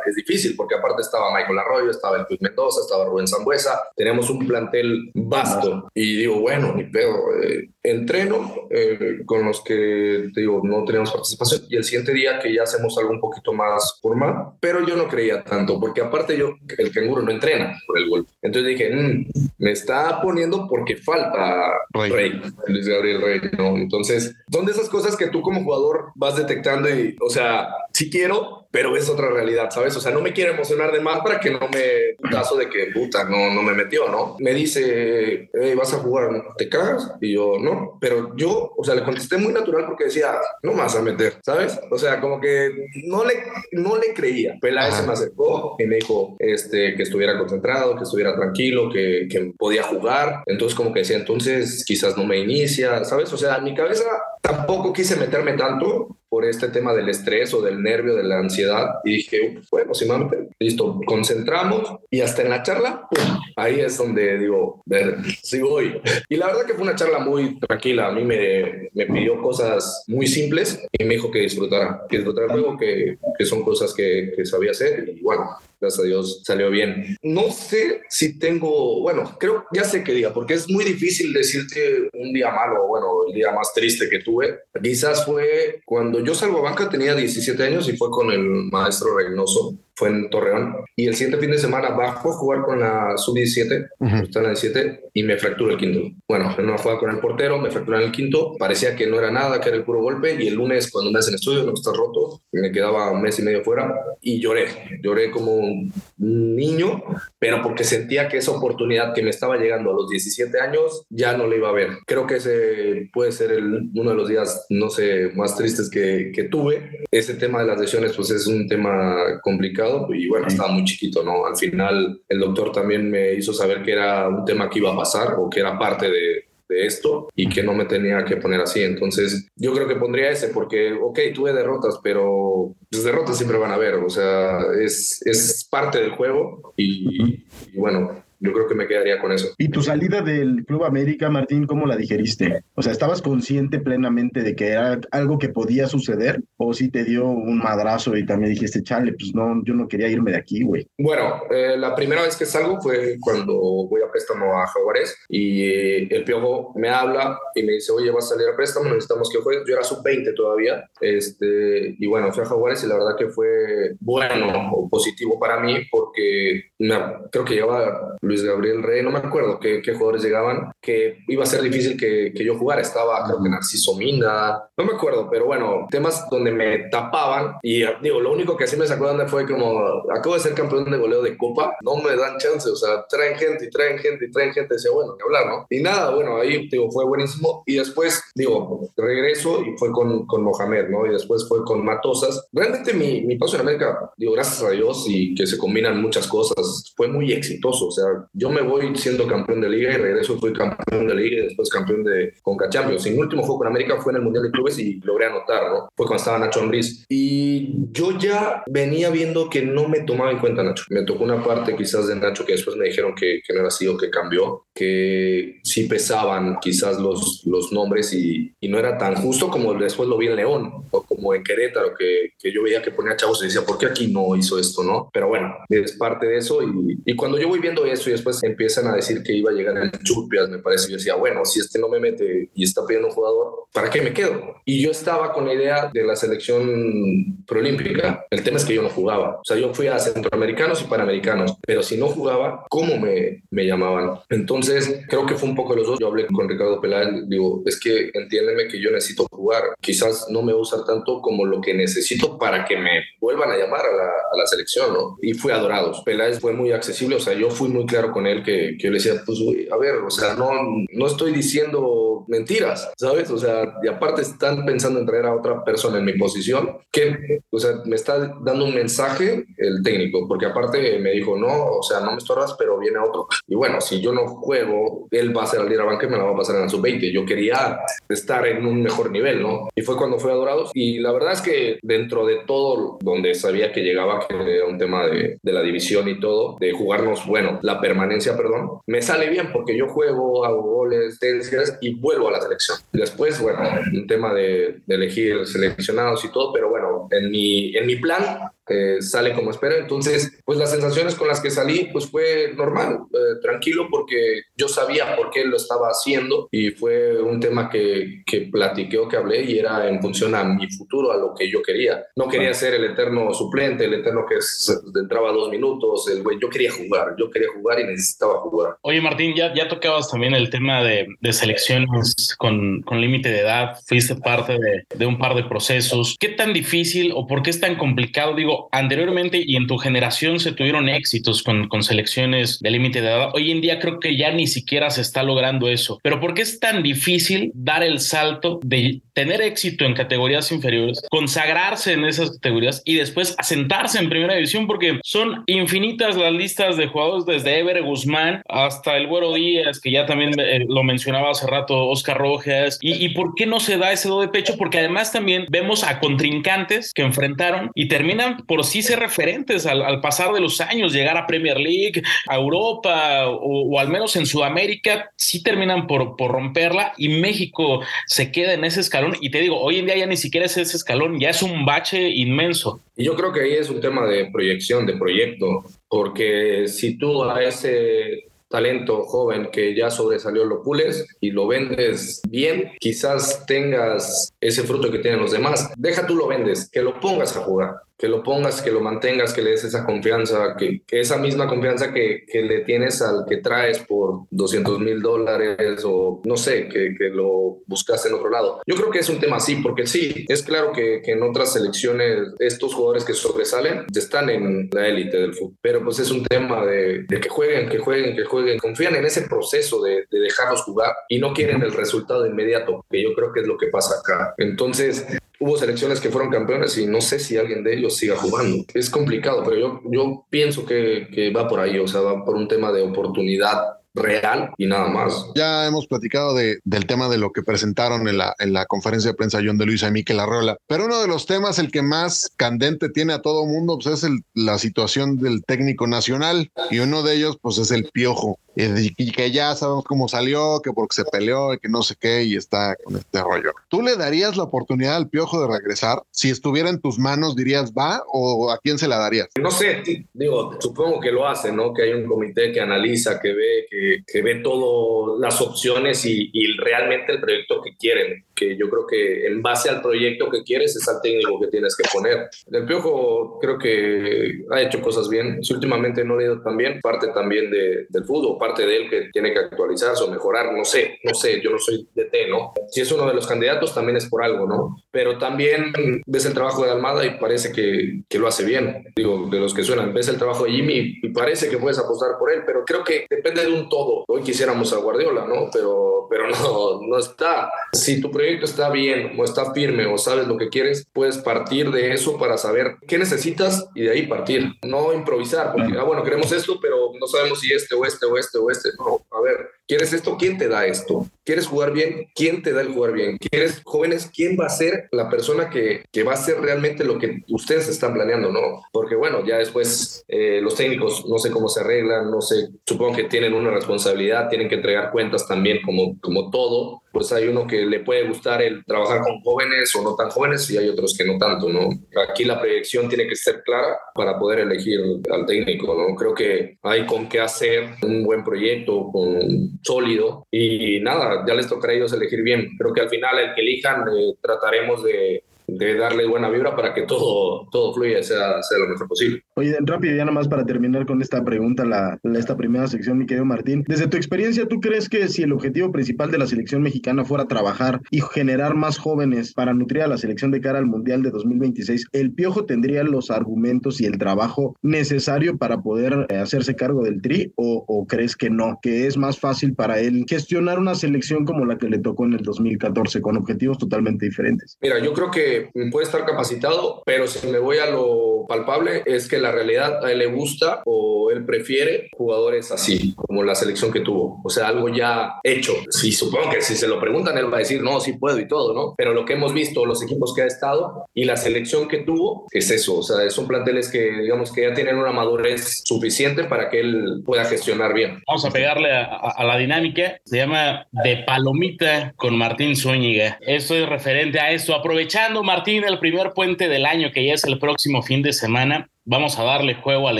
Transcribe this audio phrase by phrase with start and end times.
[0.06, 3.82] es difícil porque aparte estaba Michael Arroyo, estaba el Luis Mendoza, estaba Rubén Zambuesa.
[3.96, 5.90] Teníamos un plantel vasto.
[5.96, 7.16] Y digo, bueno, ni pedo.
[7.42, 11.62] Eh, entreno eh, con los que, te digo, no teníamos participación.
[11.70, 15.08] Y el siguiente día que ya hacemos algo un poquito más formal, pero yo no
[15.08, 18.32] creía tanto porque aparte yo, el canguro no entrena por el golpe.
[18.42, 19.26] Entonces dije, "Mm,
[19.58, 25.42] me está poniendo porque falta Rey, Luis Gabriel Entonces, son de esas cosas que tú
[25.42, 29.96] como jugador vas detectando y, o sea, sí quiero, pero es otra realidad, ¿sabes?
[29.98, 32.88] O sea, no me quiero emocionar de más para que no me, caso de que,
[32.94, 34.38] puta, no, no me metió, ¿no?
[34.40, 36.22] Me dice, hey, vas a jugar.
[36.58, 37.12] ¿te cagas?
[37.20, 40.82] Y yo, no, pero yo, o sea, le contesté muy natural porque decía, no me
[40.82, 41.80] vas a meter, ¿sabes?
[41.90, 42.72] O sea, como que
[43.06, 43.44] no le,
[43.74, 44.58] no le creía.
[44.62, 49.28] Peláez se me acercó y me dijo, este, que estuviera concentrado, que estuviera tranquilo, que,
[49.30, 50.44] que podía jugar.
[50.46, 53.32] Entonces, como que decía, entonces quizás no me inicia, ¿sabes?
[53.34, 54.06] O sea, en mi cabeza
[54.42, 59.02] tampoco quise meterme tanto por este tema del estrés o del nervio, de la ansiedad.
[59.04, 61.98] Y dije, bueno, si meter, listo, concentramos.
[62.10, 63.10] Y hasta en la charla,
[63.58, 66.02] ahí es donde digo, ver, sí voy.
[66.30, 68.08] Y la verdad que fue una charla muy tranquila.
[68.08, 72.48] A mí me, me pidió cosas muy simples y me dijo que disfrutara, que disfrutara
[72.80, 75.10] que, que son cosas que, que sabía hacer.
[75.10, 75.50] Y bueno,
[75.82, 77.18] gracias a Dios salió bien.
[77.24, 82.10] No sé si tengo, bueno, creo, ya sé qué día, porque es muy difícil decirte
[82.14, 84.60] un día malo, bueno, el día más triste que tuve.
[84.82, 89.18] Quizás fue cuando yo salgo a banca, tenía 17 años y fue con el maestro
[89.18, 90.76] Reynoso, fue en Torreón.
[90.96, 93.90] Y el siguiente fin de semana bajo a jugar con la sub-17,
[94.24, 96.02] está en la 17, y me fracturó el quinto.
[96.28, 99.20] Bueno, en una jugada con el portero, me fracturó en el quinto, parecía que no
[99.20, 101.74] era nada, que era el puro golpe, y el lunes cuando me hacen estudio, no
[101.74, 104.68] está roto, me quedaba un mes y medio fuera, y lloré,
[105.04, 107.04] lloré como un niño,
[107.40, 111.36] pero porque sentía que esa oportunidad que me estaba llegando a los 17 años ya
[111.36, 111.90] no la iba a ver.
[112.06, 116.32] Creo que ese puede ser el, uno de los días, no sé, más tristes que,
[116.34, 117.04] que tuve.
[117.12, 119.81] Ese tema de las lesiones, pues es un tema complicado
[120.14, 121.46] y bueno, estaba muy chiquito, ¿no?
[121.46, 124.96] Al final el doctor también me hizo saber que era un tema que iba a
[124.96, 128.62] pasar o que era parte de, de esto y que no me tenía que poner
[128.62, 128.82] así.
[128.82, 133.72] Entonces, yo creo que pondría ese porque, ok, tuve derrotas, pero pues, derrotas siempre van
[133.72, 133.96] a haber.
[133.96, 139.20] O sea, es, es parte del juego y, y bueno, yo creo que me quedaría
[139.22, 139.54] con eso.
[139.58, 142.64] ¿Y tu salida del Club América, Martín, cómo la digeriste?
[142.76, 146.42] O sea, ¿estabas consciente plenamente de que era algo que podía suceder?
[146.58, 150.08] ¿O si te dio un madrazo y también dijiste, chale, pues no, yo no quería
[150.10, 150.88] irme de aquí, güey?
[150.98, 153.54] Bueno, eh, la primera vez que salgo fue cuando
[153.88, 158.12] voy a préstamo a Jaguares y eh, el piojo me habla y me dice, oye,
[158.12, 159.64] vas a salir a préstamo, necesitamos que juegues.
[159.68, 160.84] Yo era sub-20 todavía.
[161.00, 165.60] Este, y bueno, fui a Jaguares y la verdad que fue bueno o positivo para
[165.60, 166.98] mí porque me-
[167.32, 171.44] creo que llevaba Luis Gabriel Rey, no me acuerdo qué, qué jugadores llegaban, que iba
[171.44, 172.82] a ser difícil que, yo jugara.
[172.82, 177.58] Estaba, creo que Narciso Mina, no me acuerdo, pero bueno, temas donde me tapaban.
[177.62, 180.54] Y digo, lo único que sí me sacó de onda fue como, acabo de ser
[180.54, 184.00] campeón de goleo de Copa, no me dan chance, o sea, traen gente y traen
[184.00, 184.76] gente y traen gente.
[184.76, 185.66] Decía, bueno, que hablar, ¿no?
[185.70, 187.64] Y nada, bueno, ahí, digo, fue buenísimo.
[187.66, 191.06] Y después, digo, regreso y fue con, con Mohamed, ¿no?
[191.06, 192.48] Y después fue con Matosas.
[192.54, 196.28] Realmente mi, mi paso en América, digo, gracias a Dios y que se combinan muchas
[196.28, 197.88] cosas, fue muy exitoso.
[197.88, 201.38] O sea, yo me voy siendo campeón de liga y regreso, fui campeón de liga
[201.38, 203.06] y después campeón de Conca Champions.
[203.06, 205.90] Y último juego con América fue en el Mundial de Clubes y logré anotar, ¿no?
[205.96, 207.06] Fue cuando estaba Nacho Ambriz.
[207.10, 210.84] Y yo ya venía viendo que no me tomaba en cuenta Nacho.
[210.90, 213.68] Me tocó una parte quizás de Nacho que después me dijeron que, que no era
[213.68, 218.98] así o que cambió, que sí pesaban quizás los, los nombres y, y no era
[218.98, 222.64] tan justo como después lo vi en León o como en Querétaro, que, que yo
[222.64, 225.10] veía que ponía chavos y decía, ¿por qué aquí no hizo esto, no?
[225.14, 228.42] Pero bueno, es parte de eso y, y cuando yo voy viendo eso y después
[228.44, 231.60] empiezan a decir que iba a llegar el Chupias, me parece, yo decía, bueno, si
[231.60, 234.56] este no me mete y está pidiendo un jugador, ¿para qué me quedo?
[234.66, 238.26] Y yo estaba con la idea de la selección proolímpica.
[238.30, 239.40] El tema es que yo no jugaba.
[239.42, 243.66] O sea, yo fui a centroamericanos y panamericanos, pero si no jugaba, ¿cómo me, me
[243.66, 244.20] llamaban?
[244.30, 244.61] Entonces,
[245.08, 246.00] creo que fue un poco los dos.
[246.00, 249.64] Yo hablé con Ricardo Peláez, digo, es que entiéndeme que yo necesito jugar.
[249.80, 253.52] Quizás no me va a usar tanto como lo que necesito para que me vuelvan
[253.52, 255.18] a llamar a la, a la selección, ¿no?
[255.22, 256.02] Y fui adorados.
[256.04, 258.90] Peláez fue muy accesible, o sea, yo fui muy claro con él que, que yo
[258.90, 259.40] le decía, pues,
[259.72, 260.52] a ver, o sea, no,
[260.92, 263.30] no estoy diciendo mentiras, ¿sabes?
[263.32, 267.42] O sea, y aparte están pensando en traer a otra persona en mi posición, que,
[267.50, 271.84] o sea, me está dando un mensaje el técnico, porque aparte me dijo, no, o
[271.84, 273.28] sea, no me estorbas, pero viene otro.
[273.48, 276.24] Y bueno, si yo no juego, él va a salir a banca y me la
[276.24, 277.12] va a pasar en la sub-20.
[277.12, 279.70] Yo quería estar en un mejor nivel, ¿no?
[279.76, 280.72] Y fue cuando fue a Dorados.
[280.74, 284.78] Y la verdad es que dentro de todo, donde sabía que llegaba, que era un
[284.78, 289.30] tema de, de la división y todo, de jugarnos, bueno, la permanencia, perdón, me sale
[289.30, 292.78] bien porque yo juego, hago goles, tendencias y vuelvo a la selección.
[292.92, 293.60] Después, bueno,
[293.94, 298.52] un tema de, de elegir seleccionados y todo, pero bueno, en mi, en mi plan
[298.68, 299.78] eh, sale como espera.
[299.78, 304.68] Entonces, pues las sensaciones con las que salí, pues fue normal, eh, tranquilo, porque yo
[304.68, 309.18] sabía por qué lo estaba haciendo y fue un tema que, que platiqué o que
[309.18, 312.04] hablé y era en función a mi futuro, a lo que yo quería.
[312.16, 316.38] No quería ser el eterno suplente, el eterno que se- entraba dos minutos, el güey,
[316.42, 318.78] yo quería jugar, yo quería jugar y necesitaba jugar.
[318.82, 323.40] Oye, Martín, ya, ya tocabas también el tema de, de selecciones con, con límite de
[323.42, 323.78] edad.
[323.88, 326.16] Fuiste parte de, de un par de procesos.
[326.20, 328.36] ¿Qué tan difícil o por qué es tan complicado?
[328.36, 333.08] Digo, anteriormente y en tu generación se tuvieron éxitos con, con selecciones de límite de
[333.08, 333.30] edad.
[333.34, 336.00] Hoy en día creo que ya ni siquiera se está logrando eso.
[336.04, 341.02] Pero ¿por qué es tan difícil dar el salto de tener éxito en categorías inferiores,
[341.10, 344.68] consagrarse en esas categorías y después asentarse en primera división?
[344.68, 349.92] Porque son infinitas las listas de jugadores desde Ever Guzmán hasta el Güero Díaz, que
[349.92, 352.78] ya también eh, lo mencionaba hace rato Oscar Rojas.
[352.82, 354.56] ¿Y, ¿Y por qué no se da ese do de pecho?
[354.58, 359.82] Porque además también vemos a contrincantes que enfrentaron y terminan por sí ser referentes al,
[359.82, 364.16] al pasar de los años, llegar a Premier League, a Europa o, o al menos
[364.16, 369.16] en Sudamérica, sí terminan por, por romperla y México se queda en ese escalón.
[369.22, 371.66] Y te digo, hoy en día ya ni siquiera es ese escalón, ya es un
[371.66, 372.82] bache inmenso.
[372.96, 377.24] Y yo creo que ahí es un tema de proyección, de proyecto, porque si tú
[377.24, 384.32] a ese talento joven que ya sobresalió lo pules y lo vendes bien, quizás tengas
[384.40, 385.72] ese fruto que tienen los demás.
[385.78, 389.32] Deja tú lo vendes, que lo pongas a jugar, que lo pongas, que lo mantengas,
[389.32, 393.38] que le des esa confianza, que, esa misma confianza que, que, le tienes al que
[393.38, 398.62] traes por 200 mil dólares o no sé, que, que, lo buscaste en otro lado.
[398.66, 402.30] Yo creo que es un tema así, porque sí, es claro que, en otras selecciones
[402.40, 406.66] estos jugadores que sobresalen están en la élite del fútbol, pero pues es un tema
[406.66, 411.20] de, que jueguen, que jueguen, que jueguen, confían en ese proceso de dejarlos jugar y
[411.20, 414.34] no quieren el resultado inmediato, que yo creo que es lo que pasa acá.
[414.40, 415.06] Entonces,
[415.42, 418.64] hubo selecciones que fueron campeones y no sé si alguien de ellos siga jugando.
[418.74, 422.36] Es complicado, pero yo, yo pienso que, que va por ahí, o sea, va por
[422.36, 425.28] un tema de oportunidad real y nada más.
[425.36, 429.12] Ya hemos platicado de, del tema de lo que presentaron en la, en la conferencia
[429.12, 431.82] de prensa John de Luisa y Miquel Arreola, pero uno de los temas, el que
[431.82, 436.80] más candente tiene a todo mundo, pues es el, la situación del técnico nacional y
[436.80, 438.40] uno de ellos, pues es el piojo.
[438.54, 441.96] Y, y que ya sabemos cómo salió, que porque se peleó y que no sé
[441.98, 443.54] qué, y está con este rollo.
[443.70, 446.04] ¿Tú le darías la oportunidad al piojo de regresar?
[446.12, 449.30] Si estuviera en tus manos, dirías va o a quién se la darías?
[449.42, 449.82] No sé,
[450.14, 451.74] digo, supongo que lo hace, ¿no?
[451.74, 456.30] Que hay un comité que analiza, que ve, que, que ve todas las opciones y,
[456.34, 458.26] y, realmente el proyecto que quieren.
[458.36, 461.76] Que yo creo que en base al proyecto que quieres es al técnico que tienes
[461.76, 462.30] que poner.
[462.52, 465.44] El Piojo creo que ha hecho cosas bien.
[465.44, 468.78] Si últimamente no le ha ido tan bien, parte también de, del fútbol, parte de
[468.78, 470.54] él que tiene que actualizarse o mejorar.
[470.54, 472.54] No sé, no sé, yo no soy de T, ¿no?
[472.70, 474.78] Si es uno de los candidatos, también es por algo, ¿no?
[474.92, 475.72] Pero también
[476.06, 478.86] ves el trabajo de Almada y parece que, que lo hace bien.
[478.96, 482.18] Digo, de los que suenan, ves el trabajo de Jimmy y parece que puedes apostar
[482.20, 484.04] por él, pero creo que depende de un todo.
[484.08, 485.50] Hoy quisiéramos a Guardiola, ¿no?
[485.52, 487.52] Pero, pero no, no está.
[487.74, 491.72] Si tu proyecto está bien o está firme o sabes lo que quieres, puedes partir
[491.72, 494.52] de eso para saber qué necesitas y de ahí partir.
[494.64, 498.18] No improvisar, porque, ah, bueno, queremos esto, pero no sabemos si este o este o
[498.18, 498.70] este o este.
[498.78, 500.18] No, a ver, ¿quieres esto?
[500.20, 501.08] ¿Quién te da esto?
[501.24, 502.08] ¿Quieres jugar bien?
[502.14, 503.18] ¿Quién te da el jugar bien?
[503.18, 504.12] ¿Quieres jóvenes?
[504.14, 507.70] ¿Quién va a ser la persona que, que va a ser realmente lo que ustedes
[507.70, 508.64] están planeando, no?
[508.74, 512.98] Porque bueno, ya después eh, los técnicos no sé cómo se arreglan, no sé, supongo
[512.98, 516.82] que tienen una responsabilidad, tienen que entregar cuentas también como, como todo.
[516.92, 520.50] Pues hay uno que le puede gustar el trabajar con jóvenes o no tan jóvenes
[520.52, 521.70] y hay otros que no tanto, ¿no?
[522.10, 525.96] Aquí la proyección tiene que ser clara para poder elegir al técnico, ¿no?
[525.96, 531.48] Creo que hay con qué hacer un buen proyecto, con sólido y nada, ya les
[531.48, 532.50] tocará a ellos elegir bien.
[532.58, 536.74] Creo que al final el que elijan eh, trataremos de, de, darle buena vibra para
[536.74, 539.24] que todo, todo fluya y sea, sea lo mejor posible.
[539.42, 543.08] Oye, rápido, ya nada más para terminar con esta pregunta, la, esta primera sección, mi
[543.08, 543.64] querido Martín.
[543.68, 547.26] Desde tu experiencia, ¿tú crees que si el objetivo principal de la selección mexicana fuera
[547.26, 551.10] trabajar y generar más jóvenes para nutrir a la selección de cara al Mundial de
[551.10, 556.84] 2026, el Piojo tendría los argumentos y el trabajo necesario para poder eh, hacerse cargo
[556.84, 557.34] del tri?
[557.36, 558.60] O, ¿O crees que no?
[558.62, 562.14] Que es más fácil para él gestionar una selección como la que le tocó en
[562.14, 564.56] el 2014, con objetivos totalmente diferentes.
[564.62, 569.08] Mira, yo creo que puede estar capacitado, pero si me voy a lo palpable, es
[569.08, 573.72] que la realidad a él le gusta o él prefiere jugadores así, como la selección
[573.72, 574.22] que tuvo.
[574.24, 575.54] O sea, algo ya hecho.
[575.70, 578.28] Sí, supongo que si se lo preguntan, él va a decir, no, sí puedo y
[578.28, 578.74] todo, ¿no?
[578.78, 582.28] Pero lo que hemos visto, los equipos que ha estado y la selección que tuvo,
[582.32, 582.78] es eso.
[582.78, 587.02] O sea, son planteles que, digamos, que ya tienen una madurez suficiente para que él
[587.06, 588.02] pueda gestionar bien.
[588.08, 589.98] Vamos a pegarle a, a- a la dinámica.
[590.06, 593.18] Se llama De Palomita con Martín Zúñiga.
[593.22, 594.56] Esto es referente a esto.
[594.56, 598.70] Aprovechando, Martín, el primer puente del año, que ya es el próximo fin de semana.
[598.84, 600.00] Vamos a darle juego al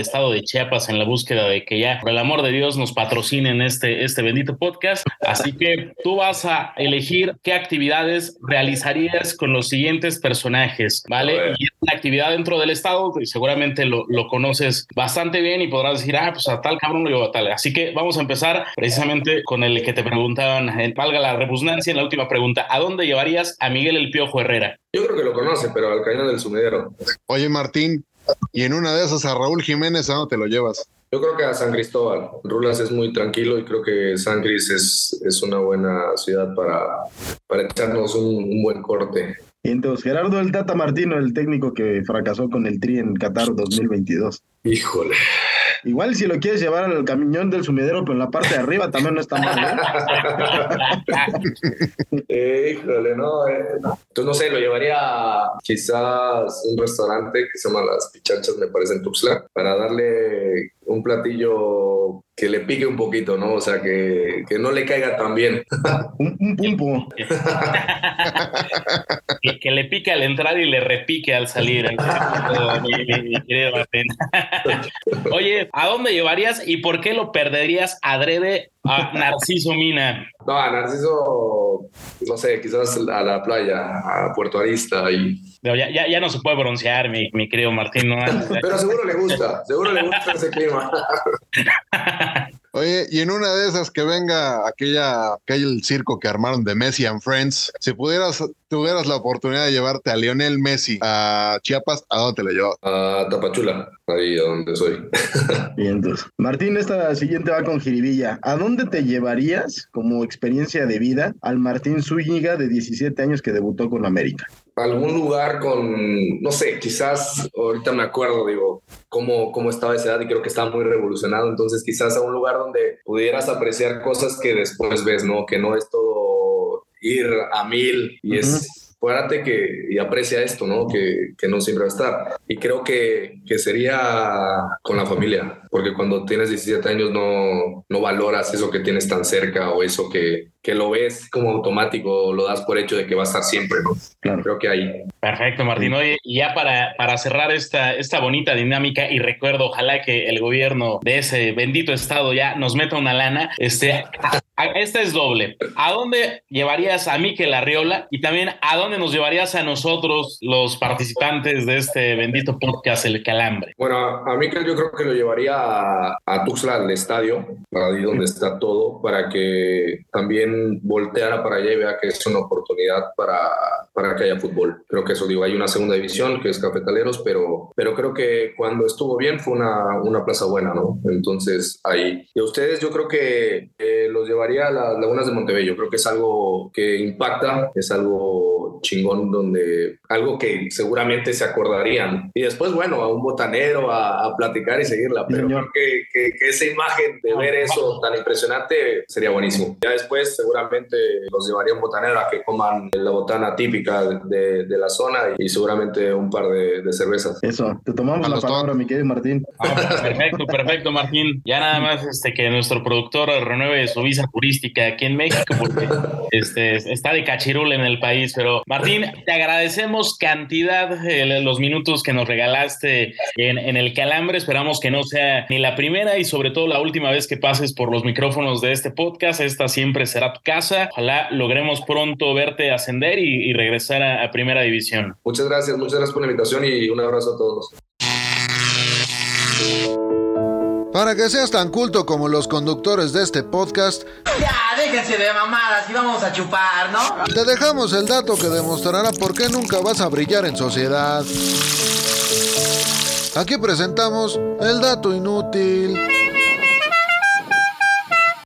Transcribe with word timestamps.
estado 0.00 0.32
de 0.32 0.42
Chiapas 0.42 0.88
en 0.88 0.98
la 0.98 1.04
búsqueda 1.04 1.46
de 1.46 1.64
que 1.64 1.78
ya, 1.78 2.00
por 2.00 2.10
el 2.10 2.18
amor 2.18 2.42
de 2.42 2.50
Dios, 2.50 2.76
nos 2.76 2.92
patrocinen 2.92 3.62
este, 3.62 4.02
este 4.02 4.22
bendito 4.22 4.56
podcast. 4.56 5.06
Así 5.20 5.52
que 5.52 5.92
tú 6.02 6.16
vas 6.16 6.44
a 6.44 6.72
elegir 6.76 7.36
qué 7.44 7.52
actividades 7.52 8.36
realizarías 8.42 9.36
con 9.36 9.52
los 9.52 9.68
siguientes 9.68 10.18
personajes, 10.18 11.04
¿vale? 11.08 11.52
Y 11.58 11.64
es 11.64 11.70
una 11.78 11.92
actividad 11.94 12.30
dentro 12.30 12.58
del 12.58 12.70
estado, 12.70 13.12
y 13.20 13.26
seguramente 13.26 13.84
lo, 13.84 14.04
lo 14.08 14.26
conoces 14.26 14.88
bastante 14.96 15.40
bien 15.40 15.62
y 15.62 15.68
podrás 15.68 16.00
decir, 16.00 16.16
ah, 16.16 16.32
pues 16.32 16.48
a 16.48 16.60
tal 16.60 16.76
cabrón 16.78 17.04
lo 17.04 17.10
llevo 17.10 17.24
a 17.26 17.30
tal. 17.30 17.52
Así 17.52 17.72
que 17.72 17.92
vamos 17.92 18.18
a 18.18 18.22
empezar 18.22 18.64
precisamente 18.74 19.44
con 19.44 19.62
el 19.62 19.80
que 19.84 19.92
te 19.92 20.02
preguntaban, 20.02 20.80
eh, 20.80 20.92
valga 20.96 21.20
la 21.20 21.36
rebusnancia 21.36 21.92
en 21.92 21.98
la 21.98 22.02
última 22.02 22.26
pregunta, 22.26 22.66
¿a 22.68 22.80
dónde 22.80 23.06
llevarías 23.06 23.56
a 23.60 23.70
Miguel 23.70 23.96
el 23.96 24.10
Piojo 24.10 24.40
Herrera? 24.40 24.76
Yo 24.92 25.06
creo 25.06 25.16
que 25.16 25.24
lo 25.24 25.32
conoce, 25.32 25.68
pero 25.72 25.92
al 25.92 26.02
cañón 26.02 26.26
del 26.26 26.40
sumidero. 26.40 26.94
Oye, 27.26 27.48
Martín, 27.48 28.04
y 28.52 28.62
en 28.62 28.74
una 28.74 28.94
de 28.94 29.04
esas 29.04 29.24
a 29.24 29.34
Raúl 29.34 29.62
Jiménez, 29.62 30.08
¿a 30.10 30.14
dónde 30.14 30.30
te 30.30 30.36
lo 30.36 30.46
llevas? 30.46 30.86
Yo 31.10 31.20
creo 31.20 31.36
que 31.36 31.44
a 31.44 31.52
San 31.52 31.72
Cristóbal. 31.72 32.30
Rulas 32.42 32.80
es 32.80 32.90
muy 32.90 33.12
tranquilo 33.12 33.58
y 33.58 33.64
creo 33.64 33.82
que 33.82 34.16
San 34.16 34.40
Cris 34.40 34.70
es, 34.70 35.20
es 35.24 35.42
una 35.42 35.58
buena 35.58 36.16
ciudad 36.16 36.54
para, 36.54 37.04
para 37.46 37.64
echarnos 37.64 38.14
un, 38.14 38.36
un 38.36 38.62
buen 38.62 38.80
corte. 38.80 39.36
Y 39.64 39.70
entonces, 39.70 40.02
Gerardo 40.02 40.40
el 40.40 40.50
Tata 40.50 40.74
Martino, 40.74 41.16
el 41.16 41.32
técnico 41.34 41.72
que 41.72 42.02
fracasó 42.04 42.50
con 42.50 42.66
el 42.66 42.80
Tri 42.80 42.98
en 42.98 43.14
Qatar 43.14 43.54
2022. 43.54 44.42
Híjole. 44.64 45.14
Igual 45.84 46.14
si 46.14 46.26
lo 46.26 46.38
quieres 46.38 46.60
llevar 46.60 46.84
al 46.84 47.04
camión 47.04 47.50
del 47.50 47.64
sumidero, 47.64 48.02
pero 48.04 48.12
en 48.12 48.20
la 48.20 48.30
parte 48.30 48.50
de 48.50 48.60
arriba 48.60 48.90
también 48.90 49.14
no 49.14 49.20
está 49.20 49.36
mal. 49.38 49.58
¿eh? 49.58 49.76
Eh, 52.28 52.76
híjole, 52.78 53.16
no. 53.16 53.48
eh, 53.48 53.78
no. 53.80 53.98
Entonces, 54.08 54.24
no 54.24 54.34
sé, 54.34 54.50
lo 54.50 54.58
llevaría 54.58 54.96
a 54.98 55.58
quizás 55.62 56.62
un 56.70 56.78
restaurante 56.78 57.46
que 57.52 57.58
se 57.58 57.68
llama 57.68 57.84
Las 57.84 58.10
Pichanchas, 58.12 58.56
me 58.58 58.68
parece, 58.68 58.94
en 58.94 59.02
Tuxtla, 59.02 59.44
para 59.52 59.76
darle 59.76 60.72
un 60.92 61.02
platillo 61.02 62.24
que 62.34 62.48
le 62.48 62.60
pique 62.60 62.86
un 62.86 62.96
poquito, 62.96 63.36
¿no? 63.36 63.54
O 63.54 63.60
sea, 63.60 63.80
que, 63.82 64.44
que 64.48 64.58
no 64.58 64.72
le 64.72 64.84
caiga 64.84 65.16
tan 65.16 65.34
bien. 65.34 65.62
un, 66.18 66.36
un 66.38 66.76
pumpo. 66.76 67.08
que, 69.42 69.60
que 69.60 69.70
le 69.70 69.84
pique 69.84 70.10
al 70.10 70.22
entrar 70.22 70.58
y 70.58 70.64
le 70.64 70.80
repique 70.80 71.34
al 71.34 71.46
salir. 71.48 71.90
Martín. 73.72 74.06
Oye, 75.32 75.68
¿a 75.72 75.86
dónde 75.86 76.12
llevarías 76.12 76.66
y 76.66 76.78
por 76.78 77.00
qué 77.00 77.14
lo 77.14 77.32
perderías 77.32 77.98
adrede 78.02 78.71
a 78.84 79.12
Narciso 79.12 79.72
Mina? 79.72 80.26
No, 80.46 80.58
a 80.58 80.70
Narciso, 80.70 81.88
no 82.26 82.36
sé, 82.36 82.60
quizás 82.60 82.96
a 82.96 83.22
la 83.22 83.42
playa, 83.42 83.98
a 83.98 84.32
Puerto 84.34 84.58
Arista 84.58 85.10
y... 85.10 85.40
No, 85.62 85.76
ya, 85.76 85.90
ya, 85.90 86.08
ya 86.08 86.20
no 86.20 86.28
se 86.28 86.40
puede 86.40 86.56
broncear, 86.56 87.08
mi, 87.08 87.30
mi 87.32 87.48
querido 87.48 87.70
Martín. 87.70 88.08
¿no? 88.08 88.16
Pero 88.60 88.78
seguro 88.78 89.04
le 89.04 89.14
gusta, 89.14 89.64
seguro 89.64 89.92
le 89.92 90.02
gusta 90.02 90.32
ese 90.32 90.50
clima. 90.50 90.90
Oye, 92.74 93.06
y 93.10 93.20
en 93.20 93.30
una 93.30 93.52
de 93.54 93.68
esas 93.68 93.90
que 93.90 94.02
venga 94.02 94.66
aquella, 94.66 95.34
aquel 95.34 95.84
circo 95.84 96.18
que 96.18 96.26
armaron 96.26 96.64
de 96.64 96.74
Messi 96.74 97.04
and 97.04 97.20
Friends, 97.20 97.70
si 97.78 97.92
pudieras, 97.92 98.42
tuvieras 98.68 99.06
la 99.06 99.16
oportunidad 99.16 99.66
de 99.66 99.72
llevarte 99.72 100.10
a 100.10 100.16
Lionel 100.16 100.58
Messi 100.58 100.98
a 101.02 101.58
Chiapas, 101.62 102.06
¿a 102.08 102.18
dónde 102.18 102.36
te 102.36 102.42
lo 102.44 102.50
llevas? 102.50 102.76
A 102.80 103.26
Tapachula, 103.28 103.90
ahí 104.06 104.38
a 104.38 104.42
donde 104.42 104.74
soy. 104.74 105.06
Bien, 105.76 105.96
entonces. 105.96 106.26
Martín, 106.38 106.78
esta 106.78 107.14
siguiente 107.14 107.50
va 107.50 107.62
con 107.62 107.78
jiribilla. 107.78 108.38
¿A 108.40 108.56
dónde 108.56 108.86
te 108.86 109.04
llevarías 109.04 109.88
como 109.90 110.24
experiencia 110.24 110.86
de 110.86 110.98
vida 110.98 111.34
al 111.42 111.58
Martín 111.58 112.02
Zúñiga 112.02 112.56
de 112.56 112.68
17 112.68 113.20
años 113.20 113.42
que 113.42 113.52
debutó 113.52 113.90
con 113.90 114.06
América? 114.06 114.46
Algún 114.76 115.14
lugar 115.14 115.60
con, 115.60 116.40
no 116.40 116.52
sé, 116.52 116.78
quizás 116.78 117.48
ahorita 117.56 117.92
me 117.92 118.02
acuerdo, 118.02 118.46
digo, 118.46 118.82
cómo, 119.08 119.52
cómo 119.52 119.70
estaba 119.70 119.94
esa 119.94 120.10
edad 120.10 120.20
y 120.20 120.26
creo 120.26 120.42
que 120.42 120.48
estaba 120.48 120.70
muy 120.70 120.84
revolucionado, 120.84 121.48
entonces 121.48 121.82
quizás 121.84 122.16
a 122.16 122.20
un 122.22 122.32
lugar 122.32 122.58
donde 122.58 122.98
pudieras 123.04 123.48
apreciar 123.48 124.02
cosas 124.02 124.38
que 124.40 124.54
después 124.54 125.04
ves, 125.04 125.24
¿no? 125.24 125.46
Que 125.46 125.58
no 125.58 125.76
es 125.76 125.88
todo 125.90 126.86
ir 127.00 127.26
a 127.52 127.64
mil 127.64 128.18
y 128.22 128.38
es... 128.38 128.78
Acuérdate 129.02 129.42
que 129.42 129.86
y 129.90 129.98
aprecia 129.98 130.44
esto, 130.44 130.64
¿no? 130.64 130.86
Que, 130.86 131.34
que 131.36 131.48
no 131.48 131.60
siempre 131.60 131.86
va 131.86 131.86
a 131.86 131.92
estar. 131.92 132.36
Y 132.46 132.56
creo 132.58 132.84
que, 132.84 133.42
que 133.44 133.58
sería 133.58 133.98
con 134.80 134.96
la 134.96 135.04
familia, 135.06 135.61
porque 135.72 135.94
cuando 135.94 136.24
tienes 136.26 136.50
17 136.50 136.86
años 136.86 137.10
no, 137.10 137.84
no 137.88 138.00
valoras 138.00 138.52
eso 138.52 138.70
que 138.70 138.80
tienes 138.80 139.08
tan 139.08 139.24
cerca 139.24 139.70
o 139.70 139.82
eso 139.82 140.10
que, 140.10 140.48
que 140.62 140.74
lo 140.74 140.90
ves 140.90 141.30
como 141.30 141.50
automático, 141.50 142.32
lo 142.34 142.46
das 142.46 142.60
por 142.60 142.76
hecho 142.78 142.94
de 142.96 143.06
que 143.06 143.14
va 143.14 143.22
a 143.22 143.24
estar 143.24 143.42
siempre, 143.42 143.78
¿no? 143.82 143.90
Claro. 144.20 144.42
Creo 144.42 144.58
que 144.58 144.68
ahí. 144.68 145.02
Perfecto, 145.18 145.64
Martín. 145.64 145.94
Oye, 145.94 146.18
y 146.22 146.36
ya 146.38 146.52
para, 146.54 146.94
para 146.98 147.16
cerrar 147.16 147.50
esta, 147.52 147.94
esta 147.94 148.20
bonita 148.20 148.54
dinámica, 148.54 149.10
y 149.10 149.18
recuerdo, 149.18 149.66
ojalá 149.70 150.02
que 150.02 150.28
el 150.28 150.38
gobierno 150.40 151.00
de 151.02 151.18
ese 151.18 151.52
bendito 151.52 151.92
estado 151.92 152.32
ya 152.34 152.54
nos 152.56 152.74
meta 152.76 152.96
una 152.98 153.14
lana, 153.14 153.50
este, 153.58 153.92
a- 153.92 154.10
a- 154.56 154.66
esta 154.74 155.00
es 155.00 155.12
doble. 155.14 155.56
¿A 155.76 155.90
dónde 155.92 156.42
llevarías 156.50 157.08
a 157.08 157.16
Miquel 157.18 157.54
Arriola? 157.54 158.06
Y 158.10 158.20
también, 158.20 158.50
¿a 158.60 158.76
dónde 158.76 158.98
nos 158.98 159.10
llevarías 159.12 159.54
a 159.54 159.62
nosotros, 159.62 160.38
los 160.42 160.76
participantes 160.76 161.64
de 161.66 161.78
este 161.78 162.14
bendito 162.14 162.58
podcast, 162.58 163.06
El 163.06 163.22
Calambre? 163.22 163.72
Bueno, 163.78 163.96
a, 163.98 164.32
a 164.32 164.36
Mikel 164.36 164.66
yo 164.66 164.74
creo 164.76 164.92
que 164.92 165.04
lo 165.04 165.12
llevaría 165.14 165.61
a, 165.62 166.18
a 166.24 166.44
Tuxtla, 166.44 166.76
al 166.76 166.90
estadio, 166.90 167.46
ahí 167.72 168.02
donde 168.02 168.24
está 168.24 168.58
todo, 168.58 169.00
para 169.00 169.28
que 169.28 170.06
también 170.12 170.80
volteara 170.82 171.42
para 171.42 171.56
allá 171.56 171.72
y 171.72 171.76
vea 171.76 171.98
que 172.00 172.08
es 172.08 172.26
una 172.26 172.40
oportunidad 172.40 173.14
para, 173.16 173.38
para 173.92 174.16
que 174.16 174.24
haya 174.24 174.40
fútbol. 174.40 174.84
Creo 174.88 175.04
que 175.04 175.12
eso 175.12 175.26
digo, 175.26 175.44
hay 175.44 175.54
una 175.54 175.68
segunda 175.68 175.94
división 175.94 176.40
que 176.40 176.50
es 176.50 176.58
Cafetaleros, 176.58 177.18
pero, 177.18 177.70
pero 177.74 177.94
creo 177.94 178.14
que 178.14 178.54
cuando 178.56 178.86
estuvo 178.86 179.16
bien 179.16 179.40
fue 179.40 179.54
una, 179.54 180.00
una 180.00 180.24
plaza 180.24 180.46
buena, 180.46 180.74
¿no? 180.74 180.98
Entonces 181.04 181.80
ahí. 181.84 182.28
Y 182.34 182.40
a 182.40 182.44
ustedes 182.44 182.80
yo 182.80 182.90
creo 182.90 183.08
que 183.08 183.70
eh, 183.78 184.08
los 184.10 184.28
llevaría 184.28 184.68
a 184.68 184.70
las 184.70 184.98
lagunas 184.98 185.26
de 185.26 185.32
Montebello. 185.32 185.76
Creo 185.76 185.90
que 185.90 185.96
es 185.96 186.06
algo 186.06 186.70
que 186.72 186.96
impacta, 186.96 187.70
es 187.74 187.90
algo 187.90 188.61
chingón 188.80 189.30
donde 189.30 189.98
algo 190.08 190.38
que 190.38 190.68
seguramente 190.70 191.32
se 191.32 191.44
acordarían. 191.44 192.30
Y 192.34 192.42
después, 192.42 192.72
bueno, 192.72 192.96
a 193.02 193.12
un 193.12 193.22
botanero 193.22 193.90
a, 193.90 194.24
a 194.26 194.36
platicar 194.36 194.80
y 194.80 194.84
seguirla. 194.84 195.26
Pero 195.28 195.46
creo 195.46 195.68
que, 195.72 196.02
que- 196.12 196.32
que 196.38 196.48
esa 196.48 196.64
imagen 196.64 197.20
de 197.22 197.34
ver 197.36 197.54
eso 197.54 198.00
tan 198.00 198.16
impresionante 198.16 199.04
sería 199.08 199.30
buenísimo. 199.30 199.76
Ya 199.82 199.90
después 199.90 200.34
seguramente 200.36 200.96
los 201.30 201.46
llevaría 201.48 201.72
a 201.72 201.76
un 201.76 201.82
botanero 201.82 202.18
a 202.18 202.28
que 202.30 202.42
coman 202.42 202.90
la 202.92 203.10
botana 203.10 203.54
típica 203.56 204.02
de, 204.24 204.64
de 204.64 204.78
la 204.78 204.88
zona 204.88 205.18
y 205.38 205.48
seguramente 205.48 206.12
un 206.12 206.30
par 206.30 206.48
de, 206.48 206.82
de 206.82 206.92
cervezas. 206.92 207.38
Eso, 207.42 207.80
te 207.84 207.92
tomamos 207.92 208.28
la 208.28 208.40
palabra, 208.40 208.74
mi 208.74 208.86
querido 208.86 209.06
Martín. 209.06 209.44
Perfecto, 210.02 210.46
perfecto, 210.46 210.90
Martín. 210.92 211.42
Ya 211.44 211.60
nada 211.60 211.80
más 211.80 212.04
este, 212.06 212.32
que 212.34 212.48
nuestro 212.50 212.82
productor 212.82 213.28
renueve 213.28 213.86
su 213.88 214.02
visa 214.02 214.24
turística 214.32 214.86
aquí 214.86 215.06
en 215.06 215.16
México, 215.16 215.54
porque 215.58 215.88
este, 216.30 216.76
está 216.76 217.12
de 217.12 217.24
cachirul 217.24 217.72
en 217.72 217.82
el 217.82 217.98
país. 217.98 218.32
Pero, 218.36 218.61
Martín, 218.66 219.04
te 219.26 219.32
agradecemos 219.32 220.16
cantidad 220.16 221.06
eh, 221.06 221.40
los 221.40 221.58
minutos 221.58 222.02
que 222.02 222.12
nos 222.12 222.26
regalaste 222.28 223.14
en, 223.36 223.58
en 223.58 223.76
el 223.76 223.94
calambre. 223.94 224.38
Esperamos 224.38 224.80
que 224.80 224.90
no 224.90 225.02
sea 225.02 225.46
ni 225.48 225.58
la 225.58 225.74
primera 225.74 226.18
y 226.18 226.24
sobre 226.24 226.50
todo 226.50 226.66
la 226.66 226.80
última 226.80 227.10
vez 227.10 227.26
que 227.26 227.36
pases 227.36 227.74
por 227.74 227.90
los 227.90 228.04
micrófonos 228.04 228.60
de 228.60 228.72
este 228.72 228.90
podcast. 228.90 229.40
Esta 229.40 229.68
siempre 229.68 230.06
será 230.06 230.32
tu 230.32 230.40
casa. 230.42 230.88
Ojalá 230.92 231.28
logremos 231.30 231.82
pronto 231.82 232.34
verte 232.34 232.70
ascender 232.70 233.18
y, 233.18 233.50
y 233.50 233.52
regresar 233.52 234.02
a, 234.02 234.22
a 234.24 234.30
primera 234.30 234.62
división. 234.62 235.16
Muchas 235.24 235.48
gracias, 235.48 235.76
muchas 235.76 235.94
gracias 235.94 236.12
por 236.12 236.22
la 236.22 236.30
invitación 236.30 236.64
y 236.64 236.88
un 236.88 237.00
abrazo 237.00 237.34
a 237.34 237.38
todos. 237.38 237.74
Para 240.92 241.14
que 241.14 241.30
seas 241.30 241.50
tan 241.50 241.70
culto 241.70 242.04
como 242.04 242.28
los 242.28 242.46
conductores 242.46 243.12
de 243.12 243.22
este 243.22 243.42
podcast, 243.42 244.02
Ya, 244.38 244.52
déjense 244.76 245.16
de 245.16 245.32
mamadas 245.32 245.88
y 245.88 245.92
vamos 245.94 246.22
a 246.22 246.32
chupar, 246.32 246.90
¿no? 246.92 247.24
te 247.32 247.44
dejamos 247.44 247.92
el 247.94 248.06
dato 248.06 248.36
que 248.36 248.48
demostrará 248.48 249.10
por 249.12 249.34
qué 249.34 249.48
nunca 249.48 249.78
vas 249.80 250.00
a 250.02 250.08
brillar 250.08 250.44
en 250.44 250.56
sociedad. 250.56 251.24
Aquí 253.34 253.56
presentamos 253.56 254.38
el 254.60 254.80
dato 254.82 255.14
inútil. 255.14 255.98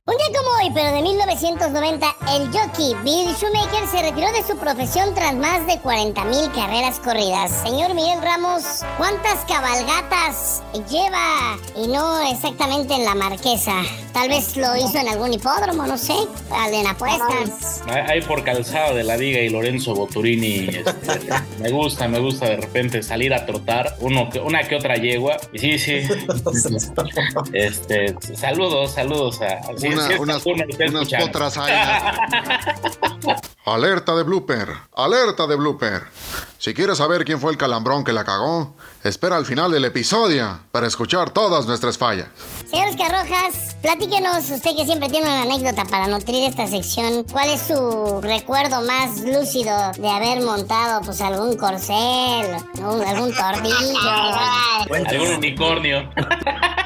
Un 0.09 0.15
día 0.15 0.39
como 0.39 0.55
hoy, 0.55 0.71
pero 0.73 0.89
de 0.95 1.01
1990, 1.01 2.15
el 2.33 2.47
jockey 2.47 2.95
Bill 3.03 3.35
Shoemaker 3.35 3.87
se 3.91 4.01
retiró 4.03 4.31
de 4.31 4.41
su 4.47 4.57
profesión 4.57 5.13
tras 5.13 5.35
más 5.35 5.67
de 5.67 5.73
40.000 5.81 6.53
carreras 6.55 7.01
corridas. 7.01 7.51
Señor 7.51 7.93
Miguel 7.93 8.21
Ramos, 8.21 8.85
¿cuántas 8.95 9.43
cabalgatas 9.43 10.63
lleva? 10.89 11.57
Y 11.75 11.89
no 11.89 12.21
exactamente 12.21 12.93
en 12.93 13.03
la 13.03 13.15
marquesa. 13.15 13.83
Tal 14.13 14.29
vez 14.29 14.55
lo 14.55 14.77
hizo 14.77 14.97
en 14.97 15.09
algún 15.09 15.33
hipódromo, 15.33 15.85
no 15.85 15.97
sé, 15.97 16.15
en 16.71 16.87
apuestas. 16.87 17.83
Hay 17.87 18.21
por 18.21 18.45
calzado 18.45 18.95
de 18.95 19.03
la 19.03 19.17
Diga 19.17 19.41
y 19.41 19.49
Lorenzo 19.49 19.93
Boturini. 19.93 20.69
este, 20.69 21.33
me 21.59 21.69
gusta, 21.69 22.07
me 22.07 22.19
gusta 22.19 22.45
de 22.45 22.55
repente 22.55 23.03
salir 23.03 23.33
a 23.33 23.45
trotar 23.45 23.97
uno 23.99 24.29
una 24.41 24.63
que 24.63 24.77
otra 24.77 24.95
yegua. 24.95 25.35
Y 25.51 25.59
sí, 25.59 25.77
sí. 25.77 25.99
Este, 27.53 28.15
saludos, 28.35 28.93
saludos 28.93 29.41
a. 29.41 29.59
sí, 29.77 29.96
Una- 29.97 30.19
unas, 30.19 30.45
unas 30.45 30.67
potras. 31.25 31.57
Alerta 33.65 34.15
de 34.15 34.23
blooper, 34.23 34.69
alerta 34.95 35.47
de 35.47 35.55
blooper. 35.55 36.03
Si 36.59 36.73
quieres 36.73 36.97
saber 36.97 37.23
quién 37.23 37.39
fue 37.39 37.51
el 37.51 37.57
calambrón 37.57 38.03
que 38.03 38.11
la 38.11 38.23
cagó, 38.25 38.73
espera 39.03 39.37
al 39.37 39.45
final 39.45 39.71
del 39.71 39.85
episodio 39.85 40.59
para 40.71 40.87
escuchar 40.87 41.29
todas 41.29 41.67
nuestras 41.67 41.97
fallas. 41.99 42.27
Señor 42.69 42.89
Oscar 42.89 43.11
Rojas, 43.11 43.75
platíquenos, 43.81 44.49
usted 44.49 44.75
que 44.75 44.83
siempre 44.85 45.07
tiene 45.09 45.27
una 45.27 45.43
anécdota 45.43 45.85
para 45.85 46.07
nutrir 46.07 46.49
esta 46.49 46.65
sección, 46.67 47.23
¿cuál 47.31 47.49
es 47.49 47.61
su 47.61 48.19
recuerdo 48.21 48.81
más 48.81 49.19
lúcido 49.21 49.75
de 49.99 50.09
haber 50.09 50.41
montado 50.41 51.01
pues 51.01 51.21
algún 51.21 51.55
corcel, 51.57 52.57
un- 52.79 53.03
algún 53.05 53.33
tordillo? 53.35 53.99
Algún 54.89 55.27
unicornio. 55.37 56.09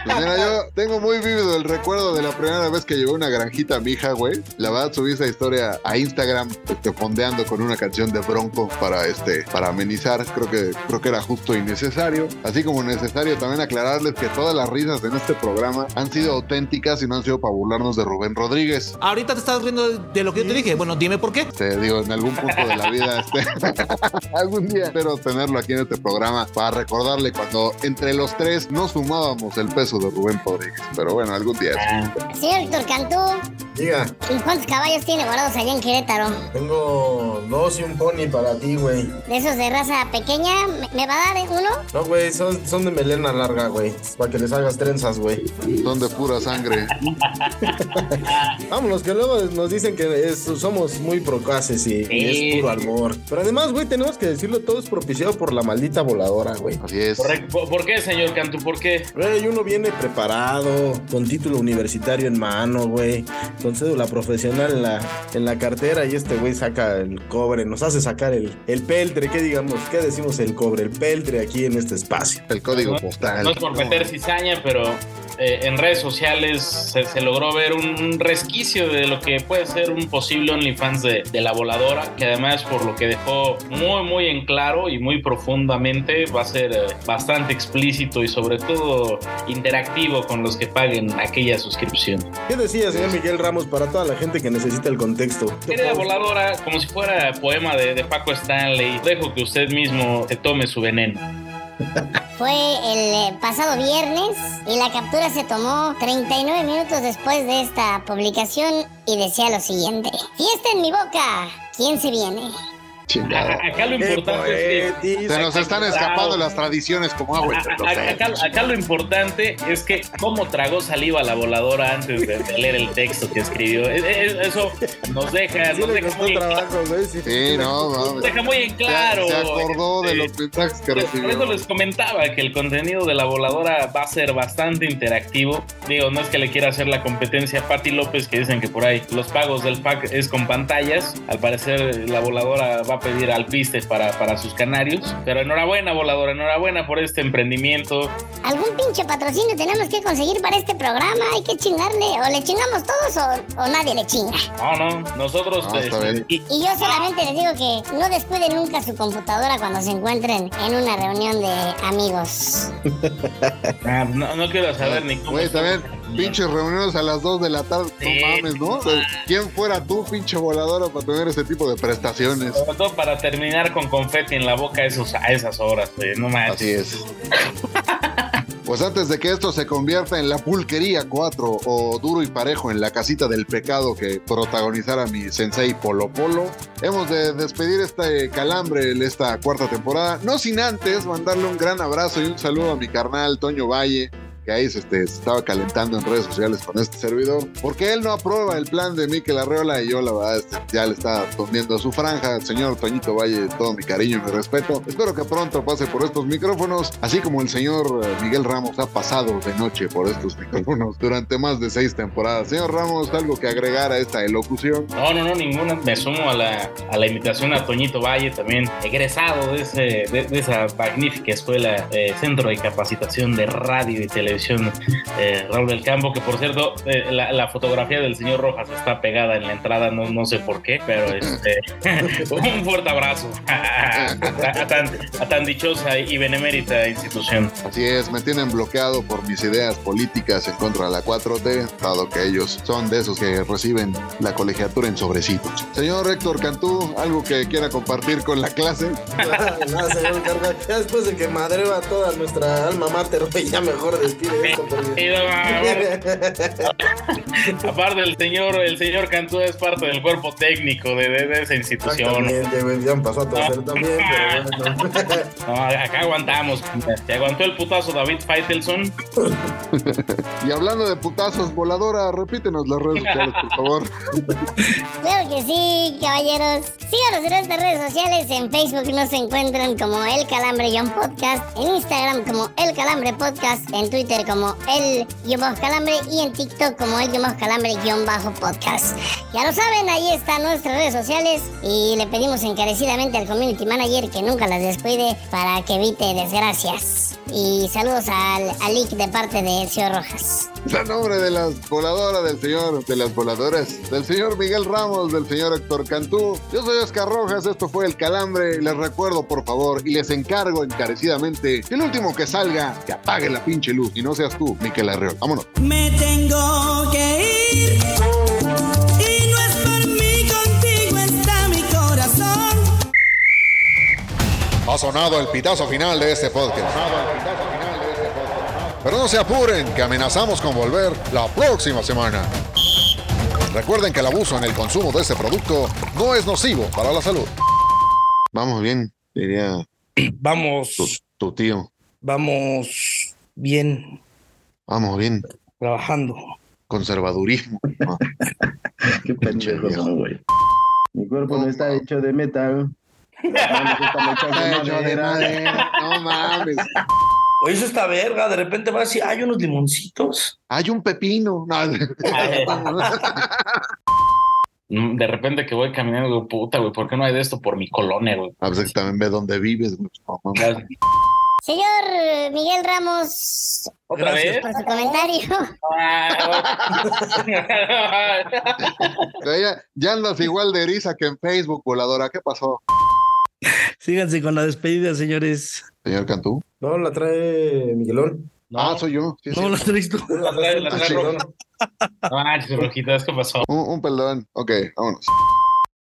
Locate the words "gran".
191.58-191.82